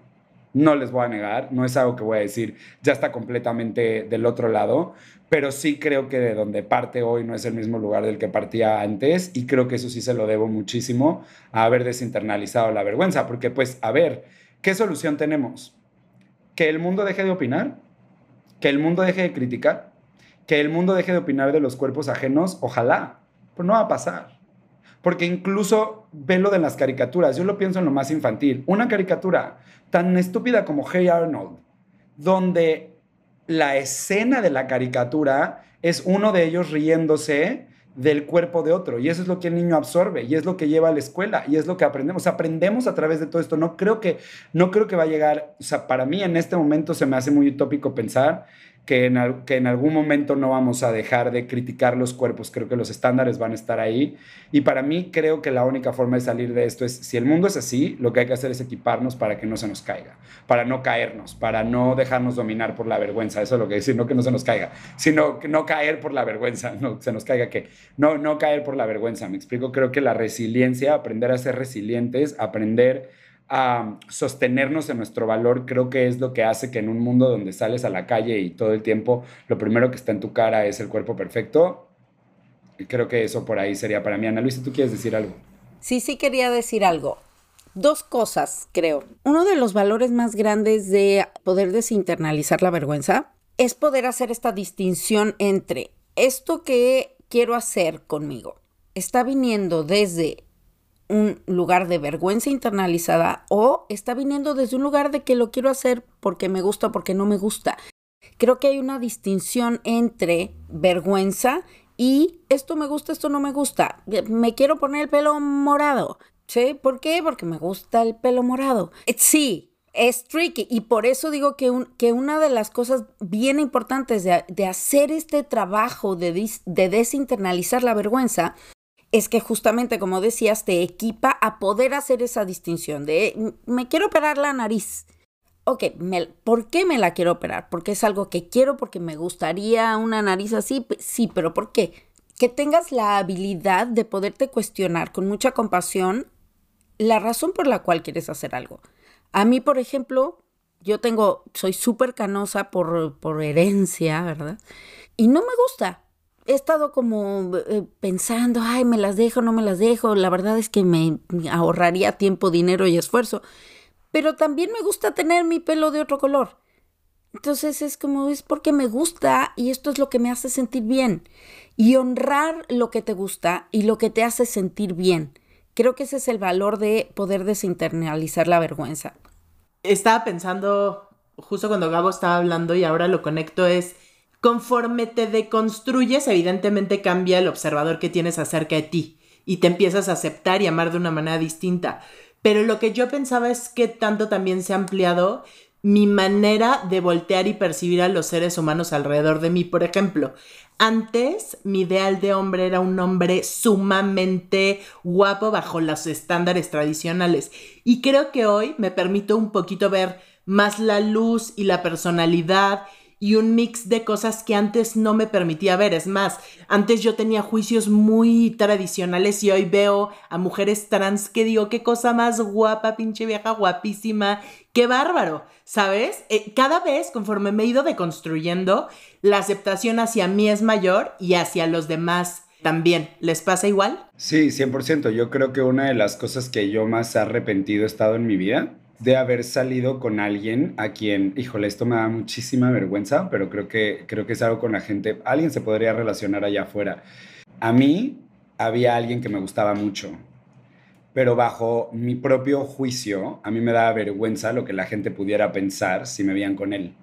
no 0.53 0.75
les 0.75 0.91
voy 0.91 1.05
a 1.05 1.09
negar, 1.09 1.49
no 1.53 1.65
es 1.65 1.77
algo 1.77 1.97
que 1.97 2.05
voy 2.05 2.19
a 2.19 2.21
decir, 2.21 2.57
ya 2.83 2.93
está 2.93 3.13
completamente 3.13 4.07
del 4.09 4.27
otro 4.27 4.49
lado, 4.49 4.95
pero 5.29 5.53
sí 5.53 5.79
creo 5.79 6.09
que 6.09 6.19
de 6.19 6.35
donde 6.35 6.63
parte 6.63 7.03
hoy 7.03 7.25
no 7.25 7.35
es 7.35 7.45
el 7.45 7.55
mismo 7.55 7.79
lugar 7.79 8.05
del 8.05 8.19
que 8.19 8.29
partía 8.29 8.81
antes 8.81 9.31
y 9.35 9.47
creo 9.47 9.69
que 9.69 9.77
eso 9.77 9.91
sí 9.91 10.01
se 10.01 10.15
lo 10.15 10.27
debo 10.27 10.49
muchísimo 10.49 11.25
a 11.53 11.65
haber 11.65 11.85
desinternalizado 11.85 12.73
la 12.73 12.83
vergüenza, 12.83 13.27
porque 13.27 13.51
pues, 13.51 13.79
a 13.83 13.93
ver, 13.93 14.25
¿qué 14.63 14.75
solución 14.75 15.17
tenemos? 15.17 15.77
¿Que 16.55 16.69
el 16.69 16.79
mundo 16.79 17.05
deje 17.05 17.25
de 17.25 17.31
opinar? 17.31 17.77
¿Que 18.61 18.69
el 18.69 18.79
mundo 18.79 19.03
deje 19.03 19.23
de 19.23 19.33
criticar? 19.33 19.93
¿Que 20.47 20.61
el 20.61 20.71
mundo 20.71 20.95
deje 20.95 21.13
de 21.13 21.19
opinar 21.19 21.53
de 21.53 21.61
los 21.61 21.77
cuerpos 21.77 22.09
ajenos? 22.09 22.59
Ojalá, 22.63 23.21
pero 23.55 23.67
no 23.67 23.75
va 23.75 23.81
a 23.81 23.89
pasar. 23.89 24.39
Porque 25.03 25.27
incluso 25.27 25.98
ve 26.13 26.39
lo 26.39 26.51
de 26.51 26.59
las 26.59 26.77
caricaturas. 26.77 27.37
Yo 27.37 27.45
lo 27.45 27.59
pienso 27.59 27.79
en 27.79 27.85
lo 27.85 27.91
más 27.91 28.11
infantil. 28.11 28.65
Una 28.67 28.89
caricatura 28.89 29.59
tan 29.91 30.17
estúpida 30.17 30.65
como 30.65 30.87
Hey 30.91 31.09
Arnold, 31.09 31.59
donde 32.17 32.97
la 33.47 33.77
escena 33.77 34.43
de 34.43 34.51
la 34.51 34.67
caricatura 34.67 35.63
es 35.83 36.03
uno 36.05 36.33
de 36.33 36.45
ellos 36.45 36.71
riéndose 36.71 37.67
del 37.95 38.27
cuerpo 38.27 38.63
de 38.63 38.73
otro. 38.73 38.99
Y 38.99 39.09
eso 39.09 39.23
es 39.23 39.29
lo 39.29 39.41
que 39.41 39.49
el 39.49 39.55
niño 39.55 39.77
absorbe 39.77 40.23
y 40.23 40.35
es 40.35 40.45
lo 40.45 40.57
que 40.57 40.69
lleva 40.69 40.89
a 40.89 40.93
la 40.93 41.01
escuela 41.01 41.45
y 41.49 41.57
es 41.57 41.67
lo 41.67 41.77
que 41.77 41.85
aprendemos. 41.85 42.27
Aprendemos 42.27 42.87
a 42.87 42.95
través 42.95 43.19
de 43.21 43.27
todo 43.27 43.41
esto. 43.41 43.57
No 43.57 43.77
creo 43.77 44.01
que, 44.01 44.19
no 44.53 44.71
creo 44.71 44.87
que 44.87 44.97
va 44.97 45.03
a 45.03 45.07
llegar, 45.07 45.57
o 45.59 45.63
sea, 45.63 45.87
para 45.87 46.07
mí 46.07 46.23
en 46.23 46.37
este 46.37 46.57
momento 46.57 46.95
se 46.95 47.07
me 47.07 47.17
hace 47.17 47.31
muy 47.31 47.49
utópico 47.49 47.95
pensar 47.95 48.47
que 48.89 49.05
en, 49.05 49.43
que 49.45 49.57
en 49.57 49.67
algún 49.67 49.93
momento 49.93 50.35
no 50.35 50.49
vamos 50.49 50.83
a 50.83 50.91
dejar 50.93 51.31
de 51.31 51.47
criticar 51.47 51.95
los 51.95 52.15
cuerpos, 52.15 52.51
creo 52.51 52.71
que 52.71 52.77
los 52.77 52.89
estándares 52.89 53.37
van 53.37 53.53
a 53.53 53.55
estar 53.55 53.81
ahí. 53.81 54.17
Y 54.51 54.63
para 54.63 54.81
mí 54.81 55.11
creo 55.13 55.43
que 55.43 55.51
la 55.51 55.67
única 55.67 55.93
forma 55.93 56.17
de 56.17 56.23
salir 56.23 56.55
de 56.55 56.65
esto 56.65 56.87
es, 56.87 56.97
si 56.97 57.19
el 57.19 57.27
mundo 57.27 57.49
es 57.49 57.59
así, 57.59 57.99
lo 58.01 58.15
que 58.15 58.21
hay 58.21 58.27
que 58.27 58.33
hacer 58.33 58.51
es 58.51 58.63
equiparnos 58.63 59.15
para 59.15 59.37
que 59.37 59.45
no 59.45 59.59
se 59.59 59.69
nos 59.69 59.83
caiga, 59.83 60.17
para 60.47 60.65
no 60.65 60.83
caernos, 60.83 61.35
para 61.35 61.65
no 61.65 61.97
dejarnos 61.97 62.35
dominar 62.35 62.77
por 62.77 62.87
la 62.87 62.97
vergüenza. 62.97 63.43
Eso 63.43 63.57
es 63.57 63.59
lo 63.59 63.69
que 63.69 63.75
decir, 63.75 63.95
no 63.95 64.07
que 64.07 64.15
no 64.15 64.23
se 64.23 64.31
nos 64.31 64.43
caiga, 64.43 64.73
sino 64.97 65.39
que 65.39 65.49
no 65.49 65.67
caer 65.67 66.01
por 66.01 66.15
la 66.15 66.25
vergüenza, 66.25 66.75
no 66.81 66.99
se 66.99 67.13
nos 67.13 67.27
caiga 67.27 67.51
que, 67.51 67.69
no, 67.99 68.17
no 68.17 68.39
caer 68.39 68.65
por 68.65 68.75
la 68.75 68.87
vergüenza, 68.87 69.29
me 69.29 69.37
explico, 69.37 69.71
creo 69.71 69.93
que 69.93 70.01
la 70.01 70.15
resiliencia, 70.15 70.95
aprender 70.95 71.31
a 71.31 71.37
ser 71.37 71.57
resilientes, 71.57 72.37
aprender 72.39 73.11
a 73.49 73.99
sostenernos 74.09 74.91
en 74.91 74.99
nuestro 74.99 75.27
valor, 75.27 75.67
creo 75.67 75.91
que 75.91 76.07
es 76.07 76.21
lo 76.21 76.33
que 76.33 76.45
hace 76.45 76.71
que 76.71 76.79
en 76.79 76.89
un 76.89 77.01
mundo 77.01 77.29
donde 77.29 77.53
sales 77.53 77.85
a 77.85 77.91
la 77.91 78.07
calle 78.07 78.39
y 78.39 78.51
todo 78.51 78.73
el 78.73 78.83
tiempo 78.83 79.25
lo 79.49 79.59
primero 79.59 79.91
que 79.91 79.97
está 79.97 80.13
en 80.13 80.21
tu 80.21 80.33
cara 80.33 80.67
es 80.67 80.81
el 80.81 80.89
cuerpo 80.89 81.17
perfecto, 81.17 81.89
creo 82.89 83.09
que 83.09 83.25
eso 83.25 83.45
por 83.45 83.59
ahí 83.59 83.75
sería 83.75 84.03
para 84.03 84.19
mí. 84.19 84.27
Ana 84.27 84.41
Luisa, 84.41 84.63
¿tú 84.63 84.73
quieres 84.73 84.93
decir 84.93 85.17
algo? 85.17 85.35
Sí, 85.81 86.01
sí 86.01 86.17
quería 86.17 86.51
decir 86.51 86.85
algo. 86.85 87.19
Dos 87.75 88.03
cosas, 88.03 88.69
creo. 88.73 89.05
Uno 89.25 89.45
de 89.45 89.57
los 89.57 89.73
valores 89.73 90.11
más 90.11 90.35
grandes 90.35 90.91
de 90.91 91.27
poder 91.45 91.73
desinternalizar 91.73 92.63
la 92.63 92.71
vergüenza 92.71 93.33
es 93.57 93.75
poder 93.75 94.07
hacer 94.07 94.31
esta 94.31 94.53
distinción 94.53 95.35
entre 95.39 95.91
esto 96.17 96.63
que 96.63 97.17
quiero 97.29 97.55
hacer 97.55 98.03
conmigo 98.03 98.61
está 98.99 99.23
viniendo 99.23 99.85
desde 99.85 100.45
un 101.09 101.43
lugar 101.47 101.89
de 101.89 101.99
vergüenza 101.99 102.51
internalizada 102.51 103.45
o 103.49 103.87
está 103.89 104.15
viniendo 104.15 104.55
desde 104.55 104.77
un 104.77 104.83
lugar 104.83 105.11
de 105.11 105.23
que 105.23 105.35
lo 105.35 105.51
quiero 105.51 105.71
hacer 105.71 106.05
porque 106.21 106.49
me 106.49 106.63
gusta 106.63 106.89
o 106.89 106.93
porque 106.93 107.15
no 107.15 107.27
me 107.27 107.39
gusta. 107.39 107.77
Creo 108.37 108.61
que 108.61 108.69
hay 108.69 108.79
una 108.79 108.99
distinción 108.99 109.81
entre 109.85 110.55
vergüenza 110.69 111.63
y 111.97 112.41
esto 112.49 112.77
me 112.77 112.87
gusta, 112.87 113.13
esto 113.13 113.29
no 113.29 113.41
me 113.41 113.53
gusta. 113.53 114.03
Me 114.29 114.55
quiero 114.55 114.79
poner 114.79 115.03
el 115.03 115.09
pelo 115.09 115.39
morado. 115.41 116.19
¿Sí? 116.47 116.73
¿Por 116.81 117.01
qué? 117.01 117.21
Porque 117.23 117.45
me 117.45 117.59
gusta 117.59 118.01
el 118.01 118.17
pelo 118.17 118.43
morado. 118.43 118.91
Eh, 119.05 119.17
sí, 119.19 119.75
es 119.93 120.25
tricky 120.25 120.67
y 120.71 120.83
por 120.83 121.05
eso 121.05 121.31
digo 121.31 121.57
que, 121.57 121.71
que 121.99 122.13
una 122.13 122.39
de 122.39 122.49
las 122.49 122.71
cosas 122.71 123.05
bien 123.21 123.59
importantes 123.59 124.25
de, 124.25 124.67
hacer 124.67 125.11
este 125.11 125.43
trabajo 125.43 126.17
de, 126.17 126.51
de 126.65 126.89
desinternalizar 126.89 127.83
la 127.83 127.95
vergüenza 127.95 128.55
es 129.11 129.29
que 129.29 129.41
justamente, 129.41 129.99
como 129.99 130.21
decías, 130.21 130.65
te 130.65 130.83
equipa 130.83 131.31
a 131.41 131.59
poder 131.59 131.95
hacer 131.95 132.23
esa 132.23 132.45
distinción 132.45 133.07
de, 133.07 133.55
me 133.67 133.89
quiero 133.89 134.07
operar 134.07 134.39
la 134.39 134.53
nariz. 134.53 135.07
Ok, 135.65 135.85
¿por 136.45 136.69
qué 136.69 136.85
me 136.85 136.99
la 136.99 137.15
quiero 137.15 137.33
operar? 137.33 137.69
¿Porque 137.71 137.93
es 137.93 138.05
algo 138.05 138.31
que 138.31 138.49
quiero? 138.49 138.77
¿Porque 138.77 139.01
me 139.01 139.17
gustaría 139.17 139.97
una 139.97 140.23
nariz 140.23 140.53
así? 140.53 140.87
Sí, 140.99 141.31
pero 141.33 141.53
¿por 141.53 141.73
qué? 141.73 141.93
Que 142.39 142.49
tengas 142.49 142.93
la 142.93 143.19
habilidad 143.19 143.87
de 143.87 144.05
poderte 144.05 144.49
cuestionar 144.49 145.13
con 145.13 145.29
mucha 145.29 145.53
compasión 145.53 146.27
la 146.99 147.19
razón 147.19 147.53
por 147.53 147.67
la 147.67 147.83
cual 147.83 148.03
quieres 148.03 148.29
hacer 148.29 148.55
algo. 148.55 148.81
A 149.33 149.45
mí, 149.45 149.61
por 149.61 149.79
ejemplo, 149.79 150.39
yo 150.81 151.01
tengo, 151.01 151.45
soy 151.55 151.73
súper 151.73 152.15
canosa 152.15 152.71
por, 152.71 153.19
por 153.19 153.43
herencia, 153.43 154.23
¿verdad? 154.23 154.59
Y 155.17 155.29
no 155.29 155.41
me 155.41 155.53
gusta 155.65 156.03
he 156.49 156.55
estado 156.55 156.93
como 156.93 157.53
eh, 157.57 157.85
pensando, 158.01 158.61
ay, 158.63 158.85
me 158.85 158.97
las 158.97 159.17
dejo, 159.17 159.43
no 159.43 159.53
me 159.53 159.63
las 159.63 159.79
dejo. 159.79 160.15
La 160.15 160.31
verdad 160.31 160.59
es 160.59 160.71
que 160.71 160.83
me 160.83 161.21
ahorraría 161.51 162.13
tiempo, 162.13 162.51
dinero 162.51 162.87
y 162.87 162.97
esfuerzo. 162.97 163.43
Pero 164.11 164.35
también 164.35 164.71
me 164.73 164.83
gusta 164.83 165.13
tener 165.13 165.45
mi 165.45 165.61
pelo 165.61 165.91
de 165.91 166.01
otro 166.01 166.19
color. 166.19 166.57
Entonces 167.35 167.83
es 167.83 167.99
como, 167.99 168.31
es 168.31 168.43
porque 168.43 168.73
me 168.73 168.87
gusta 168.87 169.53
y 169.57 169.71
esto 169.71 169.91
es 169.91 169.99
lo 169.99 170.09
que 170.09 170.19
me 170.19 170.31
hace 170.31 170.49
sentir 170.49 170.85
bien. 170.85 171.29
Y 171.77 171.97
honrar 171.97 172.65
lo 172.71 172.91
que 172.91 173.03
te 173.03 173.13
gusta 173.13 173.69
y 173.71 173.83
lo 173.83 173.99
que 173.99 174.09
te 174.09 174.25
hace 174.25 174.47
sentir 174.47 174.95
bien. 174.95 175.39
Creo 175.75 175.95
que 175.95 176.05
ese 176.05 176.17
es 176.17 176.29
el 176.29 176.39
valor 176.39 176.79
de 176.79 177.13
poder 177.15 177.45
desinternalizar 177.45 178.49
la 178.49 178.59
vergüenza. 178.59 179.13
Estaba 179.83 180.25
pensando, 180.25 181.11
justo 181.37 181.69
cuando 181.69 181.91
Gabo 181.91 182.09
estaba 182.09 182.39
hablando 182.39 182.75
y 182.75 182.85
ahora 182.85 183.07
lo 183.07 183.21
conecto, 183.21 183.67
es 183.67 183.95
Conforme 184.41 185.07
te 185.07 185.27
deconstruyes, 185.27 186.29
evidentemente 186.29 187.01
cambia 187.03 187.39
el 187.39 187.49
observador 187.49 187.99
que 187.99 188.09
tienes 188.09 188.39
acerca 188.39 188.77
de 188.77 188.83
ti 188.83 189.19
y 189.45 189.57
te 189.57 189.67
empiezas 189.67 190.09
a 190.09 190.13
aceptar 190.13 190.63
y 190.63 190.67
amar 190.67 190.93
de 190.93 190.99
una 190.99 191.11
manera 191.11 191.39
distinta. 191.39 192.01
Pero 192.43 192.63
lo 192.63 192.79
que 192.79 192.93
yo 192.93 193.09
pensaba 193.09 193.51
es 193.51 193.69
que 193.69 193.89
tanto 193.89 194.29
también 194.29 194.63
se 194.63 194.73
ha 194.73 194.77
ampliado 194.77 195.45
mi 195.83 196.07
manera 196.07 196.83
de 196.89 197.01
voltear 197.01 197.47
y 197.47 197.55
percibir 197.55 198.03
a 198.03 198.09
los 198.09 198.27
seres 198.27 198.59
humanos 198.59 198.93
alrededor 198.93 199.41
de 199.41 199.51
mí. 199.51 199.65
Por 199.65 199.83
ejemplo, 199.83 200.35
antes 200.79 201.59
mi 201.65 201.81
ideal 201.81 202.21
de 202.21 202.35
hombre 202.35 202.67
era 202.67 202.81
un 202.81 202.99
hombre 203.01 203.43
sumamente 203.43 204.83
guapo 205.03 205.51
bajo 205.51 205.81
los 205.81 206.07
estándares 206.07 206.71
tradicionales 206.71 207.51
y 207.85 208.01
creo 208.01 208.31
que 208.33 208.47
hoy 208.47 208.75
me 208.79 208.91
permito 208.91 209.37
un 209.37 209.51
poquito 209.51 209.91
ver 209.91 210.21
más 210.45 210.79
la 210.79 211.01
luz 211.01 211.53
y 211.57 211.65
la 211.65 211.83
personalidad 211.83 212.83
y 213.21 213.35
un 213.35 213.55
mix 213.55 213.89
de 213.89 214.05
cosas 214.05 214.43
que 214.43 214.55
antes 214.55 214.97
no 214.97 215.15
me 215.15 215.27
permitía 215.27 215.77
ver. 215.77 215.95
Es 215.95 216.07
más, 216.07 216.39
antes 216.69 217.03
yo 217.03 217.15
tenía 217.15 217.43
juicios 217.43 217.89
muy 217.89 218.51
tradicionales 218.51 219.43
y 219.43 219.51
hoy 219.51 219.65
veo 219.65 220.11
a 220.29 220.39
mujeres 220.39 220.89
trans 220.89 221.29
que 221.29 221.45
digo, 221.45 221.69
qué 221.69 221.83
cosa 221.83 222.13
más 222.13 222.41
guapa, 222.41 222.97
pinche 222.97 223.27
vieja, 223.27 223.51
guapísima, 223.51 224.41
qué 224.73 224.87
bárbaro, 224.87 225.45
¿sabes? 225.65 226.25
Eh, 226.29 226.53
cada 226.55 226.81
vez, 226.81 227.11
conforme 227.13 227.53
me 227.53 227.65
he 227.65 227.67
ido 227.67 227.83
deconstruyendo, 227.83 228.89
la 229.23 229.39
aceptación 229.39 229.99
hacia 229.99 230.29
mí 230.29 230.49
es 230.49 230.63
mayor 230.63 231.13
y 231.19 231.35
hacia 231.35 231.67
los 231.67 231.89
demás 231.89 232.45
también. 232.63 233.11
¿Les 233.21 233.43
pasa 233.43 233.69
igual? 233.69 234.09
Sí, 234.17 234.49
100%. 234.49 235.11
Yo 235.11 235.31
creo 235.31 235.53
que 235.53 235.63
una 235.63 235.87
de 235.87 235.95
las 235.95 236.17
cosas 236.17 236.49
que 236.49 236.71
yo 236.71 236.87
más 236.87 237.17
arrepentido 237.17 237.85
he 237.85 237.87
estado 237.87 238.17
en 238.17 238.27
mi 238.27 238.37
vida 238.37 238.75
de 238.99 239.17
haber 239.17 239.45
salido 239.45 240.01
con 240.01 240.19
alguien 240.19 240.75
a 240.77 240.91
quien, 240.91 241.33
híjole, 241.37 241.67
esto 241.69 241.87
me 241.87 241.97
da 241.97 242.09
muchísima 242.09 242.71
vergüenza, 242.71 243.31
pero 243.31 243.49
creo 243.49 243.69
que, 243.69 244.05
creo 244.07 244.27
que 244.27 244.33
es 244.33 244.43
algo 244.43 244.59
con 244.59 244.73
la 244.73 244.81
gente, 244.81 245.21
alguien 245.25 245.51
se 245.51 245.61
podría 245.61 245.93
relacionar 245.93 246.45
allá 246.45 246.63
afuera. 246.63 247.05
A 247.61 247.73
mí 247.73 248.19
había 248.59 248.97
alguien 248.97 249.21
que 249.21 249.29
me 249.29 249.39
gustaba 249.39 249.75
mucho, 249.75 250.13
pero 251.13 251.37
bajo 251.37 251.91
mi 251.93 252.17
propio 252.17 252.65
juicio, 252.65 253.41
a 253.45 253.51
mí 253.51 253.61
me 253.61 253.73
daba 253.73 253.93
vergüenza 253.93 254.53
lo 254.53 254.65
que 254.65 254.73
la 254.73 254.87
gente 254.87 255.11
pudiera 255.11 255.53
pensar 255.53 256.07
si 256.07 256.25
me 256.25 256.33
veían 256.33 256.57
con 256.57 256.73
él, 256.73 256.95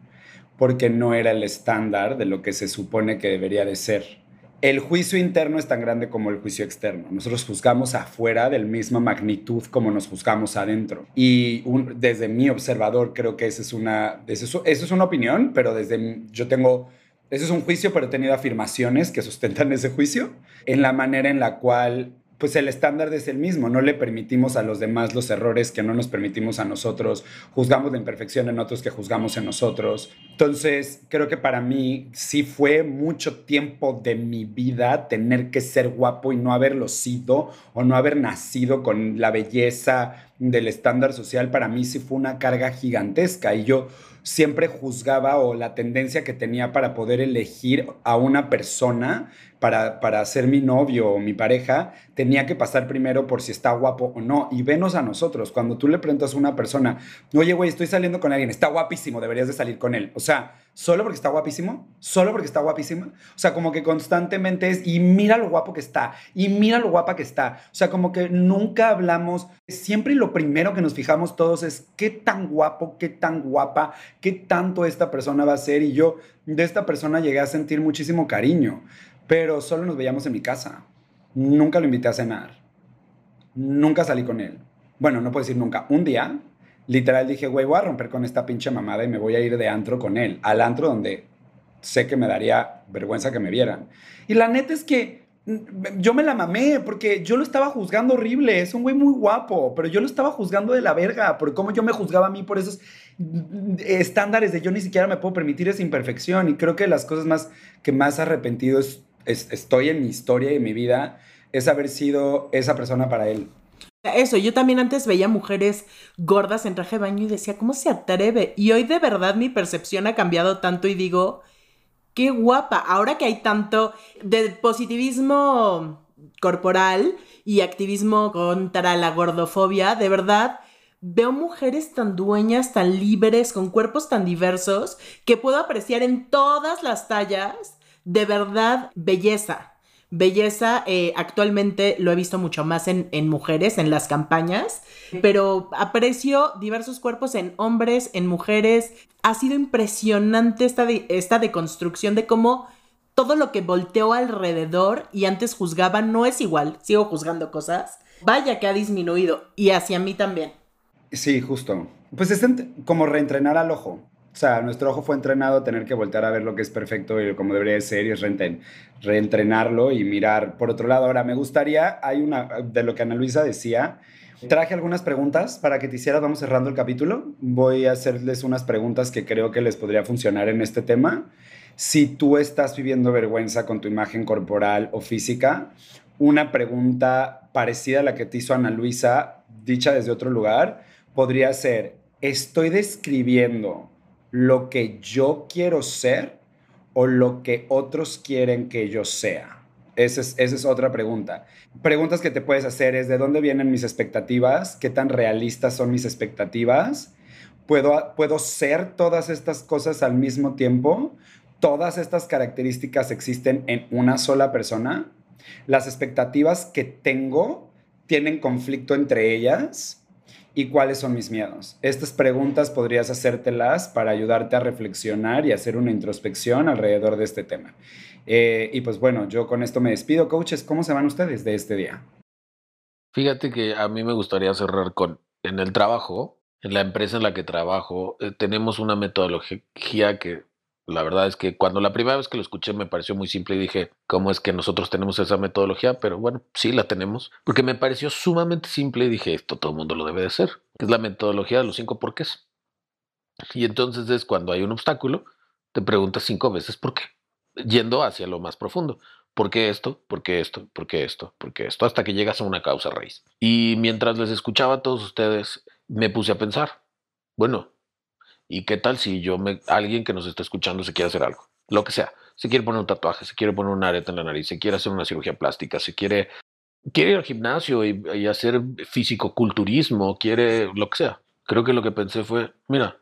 porque 0.57 0.89
no 0.89 1.13
era 1.13 1.31
el 1.31 1.43
estándar 1.43 2.17
de 2.17 2.25
lo 2.25 2.41
que 2.41 2.51
se 2.51 2.67
supone 2.67 3.17
que 3.17 3.29
debería 3.29 3.63
de 3.63 3.75
ser 3.75 4.24
el 4.69 4.79
juicio 4.79 5.19
interno 5.19 5.59
es 5.59 5.67
tan 5.67 5.79
grande 5.79 6.09
como 6.09 6.31
el 6.31 6.37
juicio 6.37 6.65
externo. 6.65 7.05
Nosotros 7.11 7.45
juzgamos 7.45 7.93
afuera 7.93 8.49
del 8.49 8.65
misma 8.65 8.99
magnitud 8.99 9.63
como 9.65 9.91
nos 9.91 10.07
juzgamos 10.07 10.57
adentro. 10.57 11.05
Y 11.13 11.63
desde 11.97 12.27
mi 12.27 12.49
observador 12.49 13.13
creo 13.13 13.37
que 13.37 13.45
esa 13.45 13.61
es 13.61 13.73
una, 13.73 14.23
eso, 14.25 14.63
es 14.65 14.91
una 14.91 15.03
opinión, 15.03 15.51
pero 15.53 15.75
desde 15.75 16.21
yo 16.31 16.47
tengo, 16.47 16.89
eso 17.29 17.45
es 17.45 17.51
un 17.51 17.61
juicio, 17.61 17.93
pero 17.93 18.07
he 18.07 18.09
tenido 18.09 18.33
afirmaciones 18.33 19.11
que 19.11 19.21
sustentan 19.21 19.71
ese 19.71 19.91
juicio 19.91 20.31
en 20.65 20.81
la 20.81 20.93
manera 20.93 21.29
en 21.29 21.39
la 21.39 21.59
cual 21.59 22.13
pues 22.37 22.55
el 22.55 22.67
estándar 22.67 23.13
es 23.13 23.27
el 23.27 23.37
mismo, 23.37 23.69
no 23.69 23.81
le 23.81 23.93
permitimos 23.93 24.57
a 24.57 24.63
los 24.63 24.79
demás 24.79 25.15
los 25.15 25.29
errores 25.29 25.71
que 25.71 25.83
no 25.83 25.93
nos 25.93 26.07
permitimos 26.07 26.59
a 26.59 26.65
nosotros, 26.65 27.23
juzgamos 27.51 27.91
la 27.91 27.97
imperfección 27.97 28.49
en 28.49 28.59
otros 28.59 28.81
que 28.81 28.89
juzgamos 28.89 29.37
en 29.37 29.45
nosotros. 29.45 30.11
Entonces, 30.31 31.01
creo 31.09 31.27
que 31.27 31.37
para 31.37 31.61
mí 31.61 32.09
sí 32.13 32.43
fue 32.43 32.83
mucho 32.83 33.39
tiempo 33.45 34.01
de 34.03 34.15
mi 34.15 34.45
vida 34.45 35.07
tener 35.07 35.49
que 35.49 35.61
ser 35.61 35.89
guapo 35.89 36.33
y 36.33 36.37
no 36.37 36.53
haberlo 36.53 36.87
sido 36.87 37.51
o 37.73 37.83
no 37.83 37.95
haber 37.95 38.17
nacido 38.17 38.83
con 38.83 39.19
la 39.19 39.31
belleza 39.31 40.25
del 40.39 40.67
estándar 40.67 41.13
social, 41.13 41.49
para 41.49 41.69
mí 41.69 41.85
sí 41.85 41.99
fue 41.99 42.17
una 42.17 42.39
carga 42.39 42.71
gigantesca 42.71 43.55
y 43.55 43.63
yo 43.63 43.87
siempre 44.25 44.67
juzgaba 44.67 45.37
o 45.37 45.53
la 45.53 45.75
tendencia 45.75 46.23
que 46.23 46.33
tenía 46.33 46.73
para 46.73 46.95
poder 46.95 47.21
elegir 47.21 47.87
a 48.03 48.17
una 48.17 48.49
persona 48.49 49.31
para, 49.59 49.99
para 49.99 50.23
ser 50.25 50.47
mi 50.47 50.61
novio 50.61 51.09
o 51.09 51.19
mi 51.19 51.33
pareja, 51.33 51.93
tenía 52.13 52.45
que 52.45 52.55
pasar 52.55 52.87
primero 52.87 53.27
por 53.27 53.41
si 53.41 53.51
está 53.51 53.71
guapo 53.71 54.13
o 54.15 54.21
no. 54.21 54.49
Y 54.51 54.63
venos 54.63 54.95
a 54.95 55.01
nosotros, 55.01 55.51
cuando 55.51 55.77
tú 55.77 55.87
le 55.87 55.99
preguntas 55.99 56.33
a 56.33 56.37
una 56.37 56.55
persona, 56.55 56.97
oye, 57.33 57.53
güey, 57.53 57.69
estoy 57.69 57.87
saliendo 57.87 58.19
con 58.19 58.31
alguien, 58.31 58.49
está 58.49 58.67
guapísimo, 58.67 59.21
deberías 59.21 59.47
de 59.47 59.53
salir 59.53 59.77
con 59.77 59.95
él. 59.95 60.11
O 60.15 60.19
sea, 60.19 60.55
solo 60.73 61.03
porque 61.03 61.15
está 61.15 61.29
guapísimo, 61.29 61.87
solo 61.99 62.31
porque 62.31 62.45
está 62.45 62.59
guapísima. 62.59 63.07
O 63.07 63.39
sea, 63.39 63.53
como 63.53 63.71
que 63.71 63.83
constantemente 63.83 64.69
es, 64.69 64.85
y 64.85 64.99
mira 64.99 65.37
lo 65.37 65.49
guapo 65.49 65.73
que 65.73 65.79
está, 65.79 66.13
y 66.33 66.49
mira 66.49 66.79
lo 66.79 66.89
guapa 66.89 67.15
que 67.15 67.23
está. 67.23 67.61
O 67.71 67.75
sea, 67.75 67.89
como 67.89 68.11
que 68.11 68.29
nunca 68.29 68.89
hablamos, 68.89 69.47
siempre 69.67 70.15
lo 70.15 70.33
primero 70.33 70.73
que 70.73 70.81
nos 70.81 70.93
fijamos 70.93 71.35
todos 71.35 71.63
es 71.63 71.87
qué 71.95 72.09
tan 72.09 72.47
guapo, 72.47 72.97
qué 72.99 73.09
tan 73.09 73.41
guapa, 73.41 73.93
qué 74.21 74.31
tanto 74.31 74.85
esta 74.85 75.11
persona 75.11 75.45
va 75.45 75.53
a 75.53 75.57
ser. 75.57 75.81
Y 75.81 75.93
yo 75.93 76.17
de 76.45 76.63
esta 76.63 76.85
persona 76.85 77.19
llegué 77.19 77.39
a 77.39 77.47
sentir 77.47 77.81
muchísimo 77.81 78.27
cariño, 78.27 78.83
pero 79.27 79.61
solo 79.61 79.85
nos 79.85 79.97
veíamos 79.97 80.25
en 80.25 80.33
mi 80.33 80.41
casa. 80.41 80.83
Nunca 81.33 81.79
lo 81.79 81.85
invité 81.85 82.07
a 82.07 82.13
cenar. 82.13 82.51
Nunca 83.55 84.03
salí 84.03 84.23
con 84.23 84.39
él. 84.39 84.59
Bueno, 84.99 85.21
no 85.21 85.31
puedo 85.31 85.43
decir 85.43 85.57
nunca. 85.57 85.85
Un 85.89 86.03
día 86.03 86.39
literal 86.87 87.27
dije, 87.27 87.47
güey, 87.47 87.65
voy 87.65 87.77
a 87.77 87.81
romper 87.81 88.09
con 88.09 88.25
esta 88.25 88.45
pinche 88.45 88.71
mamada 88.71 89.03
y 89.03 89.07
me 89.07 89.17
voy 89.17 89.35
a 89.35 89.39
ir 89.39 89.57
de 89.57 89.67
antro 89.67 89.99
con 89.99 90.17
él, 90.17 90.39
al 90.43 90.61
antro 90.61 90.87
donde 90.87 91.25
sé 91.81 92.07
que 92.07 92.17
me 92.17 92.27
daría 92.27 92.83
vergüenza 92.89 93.31
que 93.31 93.39
me 93.39 93.49
vieran. 93.49 93.89
Y 94.27 94.33
la 94.33 94.47
neta 94.47 94.73
es 94.73 94.83
que 94.83 95.25
mm, 95.45 95.99
yo 95.99 96.13
me 96.13 96.23
la 96.23 96.33
mamé 96.33 96.79
porque 96.79 97.23
yo 97.23 97.37
lo 97.37 97.43
estaba 97.43 97.67
juzgando 97.67 98.15
horrible, 98.15 98.61
es 98.61 98.73
un 98.73 98.83
güey 98.83 98.95
muy 98.95 99.13
guapo, 99.13 99.73
pero 99.75 99.87
yo 99.87 99.99
lo 99.99 100.05
estaba 100.05 100.31
juzgando 100.31 100.73
de 100.73 100.81
la 100.81 100.93
verga, 100.93 101.37
por 101.37 101.53
cómo 101.53 101.71
yo 101.71 101.83
me 101.83 101.91
juzgaba 101.91 102.27
a 102.27 102.31
mí 102.31 102.43
por 102.43 102.57
esos 102.57 102.79
mm, 103.17 103.75
estándares 103.85 104.51
de 104.51 104.61
yo 104.61 104.71
ni 104.71 104.81
siquiera 104.81 105.07
me 105.07 105.17
puedo 105.17 105.33
permitir 105.33 105.67
esa 105.69 105.81
imperfección 105.81 106.49
y 106.49 106.55
creo 106.55 106.75
que 106.75 106.87
las 106.87 107.05
cosas 107.05 107.25
más 107.25 107.49
que 107.81 107.91
más 107.91 108.19
arrepentido 108.19 108.79
estoy 109.25 109.89
en 109.89 110.01
mi 110.01 110.07
historia 110.07 110.51
y 110.51 110.55
en 110.55 110.63
mi 110.63 110.73
vida 110.73 111.19
es 111.51 111.67
haber 111.67 111.89
sido 111.89 112.49
esa 112.51 112.75
persona 112.75 113.09
para 113.09 113.29
él. 113.29 113.49
Eso, 114.03 114.37
yo 114.37 114.53
también 114.53 114.79
antes 114.79 115.07
veía 115.07 115.27
mujeres 115.27 115.85
gordas 116.17 116.65
en 116.65 116.75
traje 116.75 116.97
de 116.97 117.01
baño 117.01 117.23
y 117.23 117.27
decía, 117.27 117.57
¿cómo 117.57 117.73
se 117.73 117.89
atreve? 117.89 118.53
Y 118.55 118.71
hoy 118.71 118.83
de 118.83 118.99
verdad 118.99 119.35
mi 119.35 119.49
percepción 119.49 120.05
ha 120.05 120.15
cambiado 120.15 120.59
tanto 120.59 120.87
y 120.87 120.93
digo, 120.93 121.41
qué 122.13 122.29
guapa. 122.29 122.77
Ahora 122.77 123.17
que 123.17 123.25
hay 123.25 123.41
tanto 123.41 123.93
de 124.21 124.49
positivismo 124.49 126.05
corporal 126.41 127.15
y 127.43 127.61
activismo 127.61 128.31
contra 128.31 128.95
la 128.95 129.11
gordofobia, 129.11 129.95
de 129.95 130.09
verdad 130.09 130.59
veo 131.01 131.31
mujeres 131.31 131.93
tan 131.93 132.15
dueñas, 132.15 132.73
tan 132.73 132.99
libres, 132.99 133.53
con 133.53 133.69
cuerpos 133.69 134.09
tan 134.09 134.25
diversos, 134.25 134.97
que 135.23 135.37
puedo 135.37 135.57
apreciar 135.57 136.01
en 136.01 136.29
todas 136.29 136.81
las 136.81 137.07
tallas, 137.07 137.74
de 138.05 138.25
verdad, 138.25 138.91
belleza. 138.95 139.73
Belleza 140.11 140.83
eh, 140.85 141.11
actualmente 141.17 141.97
lo 141.99 142.11
he 142.11 142.15
visto 142.15 142.37
mucho 142.37 142.63
más 142.63 142.87
en, 142.87 143.27
mujeres, 143.27 143.77
en 143.77 143.89
las 143.89 144.07
campañas, 144.07 144.83
pero 145.21 145.69
aprecio 145.75 146.53
diversos 146.61 146.99
cuerpos 146.99 147.35
en 147.35 147.53
hombres, 147.57 148.11
en 148.13 148.27
mujeres. 148.27 148.93
Ha 149.23 149.33
sido 149.33 149.55
impresionante 149.55 150.63
esta, 150.63 150.87
esta 150.89 151.39
deconstrucción 151.39 152.15
de 152.15 152.27
cómo 152.27 152.67
todo 153.15 153.35
lo 153.35 153.51
que 153.51 153.61
volteó 153.61 154.13
alrededor 154.13 155.09
y 155.11 155.25
antes 155.25 155.55
juzgaba 155.55 156.01
no 156.01 156.25
es 156.25 156.39
igual. 156.39 156.77
Sigo 156.81 157.05
juzgando 157.05 157.51
cosas. 157.51 157.99
Vaya 158.21 158.59
que 158.59 158.67
ha 158.67 158.73
disminuido 158.73 159.45
y 159.55 159.71
hacia 159.71 159.99
mí 159.99 160.13
también. 160.13 160.53
Sí, 161.11 161.41
justo. 161.41 161.87
Pues 162.15 162.31
es 162.31 162.45
como 162.85 163.05
reentrenar 163.05 163.57
al 163.57 163.71
ojo. 163.71 163.99
O 164.35 164.37
sea, 164.37 164.61
nuestro 164.61 164.89
ojo 164.89 165.01
fue 165.01 165.15
entrenado 165.15 165.59
a 165.59 165.63
tener 165.63 165.85
que 165.85 165.93
voltear 165.93 166.25
a 166.25 166.29
ver 166.29 166.43
lo 166.43 166.55
que 166.55 166.61
es 166.61 166.69
perfecto 166.69 167.21
y 167.21 167.33
como 167.35 167.53
debería 167.53 167.79
ser 167.79 168.05
y 168.05 168.11
es 168.11 168.21
reentrenarlo 169.01 169.93
y 169.93 170.03
mirar 170.03 170.57
por 170.57 170.69
otro 170.69 170.89
lado. 170.89 171.05
Ahora, 171.05 171.23
me 171.23 171.33
gustaría, 171.33 171.99
hay 172.03 172.21
una, 172.21 172.49
de 172.61 172.83
lo 172.83 172.95
que 172.95 173.03
Ana 173.03 173.15
Luisa 173.15 173.45
decía, 173.45 174.01
traje 174.49 174.73
algunas 174.73 175.03
preguntas 175.03 175.57
para 175.57 175.79
que 175.79 175.87
te 175.87 175.95
hicieras, 175.95 176.21
vamos 176.21 176.39
cerrando 176.39 176.69
el 176.69 176.75
capítulo. 176.75 177.31
Voy 177.39 177.85
a 177.85 177.93
hacerles 177.93 178.43
unas 178.43 178.65
preguntas 178.65 179.09
que 179.09 179.23
creo 179.23 179.51
que 179.51 179.61
les 179.61 179.77
podría 179.77 180.03
funcionar 180.03 180.49
en 180.49 180.61
este 180.61 180.81
tema. 180.81 181.31
Si 181.77 182.05
tú 182.05 182.37
estás 182.37 182.75
viviendo 182.75 183.13
vergüenza 183.13 183.65
con 183.65 183.79
tu 183.79 183.87
imagen 183.87 184.25
corporal 184.25 184.89
o 184.91 184.99
física, 184.99 185.69
una 186.19 186.51
pregunta 186.51 187.49
parecida 187.53 188.01
a 188.01 188.03
la 188.03 188.15
que 188.15 188.25
te 188.25 188.39
hizo 188.39 188.53
Ana 188.53 188.69
Luisa, 188.69 189.45
dicha 189.63 189.93
desde 189.93 190.11
otro 190.11 190.29
lugar, 190.29 190.83
podría 191.13 191.53
ser, 191.53 191.95
¿estoy 192.19 192.69
describiendo 192.69 193.94
lo 194.31 194.69
que 194.69 194.99
yo 195.01 195.47
quiero 195.51 195.81
ser 195.81 196.39
o 196.93 197.07
lo 197.07 197.43
que 197.43 197.65
otros 197.69 198.17
quieren 198.23 198.69
que 198.69 198.89
yo 198.89 199.05
sea? 199.05 199.63
Esa 199.95 200.21
es, 200.21 200.35
esa 200.37 200.55
es, 200.55 200.65
otra 200.65 200.91
pregunta. 200.91 201.45
Preguntas 201.81 202.19
que 202.19 202.31
te 202.31 202.41
puedes 202.41 202.65
hacer 202.65 202.95
es 202.95 203.07
de 203.07 203.17
dónde 203.17 203.39
vienen 203.39 203.71
mis 203.71 203.83
expectativas, 203.83 204.75
qué 204.75 204.89
tan 204.89 205.07
realistas 205.09 205.75
son 205.75 205.91
mis 205.91 206.03
expectativas, 206.03 207.13
¿Puedo, 207.65 208.13
puedo 208.15 208.37
ser 208.37 208.95
todas 208.95 209.29
estas 209.31 209.63
cosas 209.63 210.03
al 210.03 210.13
mismo 210.13 210.53
tiempo, 210.53 211.15
todas 211.59 211.97
estas 211.97 212.25
características 212.25 213.09
existen 213.09 213.63
en 213.65 213.87
una 213.89 214.19
sola 214.19 214.51
persona, 214.51 215.11
las 215.65 215.87
expectativas 215.87 216.65
que 216.65 216.83
tengo 216.83 217.71
tienen 218.05 218.39
conflicto 218.39 218.93
entre 218.93 219.33
ellas 219.33 220.04
y 220.55 220.69
cuáles 220.69 220.99
son 220.99 221.13
mis 221.13 221.29
miedos. 221.29 221.77
Estas 221.81 222.13
preguntas 222.13 222.71
podrías 222.71 223.09
hacértelas 223.09 223.89
para 223.89 224.11
ayudarte 224.11 224.55
a 224.55 224.61
reflexionar 224.61 225.45
y 225.45 225.51
hacer 225.51 225.75
una 225.75 225.91
introspección 225.91 226.69
alrededor 226.69 227.17
de 227.17 227.25
este 227.25 227.43
tema. 227.43 227.75
Eh, 228.25 228.71
y 228.73 228.81
pues 228.81 228.99
bueno, 228.99 229.27
yo 229.27 229.47
con 229.47 229.61
esto 229.61 229.81
me 229.81 229.91
despido. 229.91 230.29
Coaches, 230.29 230.63
¿cómo 230.63 230.83
se 230.83 230.93
van 230.93 231.05
ustedes 231.05 231.43
de 231.43 231.53
este 231.55 231.75
día? 231.75 232.01
Fíjate 233.13 233.51
que 233.51 233.75
a 233.75 233.87
mí 233.89 234.03
me 234.03 234.13
gustaría 234.13 234.53
cerrar 234.53 234.93
con, 234.93 235.19
en 235.43 235.59
el 235.59 235.73
trabajo, 235.73 236.39
en 236.61 236.73
la 236.73 236.81
empresa 236.81 237.17
en 237.17 237.23
la 237.23 237.33
que 237.33 237.43
trabajo, 237.43 238.17
eh, 238.19 238.31
tenemos 238.31 238.79
una 238.79 238.95
metodología 238.95 240.19
que 240.19 240.43
la 240.87 241.03
verdad 241.03 241.27
es 241.27 241.35
que 241.35 241.57
cuando 241.57 241.81
la 241.81 241.93
primera 241.93 242.17
vez 242.17 242.27
que 242.27 242.37
lo 242.37 242.41
escuché 242.41 242.73
me 242.73 242.85
pareció 242.85 243.15
muy 243.15 243.27
simple 243.27 243.55
y 243.55 243.59
dije, 243.59 243.91
¿cómo 244.07 244.29
es 244.29 244.39
que 244.39 244.53
nosotros 244.53 244.89
tenemos 244.89 245.17
esa 245.19 245.37
metodología? 245.37 245.99
Pero 245.99 246.17
bueno, 246.17 246.43
sí 246.53 246.71
la 246.71 246.83
tenemos, 246.83 247.31
porque 247.43 247.63
me 247.63 247.75
pareció 247.75 248.09
sumamente 248.09 248.69
simple 248.69 249.05
y 249.05 249.09
dije, 249.09 249.33
esto 249.33 249.57
todo 249.57 249.71
el 249.71 249.77
mundo 249.77 249.95
lo 249.95 250.05
debe 250.05 250.21
de 250.21 250.27
hacer, 250.27 250.51
es 250.77 250.89
la 250.89 250.97
metodología 250.97 251.59
de 251.59 251.63
los 251.63 251.75
cinco 251.75 251.99
porqués. 251.99 252.47
Y 253.53 253.65
entonces 253.65 254.09
es 254.09 254.25
cuando 254.25 254.51
hay 254.51 254.61
un 254.61 254.71
obstáculo, 254.71 255.25
te 255.71 255.81
preguntas 255.81 256.23
cinco 256.23 256.51
veces 256.51 256.77
por 256.77 256.93
qué, 256.93 257.03
yendo 257.55 258.03
hacia 258.03 258.27
lo 258.27 258.39
más 258.39 258.55
profundo. 258.55 258.99
¿Por 259.33 259.49
qué 259.49 259.67
esto? 259.69 259.99
¿Por 260.07 260.23
qué 260.23 260.39
esto? 260.39 260.69
¿Por 260.71 260.87
qué 260.87 261.03
esto? 261.03 261.33
¿Por 261.37 261.51
qué 261.51 261.67
esto? 261.67 261.85
Hasta 261.85 262.05
que 262.05 262.13
llegas 262.13 262.39
a 262.39 262.45
una 262.45 262.61
causa 262.61 262.89
raíz. 262.89 263.25
Y 263.41 263.75
mientras 263.77 264.17
les 264.17 264.29
escuchaba 264.29 264.75
a 264.75 264.81
todos 264.81 265.03
ustedes, 265.03 265.65
me 265.89 266.09
puse 266.09 266.31
a 266.31 266.37
pensar, 266.37 266.83
bueno, 267.35 267.74
¿y 268.47 268.65
qué 268.65 268.77
tal 268.77 268.97
si 268.97 269.21
yo 269.21 269.37
me, 269.37 269.61
alguien 269.67 270.03
que 270.03 270.13
nos 270.13 270.27
está 270.27 270.43
escuchando 270.43 270.83
se 270.83 270.93
quiere 270.93 271.07
hacer 271.07 271.23
algo? 271.23 271.47
Lo 271.69 271.83
que 271.83 271.91
sea. 271.91 272.13
Se 272.35 272.49
quiere 272.49 272.63
poner 272.63 272.81
un 272.81 272.87
tatuaje, 272.87 273.25
se 273.25 273.35
quiere 273.35 273.53
poner 273.53 273.71
una 273.71 273.89
areta 273.89 274.11
en 274.11 274.17
la 274.17 274.23
nariz, 274.23 274.47
se 274.47 274.59
quiere 274.59 274.77
hacer 274.77 274.91
una 274.91 275.05
cirugía 275.05 275.37
plástica, 275.37 275.79
se 275.79 275.95
quiere, 275.95 276.29
quiere 276.91 277.11
ir 277.11 277.17
al 277.17 277.23
gimnasio 277.23 277.85
y, 277.85 278.27
hacer 278.27 278.61
físico-culturismo, 278.85 280.17
quiere 280.17 280.69
lo 280.73 280.89
que 280.89 280.97
sea. 280.97 281.21
Creo 281.45 281.63
que 281.63 281.73
lo 281.73 281.81
que 281.81 281.91
pensé 281.91 282.23
fue, 282.23 282.53
mira, 282.67 282.99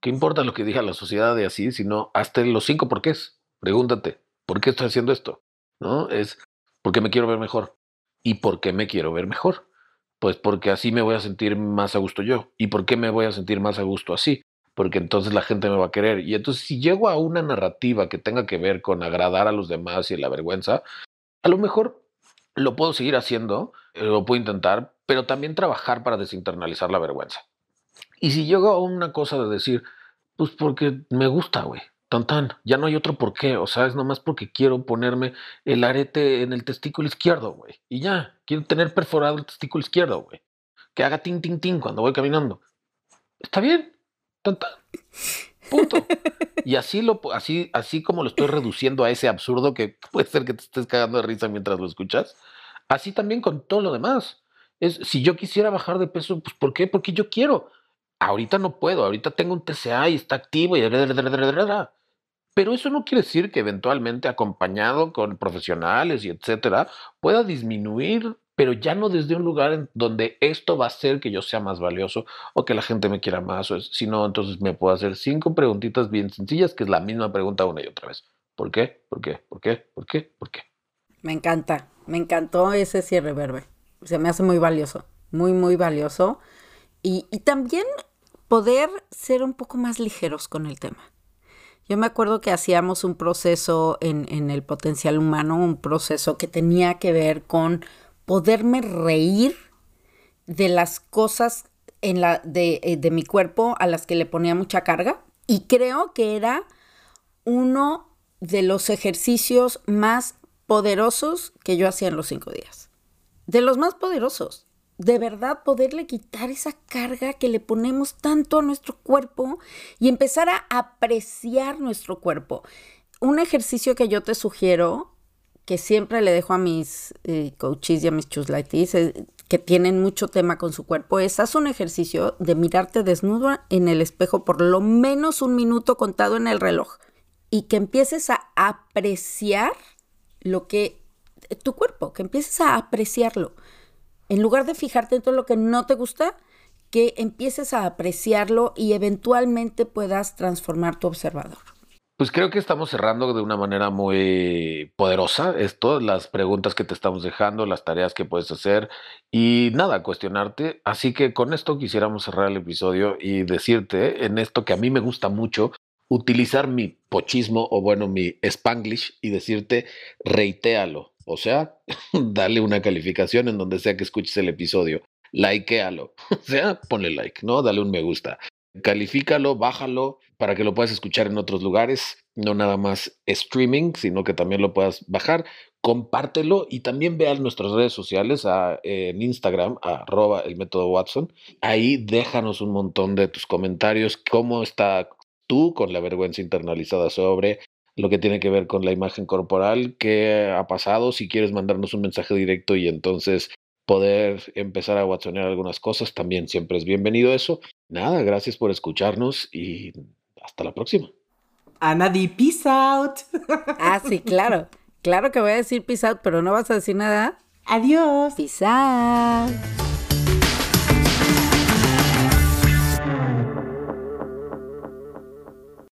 ¿qué 0.00 0.10
importa 0.10 0.42
lo 0.42 0.54
que 0.54 0.64
diga 0.64 0.82
la 0.82 0.94
sociedad 0.94 1.36
de 1.36 1.46
así, 1.46 1.70
sino 1.70 2.10
hasta 2.14 2.40
los 2.42 2.64
cinco 2.64 2.88
porqués? 2.88 3.38
Pregúntate, 3.60 4.18
¿Por 4.46 4.60
qué 4.60 4.70
estoy 4.70 4.88
haciendo 4.88 5.12
esto? 5.12 5.42
¿No? 5.80 6.08
Es 6.08 6.38
porque 6.82 7.00
me 7.00 7.10
quiero 7.10 7.26
ver 7.26 7.38
mejor. 7.38 7.76
¿Y 8.22 8.34
por 8.34 8.60
qué 8.60 8.72
me 8.72 8.86
quiero 8.86 9.12
ver 9.12 9.26
mejor? 9.26 9.68
Pues 10.22 10.36
porque 10.36 10.70
así 10.70 10.92
me 10.92 11.02
voy 11.02 11.16
a 11.16 11.20
sentir 11.20 11.56
más 11.56 11.96
a 11.96 11.98
gusto 11.98 12.22
yo. 12.22 12.52
¿Y 12.56 12.68
por 12.68 12.84
qué 12.84 12.96
me 12.96 13.10
voy 13.10 13.26
a 13.26 13.32
sentir 13.32 13.58
más 13.58 13.80
a 13.80 13.82
gusto 13.82 14.14
así? 14.14 14.44
Porque 14.72 14.98
entonces 14.98 15.34
la 15.34 15.42
gente 15.42 15.68
me 15.68 15.76
va 15.76 15.86
a 15.86 15.90
querer. 15.90 16.20
Y 16.20 16.36
entonces 16.36 16.62
si 16.62 16.80
llego 16.80 17.08
a 17.08 17.16
una 17.16 17.42
narrativa 17.42 18.08
que 18.08 18.18
tenga 18.18 18.46
que 18.46 18.56
ver 18.56 18.82
con 18.82 19.02
agradar 19.02 19.48
a 19.48 19.52
los 19.52 19.66
demás 19.66 20.12
y 20.12 20.16
la 20.16 20.28
vergüenza, 20.28 20.84
a 21.42 21.48
lo 21.48 21.58
mejor 21.58 22.04
lo 22.54 22.76
puedo 22.76 22.92
seguir 22.92 23.16
haciendo, 23.16 23.72
eh, 23.94 24.04
lo 24.04 24.24
puedo 24.24 24.38
intentar, 24.38 24.94
pero 25.06 25.26
también 25.26 25.56
trabajar 25.56 26.04
para 26.04 26.16
desinternalizar 26.16 26.92
la 26.92 27.00
vergüenza. 27.00 27.40
Y 28.20 28.30
si 28.30 28.46
llego 28.46 28.68
a 28.68 28.80
una 28.80 29.12
cosa 29.12 29.42
de 29.42 29.48
decir, 29.48 29.82
pues 30.36 30.52
porque 30.52 31.00
me 31.10 31.26
gusta, 31.26 31.62
güey. 31.62 31.82
Tan 32.12 32.26
tan, 32.26 32.52
ya 32.62 32.76
no 32.76 32.88
hay 32.88 32.94
otro 32.94 33.14
por 33.14 33.32
qué, 33.32 33.56
o 33.56 33.66
sea, 33.66 33.86
es 33.86 33.94
nomás 33.94 34.20
porque 34.20 34.52
quiero 34.52 34.84
ponerme 34.84 35.32
el 35.64 35.82
arete 35.82 36.42
en 36.42 36.52
el 36.52 36.62
testículo 36.62 37.08
izquierdo, 37.08 37.52
güey. 37.52 37.80
Y 37.88 38.00
ya, 38.00 38.38
quiero 38.44 38.64
tener 38.64 38.92
perforado 38.92 39.38
el 39.38 39.46
testículo 39.46 39.80
izquierdo, 39.80 40.20
güey. 40.20 40.42
Que 40.92 41.04
haga 41.04 41.22
tin, 41.22 41.40
tin, 41.40 41.58
tin 41.58 41.80
cuando 41.80 42.02
voy 42.02 42.12
caminando. 42.12 42.60
Está 43.38 43.62
bien, 43.62 43.96
tan 44.42 44.58
tan. 44.58 44.72
Punto. 45.70 46.06
Y 46.66 46.76
así, 46.76 47.00
lo, 47.00 47.18
así, 47.32 47.70
así 47.72 48.02
como 48.02 48.22
lo 48.22 48.28
estoy 48.28 48.46
reduciendo 48.46 49.04
a 49.04 49.10
ese 49.10 49.26
absurdo 49.26 49.72
que 49.72 49.96
puede 50.12 50.26
ser 50.26 50.44
que 50.44 50.52
te 50.52 50.64
estés 50.64 50.86
cagando 50.86 51.16
de 51.16 51.26
risa 51.26 51.48
mientras 51.48 51.80
lo 51.80 51.86
escuchas, 51.86 52.36
así 52.88 53.12
también 53.12 53.40
con 53.40 53.66
todo 53.66 53.80
lo 53.80 53.90
demás. 53.90 54.42
Es, 54.80 54.96
si 54.96 55.22
yo 55.22 55.34
quisiera 55.34 55.70
bajar 55.70 55.98
de 55.98 56.08
peso, 56.08 56.40
pues 56.40 56.54
¿por 56.56 56.74
qué? 56.74 56.86
Porque 56.86 57.14
yo 57.14 57.30
quiero. 57.30 57.70
Ahorita 58.18 58.58
no 58.58 58.78
puedo, 58.78 59.02
ahorita 59.02 59.30
tengo 59.30 59.54
un 59.54 59.64
TCA 59.64 60.10
y 60.10 60.14
está 60.16 60.34
activo 60.34 60.76
y... 60.76 60.82
Pero 62.54 62.72
eso 62.72 62.90
no 62.90 63.04
quiere 63.04 63.22
decir 63.22 63.50
que 63.50 63.60
eventualmente 63.60 64.28
acompañado 64.28 65.12
con 65.12 65.38
profesionales 65.38 66.24
y 66.24 66.30
etcétera 66.30 66.88
pueda 67.20 67.44
disminuir, 67.44 68.36
pero 68.54 68.74
ya 68.74 68.94
no 68.94 69.08
desde 69.08 69.36
un 69.36 69.42
lugar 69.42 69.72
en 69.72 69.90
donde 69.94 70.36
esto 70.40 70.76
va 70.76 70.84
a 70.86 70.88
hacer 70.88 71.20
que 71.20 71.30
yo 71.30 71.40
sea 71.40 71.60
más 71.60 71.80
valioso 71.80 72.26
o 72.52 72.64
que 72.64 72.74
la 72.74 72.82
gente 72.82 73.08
me 73.08 73.20
quiera 73.20 73.40
más, 73.40 73.70
o 73.70 73.80
sino 73.80 74.26
entonces 74.26 74.60
me 74.60 74.74
puedo 74.74 74.94
hacer 74.94 75.16
cinco 75.16 75.54
preguntitas 75.54 76.10
bien 76.10 76.30
sencillas, 76.30 76.74
que 76.74 76.84
es 76.84 76.90
la 76.90 77.00
misma 77.00 77.32
pregunta 77.32 77.64
una 77.64 77.82
y 77.82 77.86
otra 77.86 78.08
vez. 78.08 78.24
¿Por 78.54 78.70
qué? 78.70 79.02
¿Por 79.08 79.22
qué? 79.22 79.40
¿Por 79.48 79.60
qué? 79.60 79.90
¿Por 79.94 80.06
qué? 80.06 80.34
¿Por 80.38 80.50
qué? 80.50 80.60
Me 81.22 81.32
encanta, 81.32 81.88
me 82.06 82.18
encantó 82.18 82.72
ese 82.74 83.00
cierre 83.00 83.32
verde. 83.32 83.64
Se 84.02 84.18
me 84.18 84.28
hace 84.28 84.42
muy 84.42 84.58
valioso, 84.58 85.06
muy, 85.30 85.52
muy 85.52 85.76
valioso. 85.76 86.38
Y 87.02 87.22
también 87.40 87.84
poder 88.46 88.90
ser 89.10 89.42
un 89.42 89.54
poco 89.54 89.78
más 89.78 89.98
ligeros 89.98 90.46
con 90.46 90.66
el 90.66 90.78
tema. 90.78 91.11
Yo 91.92 91.98
me 91.98 92.06
acuerdo 92.06 92.40
que 92.40 92.50
hacíamos 92.50 93.04
un 93.04 93.16
proceso 93.16 93.98
en, 94.00 94.48
el 94.48 94.62
potencial 94.62 95.18
humano, 95.18 95.56
un 95.56 95.76
proceso 95.76 96.38
que 96.38 96.48
tenía 96.48 96.94
que 96.94 97.12
ver 97.12 97.42
con 97.42 97.84
poderme 98.24 98.80
reír 98.80 99.54
de 100.46 100.70
las 100.70 101.00
cosas 101.00 101.66
en 102.00 102.22
la, 102.22 102.40
de, 102.44 102.80
eh, 102.82 102.96
de 102.96 103.10
mi 103.10 103.24
cuerpo 103.24 103.74
a 103.78 103.86
las 103.86 104.06
que 104.06 104.14
le 104.14 104.24
ponía 104.24 104.54
mucha 104.54 104.84
carga. 104.84 105.22
Y 105.46 105.66
creo 105.66 106.14
que 106.14 106.34
era 106.34 106.62
uno 107.44 108.08
de 108.40 108.62
los 108.62 108.88
ejercicios 108.88 109.82
más 109.84 110.36
poderosos 110.66 111.52
que 111.62 111.76
yo 111.76 111.86
hacía 111.86 112.08
en 112.08 112.16
los 112.16 112.28
cinco 112.28 112.52
días. 112.52 112.88
De 113.46 113.60
los 113.60 113.76
más 113.76 113.96
poderosos 113.96 114.66
de 115.04 115.18
verdad 115.18 115.64
poderle 115.64 116.06
quitar 116.06 116.50
esa 116.50 116.72
carga 116.86 117.32
que 117.32 117.48
le 117.48 117.58
ponemos 117.58 118.14
tanto 118.14 118.60
a 118.60 118.62
nuestro 118.62 118.96
cuerpo 119.02 119.58
y 119.98 120.08
empezar 120.08 120.48
a 120.48 120.64
apreciar 120.70 121.80
nuestro 121.80 122.20
cuerpo. 122.20 122.62
Un 123.20 123.40
ejercicio 123.40 123.96
que 123.96 124.08
yo 124.08 124.22
te 124.22 124.36
sugiero, 124.36 125.16
que 125.64 125.76
siempre 125.76 126.22
le 126.22 126.30
dejo 126.30 126.52
a 126.52 126.58
mis 126.58 127.14
eh, 127.24 127.52
coaches 127.58 128.04
y 128.04 128.08
a 128.08 128.12
mis 128.12 128.28
chuslaitis, 128.28 128.94
eh, 128.94 129.26
que 129.48 129.58
tienen 129.58 130.00
mucho 130.00 130.28
tema 130.28 130.56
con 130.56 130.72
su 130.72 130.84
cuerpo, 130.84 131.18
es 131.18 131.40
haz 131.40 131.56
un 131.56 131.66
ejercicio 131.66 132.36
de 132.38 132.54
mirarte 132.54 133.02
desnudo 133.02 133.58
en 133.70 133.88
el 133.88 134.00
espejo 134.00 134.44
por 134.44 134.60
lo 134.60 134.80
menos 134.80 135.42
un 135.42 135.56
minuto 135.56 135.96
contado 135.96 136.36
en 136.36 136.46
el 136.46 136.60
reloj 136.60 136.98
y 137.50 137.62
que 137.62 137.76
empieces 137.76 138.30
a 138.30 138.50
apreciar 138.54 139.72
lo 140.40 140.68
que 140.68 141.02
tu 141.62 141.74
cuerpo, 141.74 142.12
que 142.12 142.22
empieces 142.22 142.60
a 142.60 142.76
apreciarlo 142.76 143.52
en 144.32 144.40
lugar 144.40 144.64
de 144.64 144.74
fijarte 144.74 145.16
en 145.16 145.20
todo 145.22 145.34
lo 145.34 145.44
que 145.44 145.58
no 145.58 145.84
te 145.84 145.94
gusta, 145.94 146.38
que 146.90 147.12
empieces 147.18 147.74
a 147.74 147.84
apreciarlo 147.84 148.72
y 148.74 148.94
eventualmente 148.94 149.84
puedas 149.84 150.36
transformar 150.36 150.98
tu 150.98 151.06
observador. 151.06 151.58
Pues 152.16 152.32
creo 152.32 152.48
que 152.48 152.58
estamos 152.58 152.88
cerrando 152.88 153.34
de 153.34 153.42
una 153.42 153.58
manera 153.58 153.90
muy 153.90 154.90
poderosa 154.96 155.54
esto, 155.58 156.00
las 156.00 156.28
preguntas 156.28 156.74
que 156.74 156.84
te 156.84 156.94
estamos 156.94 157.22
dejando, 157.22 157.66
las 157.66 157.84
tareas 157.84 158.14
que 158.14 158.24
puedes 158.24 158.50
hacer 158.50 158.88
y 159.30 159.70
nada, 159.74 160.02
cuestionarte. 160.02 160.80
Así 160.82 161.12
que 161.12 161.34
con 161.34 161.52
esto 161.52 161.76
quisiéramos 161.76 162.24
cerrar 162.24 162.50
el 162.50 162.56
episodio 162.56 163.18
y 163.20 163.42
decirte 163.42 164.24
en 164.24 164.38
esto 164.38 164.64
que 164.64 164.72
a 164.72 164.78
mí 164.78 164.88
me 164.88 165.00
gusta 165.00 165.28
mucho, 165.28 165.72
utilizar 166.08 166.68
mi 166.68 166.88
pochismo 167.10 167.68
o 167.70 167.82
bueno, 167.82 168.08
mi 168.08 168.38
spanglish 168.40 169.18
y 169.20 169.28
decirte 169.28 169.84
reitéalo. 170.24 171.11
O 171.24 171.36
sea, 171.36 171.76
dale 172.12 172.60
una 172.60 172.82
calificación 172.82 173.48
en 173.48 173.58
donde 173.58 173.78
sea 173.78 173.96
que 173.96 174.04
escuches 174.04 174.36
el 174.36 174.48
episodio. 174.48 175.02
Likealo. 175.32 176.14
O 176.30 176.42
sea, 176.42 176.80
ponle 176.88 177.10
like, 177.10 177.44
¿no? 177.44 177.62
Dale 177.62 177.80
un 177.80 177.90
me 177.90 178.02
gusta. 178.02 178.38
Califícalo, 178.82 179.56
bájalo 179.56 180.18
para 180.38 180.54
que 180.54 180.64
lo 180.64 180.74
puedas 180.74 180.90
escuchar 180.90 181.26
en 181.26 181.38
otros 181.38 181.62
lugares, 181.62 182.18
no 182.34 182.54
nada 182.54 182.76
más 182.76 183.20
streaming, 183.26 183.92
sino 183.94 184.24
que 184.24 184.34
también 184.34 184.62
lo 184.62 184.72
puedas 184.72 185.04
bajar. 185.08 185.44
Compártelo 185.82 186.66
y 186.70 186.80
también 186.80 187.18
vean 187.18 187.42
nuestras 187.42 187.72
redes 187.72 187.92
sociales 187.92 188.46
en 188.82 189.20
Instagram, 189.20 189.76
arroba 189.82 190.40
el 190.40 190.56
método 190.56 190.88
Watson. 190.88 191.32
Ahí 191.60 191.96
déjanos 191.96 192.60
un 192.60 192.72
montón 192.72 193.14
de 193.14 193.28
tus 193.28 193.46
comentarios, 193.46 194.16
cómo 194.16 194.62
está 194.62 195.08
tú 195.46 195.74
con 195.74 195.92
la 195.92 196.00
vergüenza 196.00 196.40
internalizada 196.40 197.10
sobre 197.10 197.60
lo 197.96 198.08
que 198.08 198.18
tiene 198.18 198.40
que 198.40 198.50
ver 198.50 198.66
con 198.66 198.84
la 198.84 198.92
imagen 198.92 199.26
corporal, 199.26 199.96
qué 199.98 200.52
ha 200.56 200.66
pasado, 200.66 201.12
si 201.12 201.28
quieres 201.28 201.52
mandarnos 201.52 201.94
un 201.94 202.02
mensaje 202.02 202.34
directo 202.34 202.76
y 202.76 202.88
entonces 202.88 203.50
poder 203.86 204.52
empezar 204.54 204.96
a 204.98 205.04
watsonear 205.04 205.46
algunas 205.46 205.80
cosas, 205.80 206.14
también 206.14 206.48
siempre 206.48 206.78
es 206.78 206.84
bienvenido 206.84 207.34
eso. 207.34 207.60
Nada, 207.88 208.22
gracias 208.22 208.56
por 208.56 208.70
escucharnos 208.70 209.48
y 209.52 209.92
hasta 210.42 210.64
la 210.64 210.72
próxima. 210.72 211.10
Anadi, 211.80 212.28
peace 212.28 212.68
out. 212.68 213.18
Ah, 213.78 214.00
sí, 214.06 214.20
claro. 214.20 214.68
Claro 215.02 215.32
que 215.32 215.40
voy 215.40 215.50
a 215.50 215.56
decir 215.56 215.84
peace 215.84 216.06
out, 216.06 216.20
pero 216.22 216.42
no 216.42 216.52
vas 216.52 216.70
a 216.70 216.74
decir 216.74 216.94
nada. 216.94 217.36
Adiós. 217.66 218.34
Peace 218.34 218.64
out. 218.64 219.50